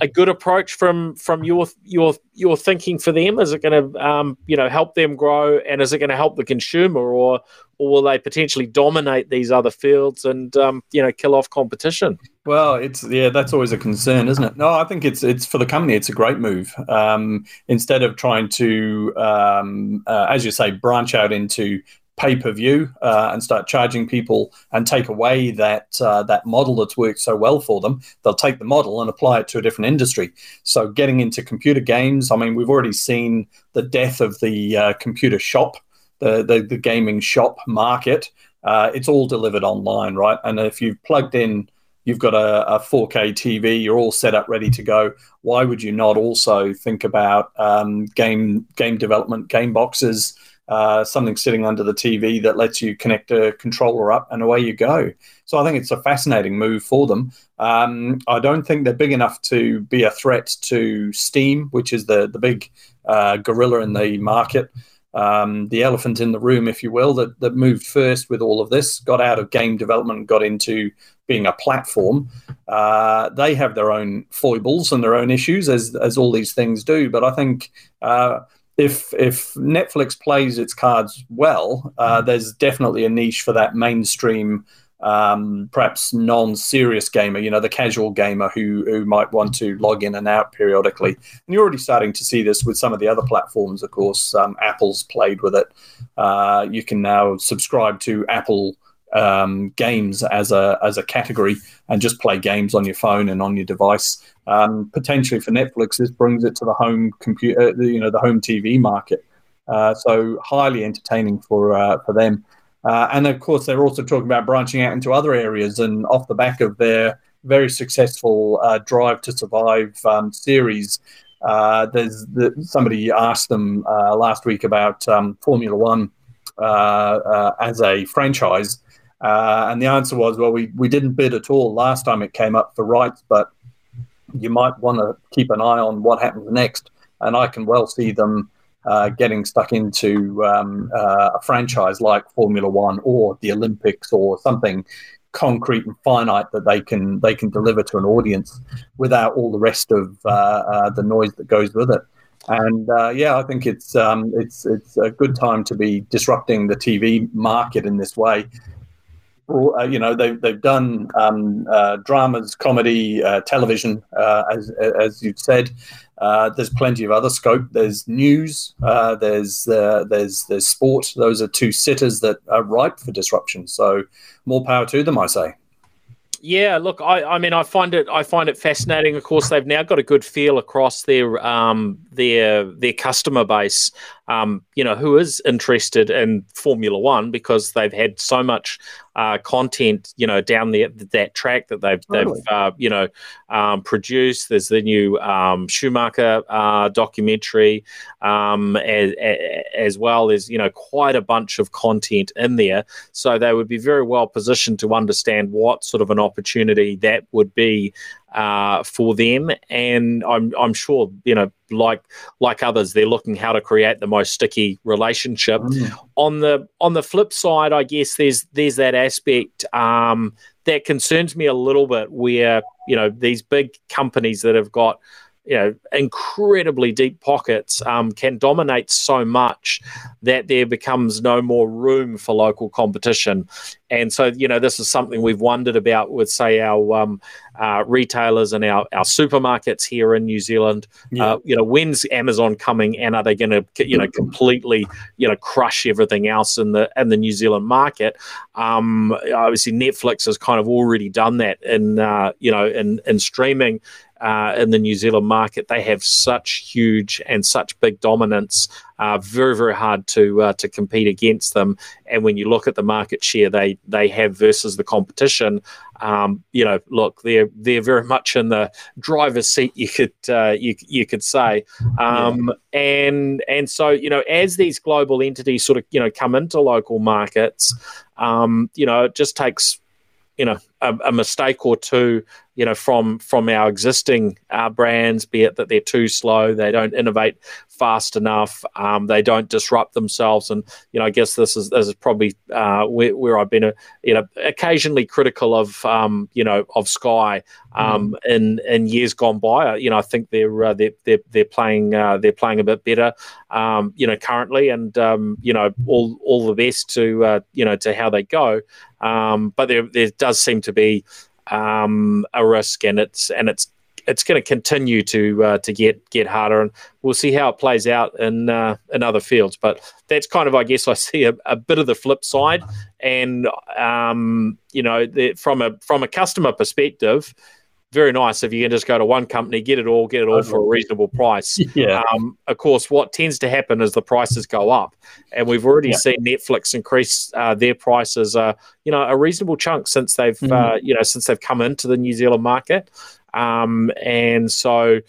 a 0.00 0.08
good 0.08 0.28
approach 0.28 0.74
from 0.74 1.14
from 1.16 1.44
your 1.44 1.66
your 1.84 2.14
your 2.34 2.56
thinking 2.56 2.98
for 2.98 3.12
them? 3.12 3.38
Is 3.38 3.52
it 3.52 3.62
going 3.62 3.92
to 3.92 4.04
um, 4.04 4.38
you 4.46 4.56
know 4.56 4.68
help 4.68 4.94
them 4.94 5.16
grow, 5.16 5.58
and 5.58 5.82
is 5.82 5.92
it 5.92 5.98
going 5.98 6.10
to 6.10 6.16
help 6.16 6.36
the 6.36 6.44
consumer, 6.44 7.00
or 7.00 7.40
or 7.78 7.90
will 7.90 8.02
they 8.02 8.18
potentially 8.18 8.66
dominate 8.66 9.30
these 9.30 9.50
other 9.50 9.70
fields 9.70 10.24
and 10.24 10.56
um, 10.56 10.82
you 10.92 11.02
know 11.02 11.12
kill 11.12 11.34
off 11.34 11.48
competition? 11.50 12.18
Well, 12.44 12.76
it's 12.76 13.04
yeah, 13.04 13.28
that's 13.28 13.52
always 13.52 13.72
a 13.72 13.78
concern, 13.78 14.28
isn't 14.28 14.42
it? 14.42 14.56
No, 14.56 14.70
I 14.70 14.84
think 14.84 15.04
it's 15.04 15.22
it's 15.22 15.46
for 15.46 15.58
the 15.58 15.66
company. 15.66 15.94
It's 15.94 16.08
a 16.08 16.12
great 16.12 16.38
move. 16.38 16.74
Um, 16.88 17.44
instead 17.68 18.02
of 18.02 18.16
trying 18.16 18.48
to, 18.50 19.12
um, 19.16 20.02
uh, 20.06 20.26
as 20.30 20.44
you 20.44 20.50
say, 20.50 20.70
branch 20.70 21.14
out 21.14 21.32
into 21.32 21.82
pay 22.18 22.36
per 22.36 22.52
view 22.52 22.90
uh, 23.00 23.30
and 23.32 23.42
start 23.42 23.66
charging 23.66 24.06
people 24.06 24.52
and 24.72 24.86
take 24.86 25.08
away 25.08 25.50
that 25.52 26.00
uh, 26.00 26.22
that 26.24 26.44
model 26.44 26.76
that's 26.76 26.96
worked 26.96 27.20
so 27.20 27.36
well 27.36 27.60
for 27.60 27.80
them. 27.80 28.00
They'll 28.22 28.34
take 28.34 28.58
the 28.58 28.64
model 28.64 29.00
and 29.00 29.08
apply 29.08 29.40
it 29.40 29.48
to 29.48 29.58
a 29.58 29.62
different 29.62 29.88
industry. 29.88 30.32
So 30.62 30.88
getting 30.88 31.20
into 31.20 31.42
computer 31.42 31.80
games, 31.80 32.30
I 32.30 32.36
mean, 32.36 32.54
we've 32.54 32.70
already 32.70 32.92
seen 32.92 33.46
the 33.72 33.82
death 33.82 34.20
of 34.20 34.38
the 34.40 34.76
uh, 34.76 34.92
computer 34.94 35.38
shop, 35.38 35.76
the, 36.18 36.42
the, 36.42 36.60
the 36.60 36.78
gaming 36.78 37.20
shop 37.20 37.58
market. 37.66 38.30
Uh, 38.64 38.90
it's 38.92 39.08
all 39.08 39.28
delivered 39.28 39.64
online, 39.64 40.16
right? 40.16 40.38
And 40.44 40.58
if 40.58 40.82
you've 40.82 41.02
plugged 41.04 41.34
in 41.34 41.70
you've 42.08 42.18
got 42.18 42.32
a, 42.32 42.66
a, 42.66 42.80
4K 42.80 43.34
TV, 43.34 43.82
you're 43.82 43.98
all 43.98 44.12
set 44.12 44.34
up, 44.34 44.48
ready 44.48 44.70
to 44.70 44.82
go. 44.82 45.12
Why 45.42 45.64
would 45.64 45.82
you 45.82 45.92
not 45.92 46.16
also 46.16 46.72
think 46.72 47.04
about 47.04 47.52
um, 47.58 48.06
game 48.06 48.66
game 48.76 48.96
development, 48.96 49.48
game 49.48 49.74
boxes, 49.74 50.34
uh, 50.68 51.02
something 51.04 51.36
sitting 51.36 51.64
under 51.64 51.82
the 51.82 51.94
TV 51.94 52.42
that 52.42 52.56
lets 52.56 52.82
you 52.82 52.96
connect 52.96 53.30
a 53.30 53.52
controller 53.52 54.12
up 54.12 54.28
and 54.30 54.42
away 54.42 54.60
you 54.60 54.74
go. 54.74 55.12
So 55.46 55.58
I 55.58 55.64
think 55.64 55.80
it's 55.80 55.90
a 55.90 56.02
fascinating 56.02 56.58
move 56.58 56.82
for 56.82 57.06
them. 57.06 57.32
Um, 57.58 58.20
I 58.28 58.38
don't 58.38 58.66
think 58.66 58.84
they're 58.84 58.94
big 58.94 59.12
enough 59.12 59.40
to 59.42 59.80
be 59.80 60.02
a 60.02 60.10
threat 60.10 60.54
to 60.62 61.12
Steam, 61.12 61.68
which 61.70 61.92
is 61.92 62.06
the 62.06 62.28
the 62.28 62.38
big 62.38 62.70
uh, 63.06 63.38
gorilla 63.38 63.80
in 63.80 63.94
the 63.94 64.18
market. 64.18 64.70
Um, 65.14 65.68
the 65.68 65.82
elephant 65.82 66.20
in 66.20 66.32
the 66.32 66.38
room, 66.38 66.68
if 66.68 66.82
you 66.82 66.92
will, 66.92 67.14
that, 67.14 67.40
that 67.40 67.56
moved 67.56 67.86
first 67.86 68.28
with 68.28 68.42
all 68.42 68.60
of 68.60 68.68
this, 68.68 69.00
got 69.00 69.22
out 69.22 69.38
of 69.38 69.50
game 69.50 69.78
development, 69.78 70.26
got 70.26 70.42
into 70.42 70.90
being 71.26 71.46
a 71.46 71.52
platform. 71.52 72.28
Uh, 72.68 73.30
they 73.30 73.54
have 73.54 73.74
their 73.74 73.90
own 73.90 74.26
foibles 74.30 74.92
and 74.92 75.02
their 75.02 75.14
own 75.14 75.30
issues, 75.30 75.68
as 75.68 75.96
as 75.96 76.18
all 76.18 76.30
these 76.30 76.52
things 76.52 76.84
do. 76.84 77.08
But 77.08 77.24
I 77.24 77.30
think 77.32 77.72
uh, 78.02 78.40
if 78.78 79.12
if 79.14 79.52
Netflix 79.54 80.18
plays 80.18 80.56
its 80.56 80.72
cards 80.72 81.24
well, 81.28 81.92
uh, 81.98 82.22
mm. 82.22 82.26
there's 82.26 82.52
definitely 82.52 83.04
a 83.04 83.08
niche 83.08 83.42
for 83.42 83.52
that 83.52 83.74
mainstream, 83.74 84.64
um, 85.00 85.68
perhaps 85.72 86.14
non-serious 86.14 87.08
gamer. 87.08 87.40
You 87.40 87.50
know, 87.50 87.60
the 87.60 87.68
casual 87.68 88.10
gamer 88.10 88.48
who 88.54 88.84
who 88.86 89.04
might 89.04 89.32
want 89.32 89.52
to 89.56 89.76
log 89.78 90.04
in 90.04 90.14
and 90.14 90.28
out 90.28 90.52
periodically. 90.52 91.10
And 91.10 91.52
you're 91.54 91.62
already 91.62 91.78
starting 91.78 92.12
to 92.14 92.24
see 92.24 92.42
this 92.42 92.64
with 92.64 92.78
some 92.78 92.92
of 92.92 93.00
the 93.00 93.08
other 93.08 93.22
platforms. 93.22 93.82
Of 93.82 93.90
course, 93.90 94.32
um, 94.34 94.56
Apple's 94.62 95.02
played 95.02 95.42
with 95.42 95.56
it. 95.56 95.66
Uh, 96.16 96.66
you 96.70 96.84
can 96.84 97.02
now 97.02 97.36
subscribe 97.36 97.98
to 98.00 98.24
Apple 98.28 98.76
um, 99.12 99.70
games 99.70 100.22
as 100.22 100.52
a 100.52 100.78
as 100.82 100.98
a 100.98 101.02
category 101.02 101.56
and 101.88 102.00
just 102.00 102.20
play 102.20 102.38
games 102.38 102.74
on 102.74 102.84
your 102.84 102.94
phone 102.94 103.28
and 103.28 103.42
on 103.42 103.56
your 103.56 103.64
device. 103.64 104.22
Um, 104.46 104.90
potentially 104.92 105.40
for 105.40 105.50
Netflix, 105.50 105.96
this 105.98 106.10
brings 106.10 106.44
it 106.44 106.56
to 106.56 106.64
the 106.64 106.74
home 106.74 107.12
computer, 107.20 107.60
uh, 107.60 107.72
you 107.82 108.00
know, 108.00 108.10
the 108.10 108.18
home 108.18 108.40
TV 108.40 108.78
market. 108.78 109.24
Uh, 109.68 109.94
so 109.94 110.38
highly 110.42 110.84
entertaining 110.84 111.40
for 111.40 111.74
uh, 111.74 111.98
for 112.04 112.14
them. 112.14 112.44
Uh, 112.84 113.08
and 113.12 113.26
of 113.26 113.40
course, 113.40 113.66
they're 113.66 113.82
also 113.82 114.02
talking 114.02 114.26
about 114.26 114.46
branching 114.46 114.80
out 114.82 114.92
into 114.92 115.12
other 115.12 115.34
areas. 115.34 115.78
And 115.78 116.06
off 116.06 116.28
the 116.28 116.34
back 116.34 116.60
of 116.60 116.76
their 116.78 117.20
very 117.44 117.68
successful 117.68 118.60
uh, 118.62 118.78
Drive 118.78 119.20
to 119.22 119.32
Survive 119.32 119.94
um, 120.06 120.32
series, 120.32 121.00
uh, 121.42 121.86
there's 121.86 122.24
the, 122.26 122.54
somebody 122.60 123.10
asked 123.10 123.48
them 123.48 123.82
last 123.82 124.46
week 124.46 124.64
about 124.64 125.06
um, 125.08 125.36
Formula 125.42 125.76
One 125.76 126.10
as 126.58 127.82
a 127.82 128.04
franchise 128.06 128.78
uh, 129.20 129.68
and 129.70 129.82
the 129.82 129.86
answer 129.86 130.16
was, 130.16 130.38
well, 130.38 130.52
we, 130.52 130.70
we 130.76 130.88
didn't 130.88 131.12
bid 131.12 131.34
at 131.34 131.50
all 131.50 131.74
last 131.74 132.04
time 132.04 132.22
it 132.22 132.32
came 132.32 132.54
up 132.54 132.74
for 132.76 132.84
rights, 132.84 133.24
but 133.28 133.50
you 134.38 134.50
might 134.50 134.78
want 134.78 134.98
to 134.98 135.16
keep 135.30 135.50
an 135.50 135.60
eye 135.60 135.78
on 135.78 136.02
what 136.02 136.22
happens 136.22 136.50
next. 136.50 136.90
And 137.20 137.36
I 137.36 137.48
can 137.48 137.66
well 137.66 137.86
see 137.86 138.12
them 138.12 138.50
uh, 138.84 139.08
getting 139.08 139.44
stuck 139.44 139.72
into 139.72 140.44
um, 140.44 140.90
uh, 140.94 141.30
a 141.34 141.42
franchise 141.42 142.00
like 142.00 142.30
Formula 142.30 142.68
One 142.68 143.00
or 143.02 143.36
the 143.40 143.50
Olympics 143.52 144.12
or 144.12 144.38
something 144.38 144.84
concrete 145.32 145.84
and 145.84 145.94
finite 146.04 146.50
that 146.52 146.64
they 146.64 146.80
can 146.80 147.20
they 147.20 147.34
can 147.34 147.50
deliver 147.50 147.82
to 147.82 147.98
an 147.98 148.04
audience 148.04 148.60
without 148.96 149.34
all 149.34 149.52
the 149.52 149.58
rest 149.58 149.92
of 149.92 150.16
uh, 150.24 150.28
uh, 150.28 150.90
the 150.90 151.02
noise 151.02 151.32
that 151.34 151.46
goes 151.48 151.74
with 151.74 151.90
it. 151.90 152.00
And 152.48 152.88
uh, 152.88 153.10
yeah, 153.10 153.36
I 153.36 153.42
think 153.42 153.66
it's 153.66 153.94
um, 153.96 154.32
it's 154.36 154.64
it's 154.64 154.96
a 154.96 155.10
good 155.10 155.34
time 155.34 155.64
to 155.64 155.74
be 155.74 156.00
disrupting 156.08 156.68
the 156.68 156.76
TV 156.76 157.28
market 157.34 157.84
in 157.84 157.96
this 157.98 158.16
way 158.16 158.46
uh, 159.48 159.84
you 159.84 159.98
know 159.98 160.14
they've 160.14 160.40
they've 160.40 160.60
done 160.60 161.08
um, 161.14 161.66
uh, 161.70 161.96
dramas, 161.96 162.54
comedy, 162.54 163.22
uh, 163.22 163.40
television, 163.42 164.02
uh, 164.16 164.44
as 164.52 164.70
as 165.00 165.22
you've 165.22 165.38
said. 165.38 165.70
Uh, 166.18 166.50
there's 166.50 166.70
plenty 166.70 167.04
of 167.04 167.12
other 167.12 167.30
scope. 167.30 167.64
There's 167.70 168.06
news. 168.08 168.74
Uh, 168.82 169.14
there's 169.14 169.64
there's 169.64 170.44
there's 170.44 170.66
sport. 170.66 171.12
Those 171.16 171.40
are 171.40 171.48
two 171.48 171.72
sitters 171.72 172.20
that 172.20 172.38
are 172.48 172.62
ripe 172.62 172.98
for 172.98 173.12
disruption. 173.12 173.66
So 173.68 174.04
more 174.44 174.64
power 174.64 174.86
to 174.86 175.02
them, 175.02 175.18
I 175.18 175.26
say. 175.26 175.54
Yeah, 176.40 176.78
look, 176.78 177.00
I, 177.00 177.24
I 177.24 177.38
mean, 177.38 177.52
I 177.52 177.64
find 177.64 177.94
it, 177.94 178.06
I 178.08 178.22
find 178.22 178.48
it 178.48 178.56
fascinating. 178.56 179.16
Of 179.16 179.24
course, 179.24 179.48
they've 179.48 179.66
now 179.66 179.82
got 179.82 179.98
a 179.98 180.04
good 180.04 180.24
feel 180.24 180.58
across 180.58 181.02
their, 181.02 181.44
um, 181.44 181.98
their, 182.12 182.64
their 182.64 182.92
customer 182.92 183.44
base. 183.44 183.90
Um, 184.28 184.62
you 184.74 184.84
know, 184.84 184.94
who 184.94 185.16
is 185.16 185.40
interested 185.44 186.10
in 186.10 186.44
Formula 186.54 186.98
One 186.98 187.30
because 187.30 187.72
they've 187.72 187.92
had 187.92 188.20
so 188.20 188.42
much 188.42 188.78
uh, 189.16 189.36
content, 189.38 190.14
you 190.16 190.26
know, 190.26 190.40
down 190.40 190.70
the, 190.70 190.86
that 191.10 191.34
track 191.34 191.66
that 191.68 191.80
they've, 191.80 192.06
totally. 192.06 192.40
they've 192.40 192.52
uh, 192.52 192.70
you 192.76 192.88
know, 192.88 193.08
um, 193.48 193.82
produced. 193.82 194.48
There's 194.48 194.68
the 194.68 194.80
new 194.80 195.18
um, 195.18 195.66
Schumacher 195.66 196.42
uh, 196.48 196.88
documentary, 196.90 197.84
um, 198.22 198.76
as, 198.76 199.14
as 199.76 199.98
well 199.98 200.30
as 200.30 200.48
you 200.48 200.56
know, 200.56 200.70
quite 200.70 201.16
a 201.16 201.20
bunch 201.20 201.58
of 201.58 201.72
content 201.72 202.30
in 202.36 202.56
there. 202.56 202.84
So 203.10 203.38
they 203.38 203.52
would 203.52 203.66
be 203.66 203.78
very 203.78 204.04
well 204.04 204.28
positioned 204.28 204.78
to 204.80 204.94
understand 204.94 205.50
what 205.50 205.82
sort 205.82 206.00
of 206.00 206.10
an 206.10 206.20
opportunity 206.20 206.94
that 206.96 207.24
would 207.32 207.52
be 207.54 207.92
uh, 208.32 208.82
for 208.82 209.14
them. 209.14 209.50
And 209.70 210.24
I'm 210.24 210.52
I'm 210.58 210.74
sure 210.74 211.10
you 211.24 211.34
know, 211.34 211.50
like 211.70 212.02
like 212.40 212.62
others, 212.62 212.92
they're 212.92 213.06
looking 213.06 213.36
how 213.36 213.52
to 213.52 213.60
create 213.60 214.00
the 214.00 214.06
most 214.06 214.32
sticky 214.32 214.78
relationship. 214.84 215.60
Mm. 215.62 215.98
On 216.16 216.40
the 216.40 216.68
on 216.80 216.94
the 216.94 217.02
flip 217.02 217.32
side, 217.32 217.72
I 217.72 217.82
guess 217.82 218.16
there's 218.16 218.46
there's 218.52 218.76
that 218.76 218.94
aspect 218.94 219.64
um, 219.72 220.34
that 220.64 220.84
concerns 220.84 221.36
me 221.36 221.46
a 221.46 221.54
little 221.54 221.86
bit, 221.86 222.10
where 222.10 222.62
you 222.86 222.96
know 222.96 223.10
these 223.10 223.42
big 223.42 223.70
companies 223.88 224.42
that 224.42 224.54
have 224.54 224.72
got 224.72 224.98
you 225.48 225.56
know 225.56 225.74
incredibly 225.92 226.92
deep 226.92 227.20
pockets 227.20 227.80
um, 227.86 228.12
can 228.12 228.36
dominate 228.36 228.90
so 228.90 229.24
much 229.24 229.80
that 230.22 230.46
there 230.46 230.66
becomes 230.66 231.22
no 231.22 231.40
more 231.40 231.68
room 231.68 232.18
for 232.18 232.34
local 232.34 232.68
competition 232.68 233.48
and 233.90 234.12
so 234.12 234.26
you 234.26 234.46
know 234.46 234.58
this 234.58 234.78
is 234.78 234.88
something 234.90 235.22
we've 235.22 235.40
wondered 235.40 235.76
about 235.76 236.12
with 236.12 236.30
say 236.30 236.60
our 236.60 236.92
um, 236.94 237.20
uh, 237.58 237.84
retailers 237.86 238.52
and 238.52 238.64
our, 238.64 238.86
our 238.92 239.04
supermarkets 239.04 239.84
here 239.84 240.14
in 240.14 240.24
New 240.24 240.38
Zealand. 240.38 240.86
Yeah. 241.10 241.24
Uh, 241.24 241.38
you 241.44 241.56
know, 241.56 241.64
when's 241.64 242.06
Amazon 242.12 242.54
coming, 242.54 242.98
and 242.98 243.16
are 243.16 243.22
they 243.22 243.34
going 243.34 243.50
to 243.50 243.64
you 243.78 243.98
know 243.98 244.08
completely 244.08 244.86
you 245.16 245.26
know 245.26 245.36
crush 245.36 245.86
everything 245.86 246.28
else 246.28 246.58
in 246.58 246.72
the 246.72 246.90
in 246.96 247.08
the 247.08 247.16
New 247.16 247.32
Zealand 247.32 247.66
market? 247.66 248.16
Um, 248.54 249.12
obviously, 249.34 249.72
Netflix 249.72 250.26
has 250.26 250.38
kind 250.38 250.60
of 250.60 250.68
already 250.68 251.08
done 251.08 251.38
that 251.38 251.62
in 251.62 251.98
uh, 251.98 252.32
you 252.38 252.50
know 252.50 252.66
in 252.66 253.00
in 253.06 253.18
streaming 253.18 253.80
uh, 254.20 254.54
in 254.56 254.70
the 254.70 254.78
New 254.78 254.94
Zealand 254.94 255.26
market. 255.26 255.68
They 255.68 255.82
have 255.82 256.02
such 256.02 256.70
huge 256.72 257.20
and 257.26 257.44
such 257.44 257.78
big 257.80 258.00
dominance. 258.00 258.68
Uh, 258.98 259.16
very 259.18 259.56
very 259.56 259.74
hard 259.74 260.06
to 260.08 260.42
uh, 260.42 260.52
to 260.54 260.68
compete 260.68 261.06
against 261.06 261.54
them. 261.54 261.76
And 262.06 262.24
when 262.24 262.36
you 262.36 262.48
look 262.48 262.66
at 262.66 262.74
the 262.74 262.82
market 262.82 263.22
share 263.22 263.48
they 263.48 263.78
they 263.86 264.08
have 264.08 264.36
versus 264.36 264.76
the 264.76 264.82
competition, 264.82 265.62
um, 266.00 266.42
you 266.52 266.64
know, 266.64 266.80
look, 266.88 267.22
they're 267.22 267.48
they're 267.54 267.82
very 267.82 268.04
much 268.04 268.36
in 268.36 268.48
the 268.48 268.70
driver's 268.98 269.48
seat. 269.48 269.72
You 269.74 269.88
could 269.88 270.12
uh, 270.28 270.56
you 270.58 270.74
you 270.86 271.06
could 271.06 271.22
say, 271.22 271.64
um, 271.98 272.52
yeah. 272.72 272.80
and 272.80 273.44
and 273.48 273.70
so 273.70 273.90
you 273.90 274.10
know, 274.10 274.22
as 274.28 274.56
these 274.56 274.78
global 274.78 275.22
entities 275.22 275.64
sort 275.64 275.78
of 275.78 275.84
you 275.90 276.00
know 276.00 276.10
come 276.10 276.34
into 276.34 276.60
local 276.60 276.98
markets, 276.98 277.74
um, 278.16 278.70
you 278.74 278.86
know, 278.86 279.04
it 279.04 279.14
just 279.14 279.36
takes 279.36 279.80
you 280.38 280.44
know 280.44 280.58
a, 280.80 280.94
a, 281.04 281.12
mistake 281.12 281.66
or 281.66 281.76
two 281.76 282.22
you 282.54 282.64
know 282.64 282.74
from 282.74 283.18
from 283.18 283.48
our 283.48 283.68
existing 283.68 284.38
uh, 284.50 284.70
brands 284.70 285.26
be 285.26 285.42
it 285.42 285.56
that 285.56 285.68
they're 285.68 285.80
too 285.80 286.08
slow 286.08 286.54
they 286.54 286.70
don't 286.70 286.94
innovate 286.94 287.36
fast 287.78 288.16
enough. 288.16 288.64
Um, 288.76 289.06
they 289.06 289.22
don't 289.22 289.48
disrupt 289.48 289.94
themselves. 289.94 290.50
And 290.50 290.64
you 290.92 291.00
know 291.00 291.06
i 291.06 291.10
guess 291.10 291.34
this 291.34 291.56
is 291.56 291.70
this 291.70 291.86
is 291.86 291.94
probably 291.94 292.34
uh, 292.52 292.84
where, 292.84 293.16
where, 293.16 293.38
i've 293.38 293.50
been 293.50 293.64
a, 293.64 293.68
uh, 293.68 293.72
you 294.02 294.14
know 294.14 294.26
occasionally 294.36 295.06
critical 295.06 295.54
of 295.54 295.84
um, 295.84 296.28
you 296.32 296.44
know 296.44 296.64
of 296.74 296.88
sky 296.88 297.42
um, 297.74 298.16
mm. 298.26 298.34
in 298.34 298.60
in 298.68 298.86
years 298.86 299.14
gone 299.14 299.38
by. 299.38 299.76
You 299.76 299.90
know 299.90 299.98
i 299.98 300.02
think 300.02 300.30
they're 300.30 300.64
uh, 300.64 300.74
they're, 300.74 300.92
they're, 301.04 301.18
they're 301.30 301.44
playing 301.44 301.94
uh, 301.94 302.18
they're 302.18 302.32
playing 302.32 302.60
a 302.60 302.64
bit 302.64 302.84
better 302.84 303.12
um, 303.50 303.92
you 303.96 304.06
know 304.06 304.16
currently. 304.16 304.68
And 304.68 304.96
um, 304.98 305.36
you 305.40 305.52
know 305.52 305.72
all 305.86 306.18
all 306.24 306.46
the 306.46 306.54
best 306.54 306.90
to 306.94 307.24
uh, 307.24 307.40
you 307.52 307.64
know 307.64 307.76
to 307.76 307.94
how 307.94 308.10
they 308.10 308.22
go. 308.22 308.60
Um, 309.00 309.50
but 309.50 309.68
there 309.68 309.82
there 309.82 310.10
does 310.18 310.40
seem 310.40 310.60
to 310.62 310.72
be 310.72 311.04
um, 311.50 312.26
a 312.34 312.46
risk, 312.46 312.84
and 312.84 312.98
it's 312.98 313.30
and 313.30 313.48
it's 313.48 313.70
it's 314.08 314.24
going 314.24 314.40
to 314.40 314.46
continue 314.46 315.02
to 315.02 315.44
uh, 315.44 315.58
to 315.58 315.72
get 315.72 316.08
get 316.10 316.26
harder, 316.26 316.62
and 316.62 316.70
we'll 317.02 317.14
see 317.14 317.30
how 317.30 317.50
it 317.50 317.58
plays 317.58 317.86
out 317.86 318.18
in 318.18 318.48
uh, 318.48 318.76
in 318.92 319.02
other 319.02 319.20
fields. 319.20 319.56
But 319.56 319.80
that's 320.08 320.26
kind 320.26 320.48
of, 320.48 320.54
I 320.54 320.64
guess, 320.64 320.88
I 320.88 320.94
see 320.94 321.24
a, 321.24 321.34
a 321.46 321.56
bit 321.56 321.78
of 321.78 321.86
the 321.86 321.94
flip 321.94 322.24
side, 322.24 322.64
and 323.00 323.48
um, 323.76 324.58
you 324.72 324.82
know, 324.82 325.06
the, 325.06 325.34
from 325.34 325.62
a 325.62 325.78
from 325.80 326.02
a 326.02 326.08
customer 326.08 326.52
perspective, 326.52 327.34
very 327.92 328.12
nice 328.12 328.42
if 328.42 328.52
you 328.52 328.64
can 328.64 328.70
just 328.70 328.86
go 328.86 328.98
to 328.98 329.04
one 329.04 329.26
company, 329.26 329.62
get 329.62 329.78
it 329.78 329.86
all, 329.86 330.06
get 330.06 330.22
it 330.22 330.28
all 330.28 330.42
for 330.42 330.58
a 330.58 330.64
reasonable 330.64 331.08
price. 331.08 331.58
Yeah. 331.74 332.02
Um, 332.12 332.36
of 332.48 332.56
course, 332.56 332.90
what 332.90 333.12
tends 333.12 333.38
to 333.40 333.48
happen 333.48 333.80
is 333.80 333.92
the 333.92 334.02
prices 334.02 334.46
go 334.46 334.70
up, 334.70 334.96
and 335.32 335.46
we've 335.46 335.64
already 335.64 335.90
yeah. 335.90 335.96
seen 335.96 336.24
Netflix 336.24 336.74
increase 336.74 337.30
uh, 337.34 337.54
their 337.54 337.74
prices, 337.74 338.34
uh, 338.34 338.54
you 338.84 338.90
know, 338.90 339.02
a 339.02 339.16
reasonable 339.16 339.56
chunk 339.56 339.86
since 339.86 340.14
they've, 340.14 340.38
mm. 340.38 340.50
uh, 340.50 340.78
you 340.82 340.94
know, 340.94 341.02
since 341.02 341.26
they've 341.26 341.38
come 341.38 341.60
into 341.60 341.86
the 341.86 341.96
New 341.96 342.14
Zealand 342.14 342.42
market, 342.42 342.90
um, 343.38 343.90
and 344.02 344.50
so. 344.50 345.00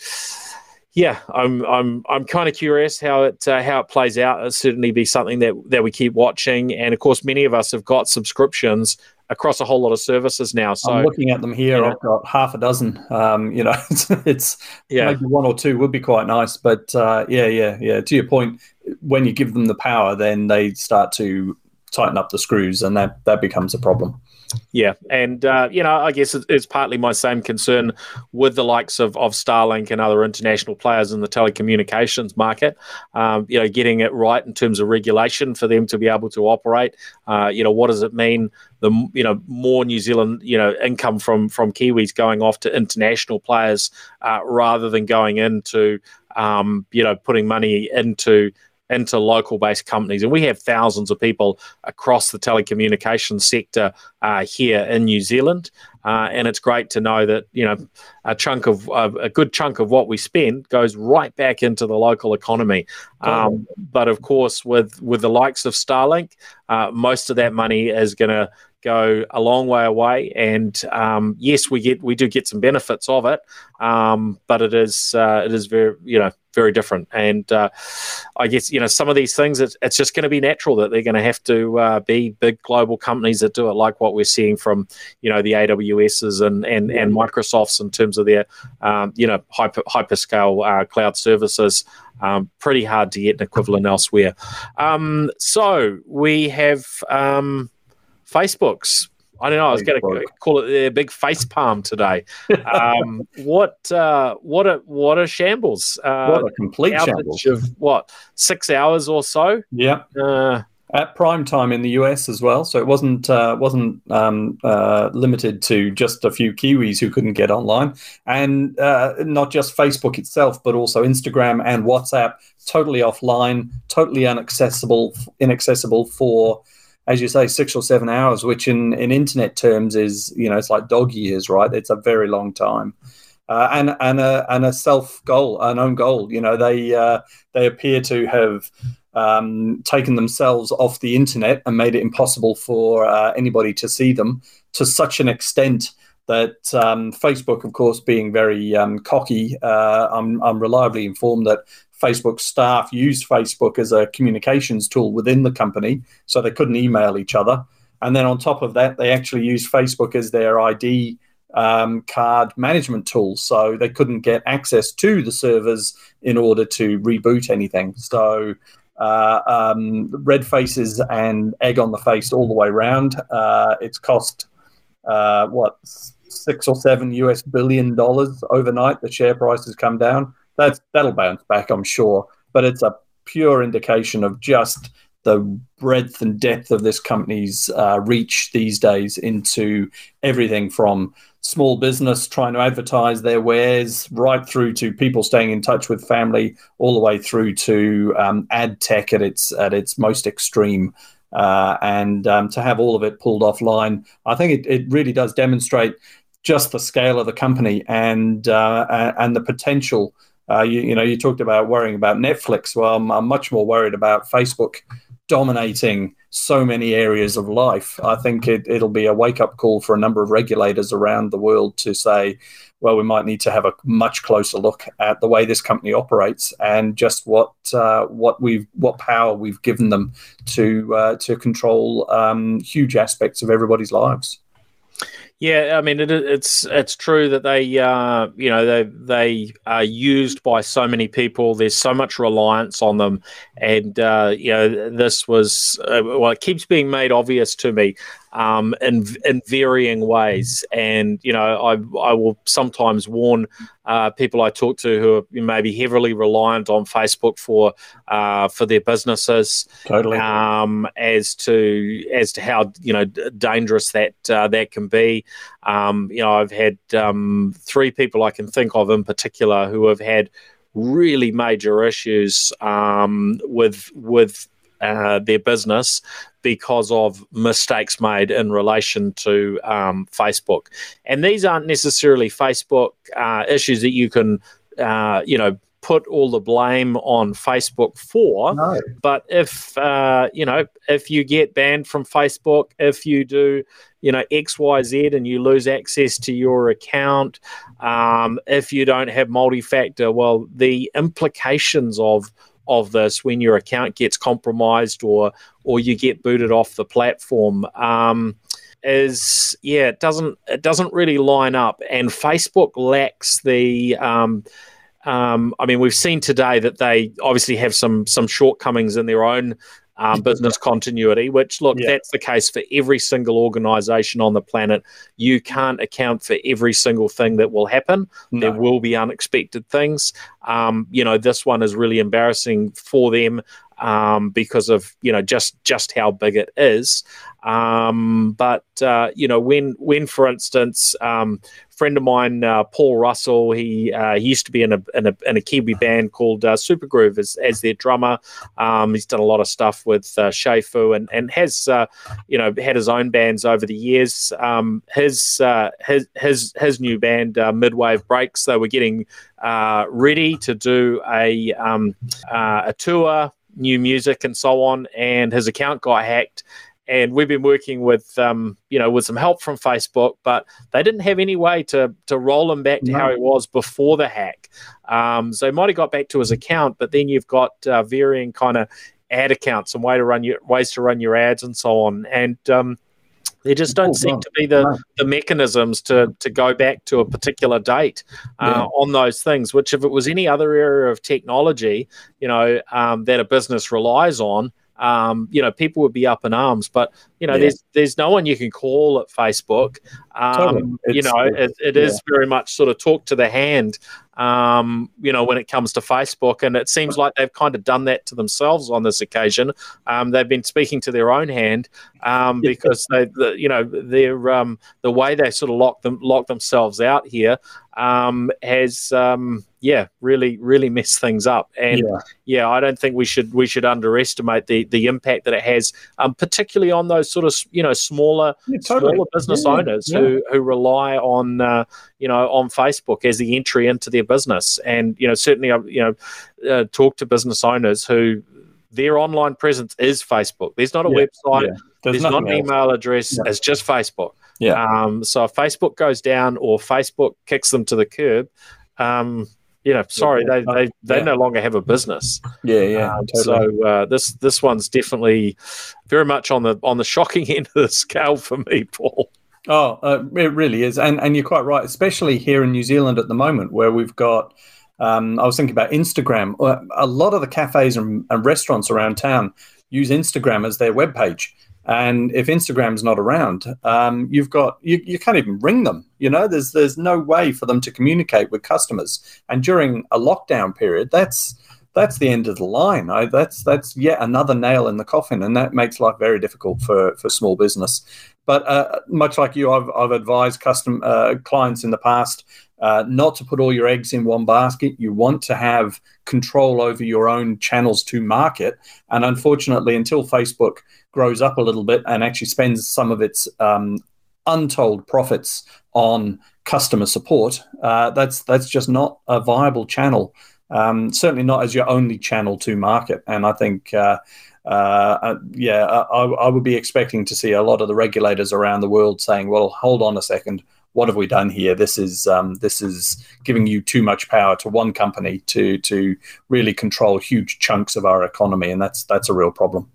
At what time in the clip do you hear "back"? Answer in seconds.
61.36-61.64, 181.50-181.70, 372.64-372.82, 375.92-376.10, 386.54-386.84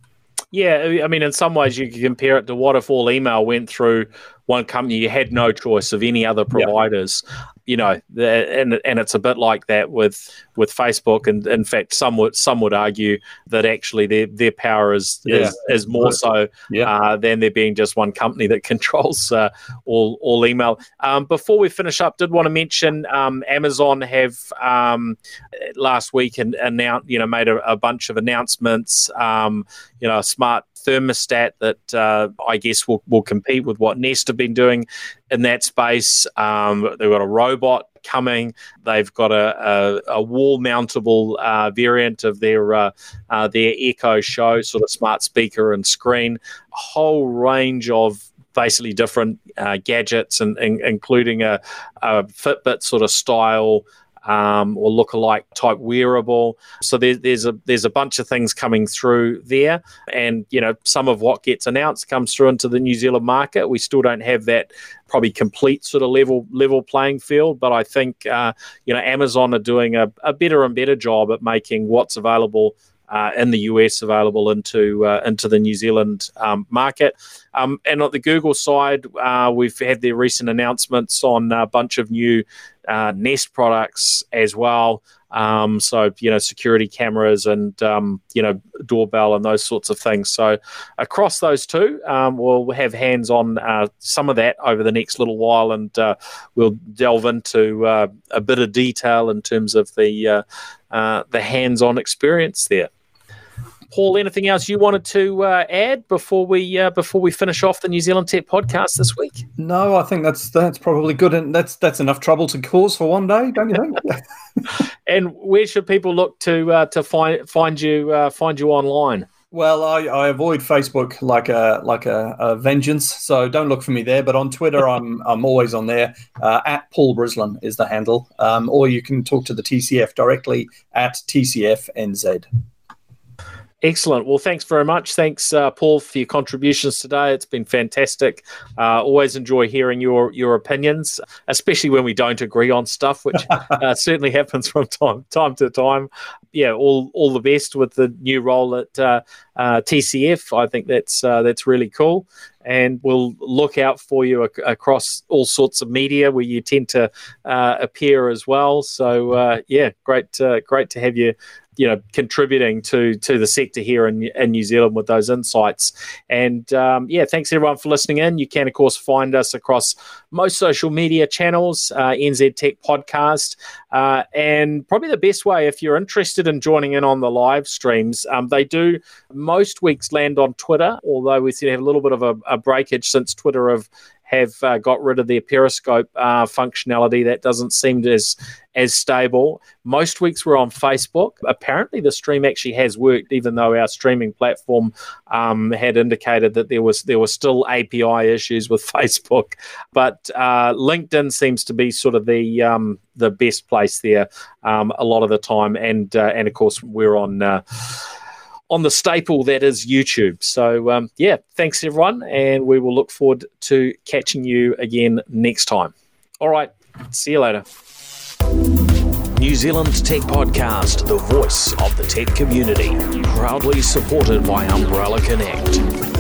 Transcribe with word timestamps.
Yeah, 0.55 1.03
I 1.03 1.09
mean, 1.09 1.25
in 1.25 1.33
some 1.33 1.57
ways, 1.57 1.77
you 1.77 1.91
can 1.91 2.01
compare 2.01 2.39
it 2.39 2.47
to 2.47 2.55
what 2.55 2.77
if 2.77 2.89
all 2.89 3.11
email 3.11 3.45
went 3.45 3.69
through 3.69 4.07
one 4.47 4.65
company, 4.65 4.95
you 4.95 5.09
had 5.09 5.33
no 5.33 5.51
choice 5.51 5.93
of 5.93 6.01
any 6.01 6.25
other 6.25 6.45
providers. 6.45 7.25
You 7.67 7.77
know, 7.77 8.01
and 8.19 8.81
and 8.85 8.99
it's 8.99 9.15
a 9.15 9.19
bit 9.19 9.39
like 9.39 9.67
that 9.69 9.91
with 9.91 10.31
with 10.57 10.75
Facebook, 10.75 11.27
and 11.27 11.47
in 11.47 11.65
fact, 11.65 11.95
some 11.95 12.17
would 12.19 12.37
some 12.37 12.61
would 12.61 12.75
argue 12.75 13.19
that 13.47 13.65
actually 13.65 14.07
their 14.07 14.27
their 14.27 14.53
power 14.53 14.93
is 14.93 15.21
yeah. 15.25 15.37
is, 15.37 15.59
is 15.69 15.87
more 15.87 16.13
so 16.13 16.49
yeah. 16.71 16.91
uh, 16.91 17.17
than 17.17 17.41
there 17.41 17.51
being 17.51 17.75
just 17.75 17.97
one 17.97 18.13
company 18.13 18.47
that 18.49 18.63
controls 18.65 19.33
uh, 19.33 19.49
all 19.87 20.19
all 20.21 20.45
email. 20.47 20.79
Um, 21.01 21.25
before 21.25 21.59
we 21.59 21.69
finish 21.69 22.01
up, 22.01 22.19
did 22.19 22.31
want 22.31 22.47
to 22.47 22.51
mention 22.51 23.07
um, 23.07 23.43
Amazon 23.49 24.01
have 24.03 24.37
um, 24.61 25.17
last 25.77 26.13
week 26.13 26.39
and 26.39 26.55
announced 26.57 27.09
you 27.09 27.19
know 27.19 27.27
made 27.27 27.49
a, 27.49 27.57
a 27.71 27.77
bunch 27.77 28.11
of 28.11 28.17
announcements. 28.17 29.11
Um, 29.17 29.67
you 30.01 30.09
know, 30.09 30.21
smart 30.21 30.65
thermostat 30.85 31.53
that 31.59 31.95
uh, 31.95 32.29
I 32.47 32.57
guess 32.57 32.87
will, 32.87 33.03
will 33.09 33.23
compete 33.23 33.65
with 33.65 33.79
what 33.79 33.99
Nest 33.99 34.29
have 34.29 34.37
been 34.37 34.55
doing 34.55 34.87
in 35.31 35.43
that 35.43 35.65
space. 35.65 36.27
Um, 36.37 36.83
they've 36.99 37.11
got 37.11 37.21
a 37.21 37.27
robot 37.27 37.89
coming. 38.05 38.55
They've 38.85 39.13
got 39.13 39.33
a, 39.33 40.01
a, 40.09 40.13
a 40.15 40.23
wall 40.23 40.59
mountable 40.59 41.37
uh, 41.39 41.71
variant 41.71 42.25
of 42.25 42.41
their 42.41 42.75
uh, 42.75 42.91
uh, 43.31 43.49
their 43.49 43.75
Echo 43.79 44.21
Show, 44.21 44.63
sort 44.63 44.85
of 44.85 44.91
smart 44.91 45.23
speaker 45.23 45.73
and 45.73 45.87
screen. 45.87 46.37
A 46.37 46.77
whole 46.77 47.27
range 47.27 47.91
of 47.91 48.31
basically 48.55 48.93
different 48.93 49.41
uh, 49.57 49.79
gadgets, 49.83 50.41
and, 50.41 50.57
and, 50.59 50.81
including 50.81 51.43
a, 51.43 51.61
a 52.03 52.25
Fitbit 52.25 52.83
sort 52.83 53.03
of 53.03 53.11
style 53.11 53.85
um, 54.27 54.77
or 54.79 54.91
look-alike 54.91 55.47
type 55.55 55.79
wearable. 55.79 56.59
So 56.83 56.99
there, 56.99 57.17
there's 57.17 57.45
a 57.45 57.53
there's 57.65 57.85
a 57.85 57.91
bunch 57.91 58.19
of 58.19 58.29
things 58.29 58.55
coming 58.55 58.87
through 58.87 59.43
there, 59.43 59.83
and 60.13 60.47
you 60.51 60.61
know 60.61 60.75
some 60.85 61.09
of 61.09 61.21
what 61.21 61.43
gets 61.43 61.67
announced 61.67 62.09
comes 62.09 62.35
through 62.35 62.49
into 62.49 62.69
the 62.69 62.81
New 62.81 62.95
Zealand 62.95 63.27
market. 63.27 63.69
We 63.69 63.79
still 63.79 64.03
don't 64.03 64.23
have 64.23 64.45
that 64.47 64.73
probably 65.09 65.31
complete 65.31 65.85
sort 65.85 66.03
of 66.03 66.11
level 66.11 66.47
level 66.51 66.83
playing 66.83 67.21
field, 67.21 67.61
but 67.61 67.73
I 67.73 67.85
think 67.85 68.27
uh, 68.27 68.53
you 68.87 68.95
know 68.95 69.01
Amazon 69.01 69.55
are 69.55 69.59
doing 69.59 69.97
a, 69.97 70.13
a 70.23 70.33
better 70.33 70.65
and 70.65 70.75
better 70.75 70.97
job 70.97 71.31
at 71.31 71.43
making 71.43 71.89
what's 71.89 72.17
available 72.17 72.77
uh, 73.09 73.31
in 73.37 73.51
the 73.51 73.61
US 73.61 74.03
available 74.03 74.51
into 74.51 75.05
uh, 75.07 75.21
into 75.25 75.49
the 75.49 75.59
New 75.59 75.75
Zealand 75.75 76.31
um, 76.37 76.67
market. 76.71 77.15
Um, 77.53 77.79
and 77.85 78.03
on 78.03 78.11
the 78.11 78.19
Google 78.19 78.55
side, 78.55 79.07
uh, 79.21 79.53
we've 79.55 79.79
had 79.79 80.01
their 80.01 80.17
recent 80.17 80.49
announcements 80.49 81.23
on 81.23 81.53
a 81.53 81.67
bunch 81.67 81.99
of 81.99 82.11
new 82.11 82.45
uh, 82.89 83.13
Nest 83.15 83.53
products 83.53 84.23
as 84.33 84.57
well. 84.57 85.03
Um, 85.31 85.81
so 85.81 86.13
you 86.21 86.31
know, 86.31 86.39
security 86.39 86.87
cameras 86.87 87.45
and 87.45 87.81
um, 87.83 88.21
you 88.35 88.43
know, 88.43 88.61
doorbell 88.87 89.35
and 89.35 89.45
those 89.45 89.65
sorts 89.65 89.91
of 89.91 89.99
things. 89.99 90.31
So 90.31 90.59
across 90.97 91.41
those 91.41 91.67
two, 91.67 92.01
um, 92.07 92.39
we'll 92.39 92.71
have 92.71 92.95
hands 92.95 93.31
on 93.31 93.59
uh, 93.59 93.89
some 93.99 94.29
of 94.29 94.37
that 94.37 94.57
over 94.65 94.83
the 94.83 94.93
next 94.93 95.19
little 95.19 95.37
while, 95.37 95.73
and 95.73 95.97
uh, 95.99 96.15
we'll 96.55 96.79
delve 96.95 97.25
into 97.27 97.85
a 97.87 98.41
bit 98.41 98.61
of 98.61 98.73
detail 98.73 99.29
in 99.29 99.43
terms 99.43 99.75
of 99.75 99.95
the 99.97 100.45
the 100.91 101.43
hands 101.43 101.83
on 101.83 101.99
experience 101.99 102.69
there. 102.69 102.89
Paul, 103.95 104.17
anything 104.17 104.49
else 104.49 104.69
you 104.69 104.77
wanted 104.77 105.05
to 105.05 105.45
uh, 105.45 105.65
add 105.71 106.09
before 106.09 106.45
we 106.45 106.81
uh, 106.81 106.91
before 106.91 107.21
we 107.21 107.31
finish 107.31 107.63
off 107.63 107.81
the 107.81 107.89
New 107.89 108.01
Zealand 108.01 108.27
Tech 108.27 108.49
podcast 108.49 108.97
this 108.97 109.17
week? 109.17 109.45
No, 109.57 109.95
I 109.95 110.03
think 110.03 110.25
that's 110.25 110.51
that's 110.51 110.79
probably 110.79 111.15
good, 111.15 111.33
and 111.33 111.55
that's 111.55 111.77
that's 111.77 112.01
enough 112.01 112.19
trouble 112.19 112.49
to 112.49 112.61
cause 112.61 112.97
for 112.97 113.09
one 113.09 113.29
day, 113.29 113.53
don't 113.53 113.71
you 113.71 113.77
think? 113.77 114.91
and 115.07 115.33
where 115.37 115.65
should 115.65 115.87
people 115.87 116.13
look 116.13 116.41
to 116.41 116.73
uh, 116.73 116.87
to 116.87 117.05
find 117.05 117.49
find 117.49 117.81
you 117.81 118.11
uh, 118.11 118.31
find 118.31 118.59
you 118.59 118.71
online? 118.71 119.29
Well, 119.53 119.85
I, 119.85 120.07
I 120.07 120.27
avoid 120.27 120.59
Facebook 120.59 121.23
like 121.23 121.49
a 121.49 121.81
like 121.85 122.05
a, 122.05 122.35
a, 122.41 122.57
vengeance, 122.57 123.15
so 123.15 123.49
don't 123.49 123.69
look 123.69 123.85
for 123.85 123.93
me 123.93 124.03
there. 124.03 124.25
But 124.25 124.35
on 124.35 124.51
Twitter, 124.51 124.89
I'm 124.97 125.23
I'm 125.25 125.45
always 125.45 125.73
on 125.73 125.87
there. 125.87 126.17
Uh, 126.43 126.61
at 126.67 126.91
Paul 126.91 127.15
Brislen 127.15 127.59
is 127.63 127.77
the 127.77 127.87
handle, 127.87 128.29
um, 128.41 128.69
or 128.69 128.89
you 128.89 129.03
can 129.03 129.23
talk 129.23 129.45
to 129.45 129.55
the 129.55 129.63
TCF 129.63 130.17
directly 130.17 130.69
at 130.95 131.15
TCFNZ. 131.29 132.47
Excellent. 133.85 134.25
Well, 134.27 134.39
thanks 134.39 134.65
very 134.65 134.83
much. 134.83 135.15
Thanks, 135.15 135.53
uh, 135.53 135.71
Paul, 135.71 136.01
for 136.01 136.17
your 136.17 136.27
contributions 136.27 137.01
today. 137.01 137.35
It's 137.35 137.45
been 137.45 137.67
fantastic. 137.67 138.43
Uh, 138.79 139.03
always 139.03 139.37
enjoy 139.37 139.69
hearing 139.69 140.01
your 140.01 140.33
your 140.33 140.55
opinions, 140.55 141.21
especially 141.49 141.91
when 141.91 142.03
we 142.03 142.15
don't 142.15 142.41
agree 142.41 142.71
on 142.71 142.87
stuff, 142.87 143.27
which 143.27 143.45
uh, 143.51 143.95
certainly 143.95 144.31
happens 144.31 144.69
from 144.69 144.87
time 144.87 145.27
time 145.29 145.55
to 145.57 145.69
time. 145.69 146.09
Yeah, 146.53 146.73
all 146.73 147.11
all 147.13 147.31
the 147.35 147.41
best 147.41 147.77
with 147.77 147.93
the 147.93 148.09
new 148.23 148.41
role 148.41 148.75
at 148.75 148.99
uh, 148.99 149.21
uh, 149.57 149.83
TCF. 149.83 150.57
I 150.57 150.67
think 150.67 150.87
that's 150.87 151.23
uh, 151.23 151.43
that's 151.43 151.67
really 151.67 151.91
cool, 151.91 152.27
and 152.65 153.01
we'll 153.03 153.35
look 153.39 153.77
out 153.77 154.01
for 154.01 154.25
you 154.25 154.45
ac- 154.45 154.63
across 154.65 155.25
all 155.29 155.45
sorts 155.45 155.83
of 155.83 155.91
media 155.91 156.31
where 156.31 156.45
you 156.45 156.63
tend 156.63 156.89
to 156.91 157.11
appear 157.45 158.31
as 158.31 158.47
well. 158.47 158.83
So 158.83 159.61
yeah, 159.69 159.91
great 160.05 160.41
great 160.67 160.89
to 160.91 161.01
have 161.01 161.19
you 161.19 161.35
you 161.77 161.87
know 161.87 162.01
contributing 162.13 162.83
to 162.83 163.15
to 163.17 163.39
the 163.39 163.47
sector 163.47 163.81
here 163.81 164.07
in, 164.07 164.25
in 164.35 164.51
New 164.51 164.63
Zealand 164.63 164.95
with 164.95 165.07
those 165.07 165.31
insights. 165.31 165.93
And 166.29 166.73
um, 166.73 167.07
yeah, 167.09 167.25
thanks 167.25 167.53
everyone 167.53 167.77
for 167.77 167.89
listening 167.89 168.19
in. 168.19 168.39
You 168.39 168.49
can 168.49 168.67
of 168.67 168.75
course 168.75 168.97
find 168.97 169.35
us 169.35 169.55
across 169.55 169.95
most 170.31 170.59
social 170.59 170.91
media 170.91 171.27
channels, 171.27 171.93
uh, 171.95 172.11
NZ 172.11 172.57
Tech 172.57 172.83
Podcast, 172.83 173.57
uh, 173.93 174.25
and 174.35 174.87
probably 174.89 175.09
the 175.09 175.17
best 175.17 175.45
way 175.45 175.67
if 175.67 175.83
you're 175.83 175.97
interested 175.97 176.49
in 176.49 176.61
joining 176.61 176.93
in 176.93 177.05
on 177.05 177.21
the 177.21 177.31
live 177.31 177.69
streams. 177.69 178.27
Um, 178.27 178.49
they 178.49 178.65
do 178.65 178.99
most 179.33 179.83
weeks 179.83 180.13
land 180.13 180.39
on 180.39 180.55
Twitter, 180.55 180.99
although 181.05 181.41
we 181.41 181.53
seem 181.53 181.69
to 181.69 181.71
have 181.73 181.81
a 181.81 181.85
little 181.85 182.01
bit 182.01 182.13
of 182.13 182.23
a, 182.23 182.35
a 182.49 182.57
breakage 182.59 183.09
since 183.09 183.35
Twitter 183.35 183.71
have 183.71 183.89
have 184.37 184.55
uh, 184.63 184.79
got 184.79 185.03
rid 185.03 185.19
of 185.19 185.27
their 185.27 185.41
Periscope 185.41 186.11
uh, 186.17 186.47
functionality. 186.47 187.25
That 187.25 187.43
doesn't 187.43 187.73
seem 187.73 188.07
as 188.07 188.37
as 188.75 188.95
stable. 188.95 189.63
Most 189.85 190.21
weeks 190.21 190.45
we're 190.45 190.57
on 190.57 190.71
Facebook. 190.71 191.33
Apparently, 191.47 192.01
the 192.01 192.11
stream 192.11 192.45
actually 192.45 192.75
has 192.75 192.99
worked, 192.99 193.33
even 193.33 193.55
though 193.55 193.79
our 193.79 193.89
streaming 193.89 194.33
platform 194.33 194.93
um, 195.29 195.71
had 195.71 195.97
indicated 195.97 196.55
that 196.55 196.69
there 196.69 196.83
was 196.83 197.03
there 197.03 197.19
were 197.19 197.27
still 197.27 197.67
API 197.69 198.29
issues 198.29 198.69
with 198.69 198.85
Facebook. 198.87 199.55
But 199.93 200.29
uh, 200.35 200.75
LinkedIn 200.75 201.33
seems 201.33 201.65
to 201.65 201.75
be 201.75 201.91
sort 201.91 202.15
of 202.15 202.27
the 202.27 202.63
um, 202.63 202.99
the 203.17 203.31
best 203.31 203.69
place 203.69 204.01
there 204.01 204.29
um, 204.63 204.93
a 204.99 205.05
lot 205.05 205.23
of 205.23 205.31
the 205.31 205.39
time, 205.39 205.77
and 205.77 206.15
uh, 206.17 206.33
and 206.35 206.49
of 206.49 206.55
course 206.55 206.83
we're 206.83 207.17
on 207.17 207.43
uh, 207.43 207.63
on 208.71 208.83
the 208.83 208.91
staple 208.91 209.45
that 209.45 209.63
is 209.63 209.87
YouTube. 209.87 210.43
So, 210.43 210.91
um, 210.91 211.11
yeah, 211.17 211.37
thanks 211.55 211.85
everyone, 211.85 212.23
and 212.25 212.67
we 212.67 212.81
will 212.81 212.95
look 212.95 213.11
forward 213.11 213.45
to 213.61 213.93
catching 214.05 214.45
you 214.45 214.75
again 214.79 215.21
next 215.29 215.67
time. 215.67 215.95
All 216.41 216.49
right, 216.49 216.71
see 217.11 217.33
you 217.33 217.41
later. 217.41 217.65
New 219.39 219.55
Zealand's 219.55 220.01
Tech 220.01 220.23
Podcast, 220.23 221.07
the 221.07 221.19
voice 221.19 221.73
of 221.83 221.95
the 221.97 222.05
tech 222.05 222.35
community, 222.35 222.91
proudly 223.37 223.83
supported 223.83 224.47
by 224.47 224.67
Umbrellar 224.67 225.23
Connect. 225.23 226.14